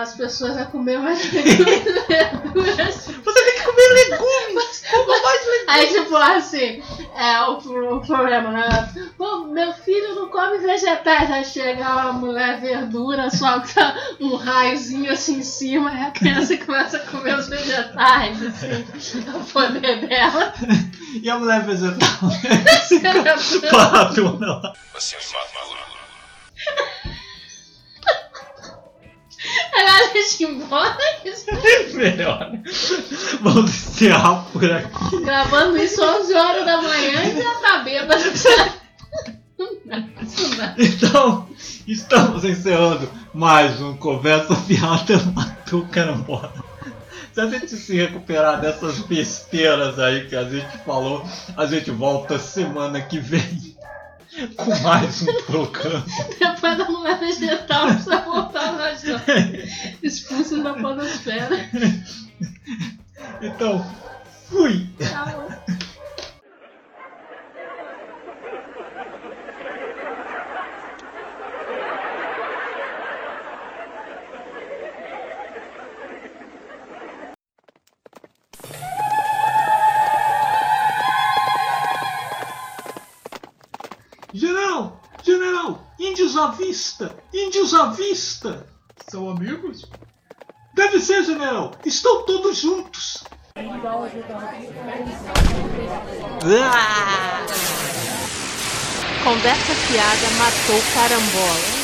as 0.00 0.14
pessoas 0.14 0.56
a 0.56 0.64
comer 0.64 0.98
mais 0.98 1.24
verduras. 1.26 3.06
Você 3.06 3.44
tem 3.44 3.54
que 3.54 3.64
comer 3.64 3.88
legumes! 4.10 4.82
Coma 4.90 5.22
mais 5.22 5.46
legumes! 5.46 5.68
Aí, 5.68 5.86
tipo, 5.88 6.16
assim, 6.16 6.82
é 7.16 7.40
o, 7.42 7.96
o 7.96 8.00
problema, 8.00 8.50
né? 8.50 8.92
Pô, 9.16 9.44
meu 9.44 9.72
filho 9.72 10.14
não 10.14 10.28
come 10.28 10.58
vegetais. 10.58 11.30
Aí 11.30 11.44
chega 11.44 11.86
a 11.86 12.12
mulher 12.12 12.60
verdura, 12.60 13.30
solta 13.30 13.94
um 14.20 14.36
raiozinho 14.36 15.12
assim 15.12 15.38
em 15.38 15.42
cima, 15.42 15.92
e 15.92 16.02
a 16.02 16.10
criança 16.10 16.56
começa 16.56 16.96
a 16.96 17.00
comer 17.00 17.38
os 17.38 17.48
vegetais, 17.48 18.42
assim. 18.42 19.24
É 19.26 19.36
o 19.36 19.44
poder 19.44 20.06
dela. 20.06 20.52
E 21.22 21.28
a 21.28 21.38
mulher 21.38 21.64
vegetal? 21.64 22.30
Paradona 23.70 24.46
lá. 24.46 24.72
Você 24.94 25.16
me 25.16 25.22
matou. 25.32 25.70
Aí 26.70 27.29
a 29.74 30.12
gente 30.12 30.44
embora. 30.44 30.98
Melhor. 31.94 32.52
Vamos 33.40 33.70
encerrar 33.70 34.46
por 34.52 34.70
aqui. 34.70 35.20
gravando 35.22 35.76
isso 35.78 36.02
11 36.02 36.34
horas 36.34 36.64
da 36.64 36.82
manhã 36.82 37.22
e 37.24 37.42
já 37.42 37.54
tá 37.56 37.78
bêbado. 37.78 38.22
Então, 40.78 41.48
estamos 41.86 42.44
encerrando 42.44 43.10
mais 43.34 43.80
um 43.82 43.94
Conversa 43.96 44.54
Fiada 44.56 45.18
Matou 45.34 45.86
Carambola. 45.88 46.54
Se 47.32 47.40
a 47.40 47.46
gente 47.46 47.76
se 47.76 47.96
recuperar 47.96 48.60
dessas 48.60 49.00
besteiras 49.00 49.98
aí 49.98 50.26
que 50.26 50.34
a 50.34 50.44
gente 50.44 50.78
falou, 50.84 51.24
a 51.56 51.66
gente 51.66 51.90
volta 51.90 52.38
semana 52.38 53.00
que 53.00 53.18
vem 53.18 53.69
com 54.56 54.78
mais 54.82 55.22
um 55.22 55.42
programa. 55.42 56.04
Depois 56.38 56.78
da 56.78 56.84
mulher 56.88 57.18
vegetal, 57.18 57.86
precisa 57.88 58.20
voltar 58.22 58.72
nós 58.72 59.02
dois. 59.02 59.98
Expulsos 60.02 60.62
da 60.62 60.74
podosfera. 60.74 61.56
Então, 63.42 63.84
fui! 64.48 64.86
Tchau. 64.98 65.80
À 86.40 86.46
vista! 86.52 87.14
Índios 87.32 87.74
à 87.74 87.86
vista! 87.86 88.66
São 89.08 89.28
amigos? 89.30 89.84
Deve 90.74 91.00
ser, 91.00 91.22
general! 91.24 91.72
Estão 91.84 92.24
todos 92.24 92.58
juntos! 92.58 93.22
Conversa 99.22 99.74
fiada 99.74 100.30
matou 100.38 100.82
carambola. 100.94 101.79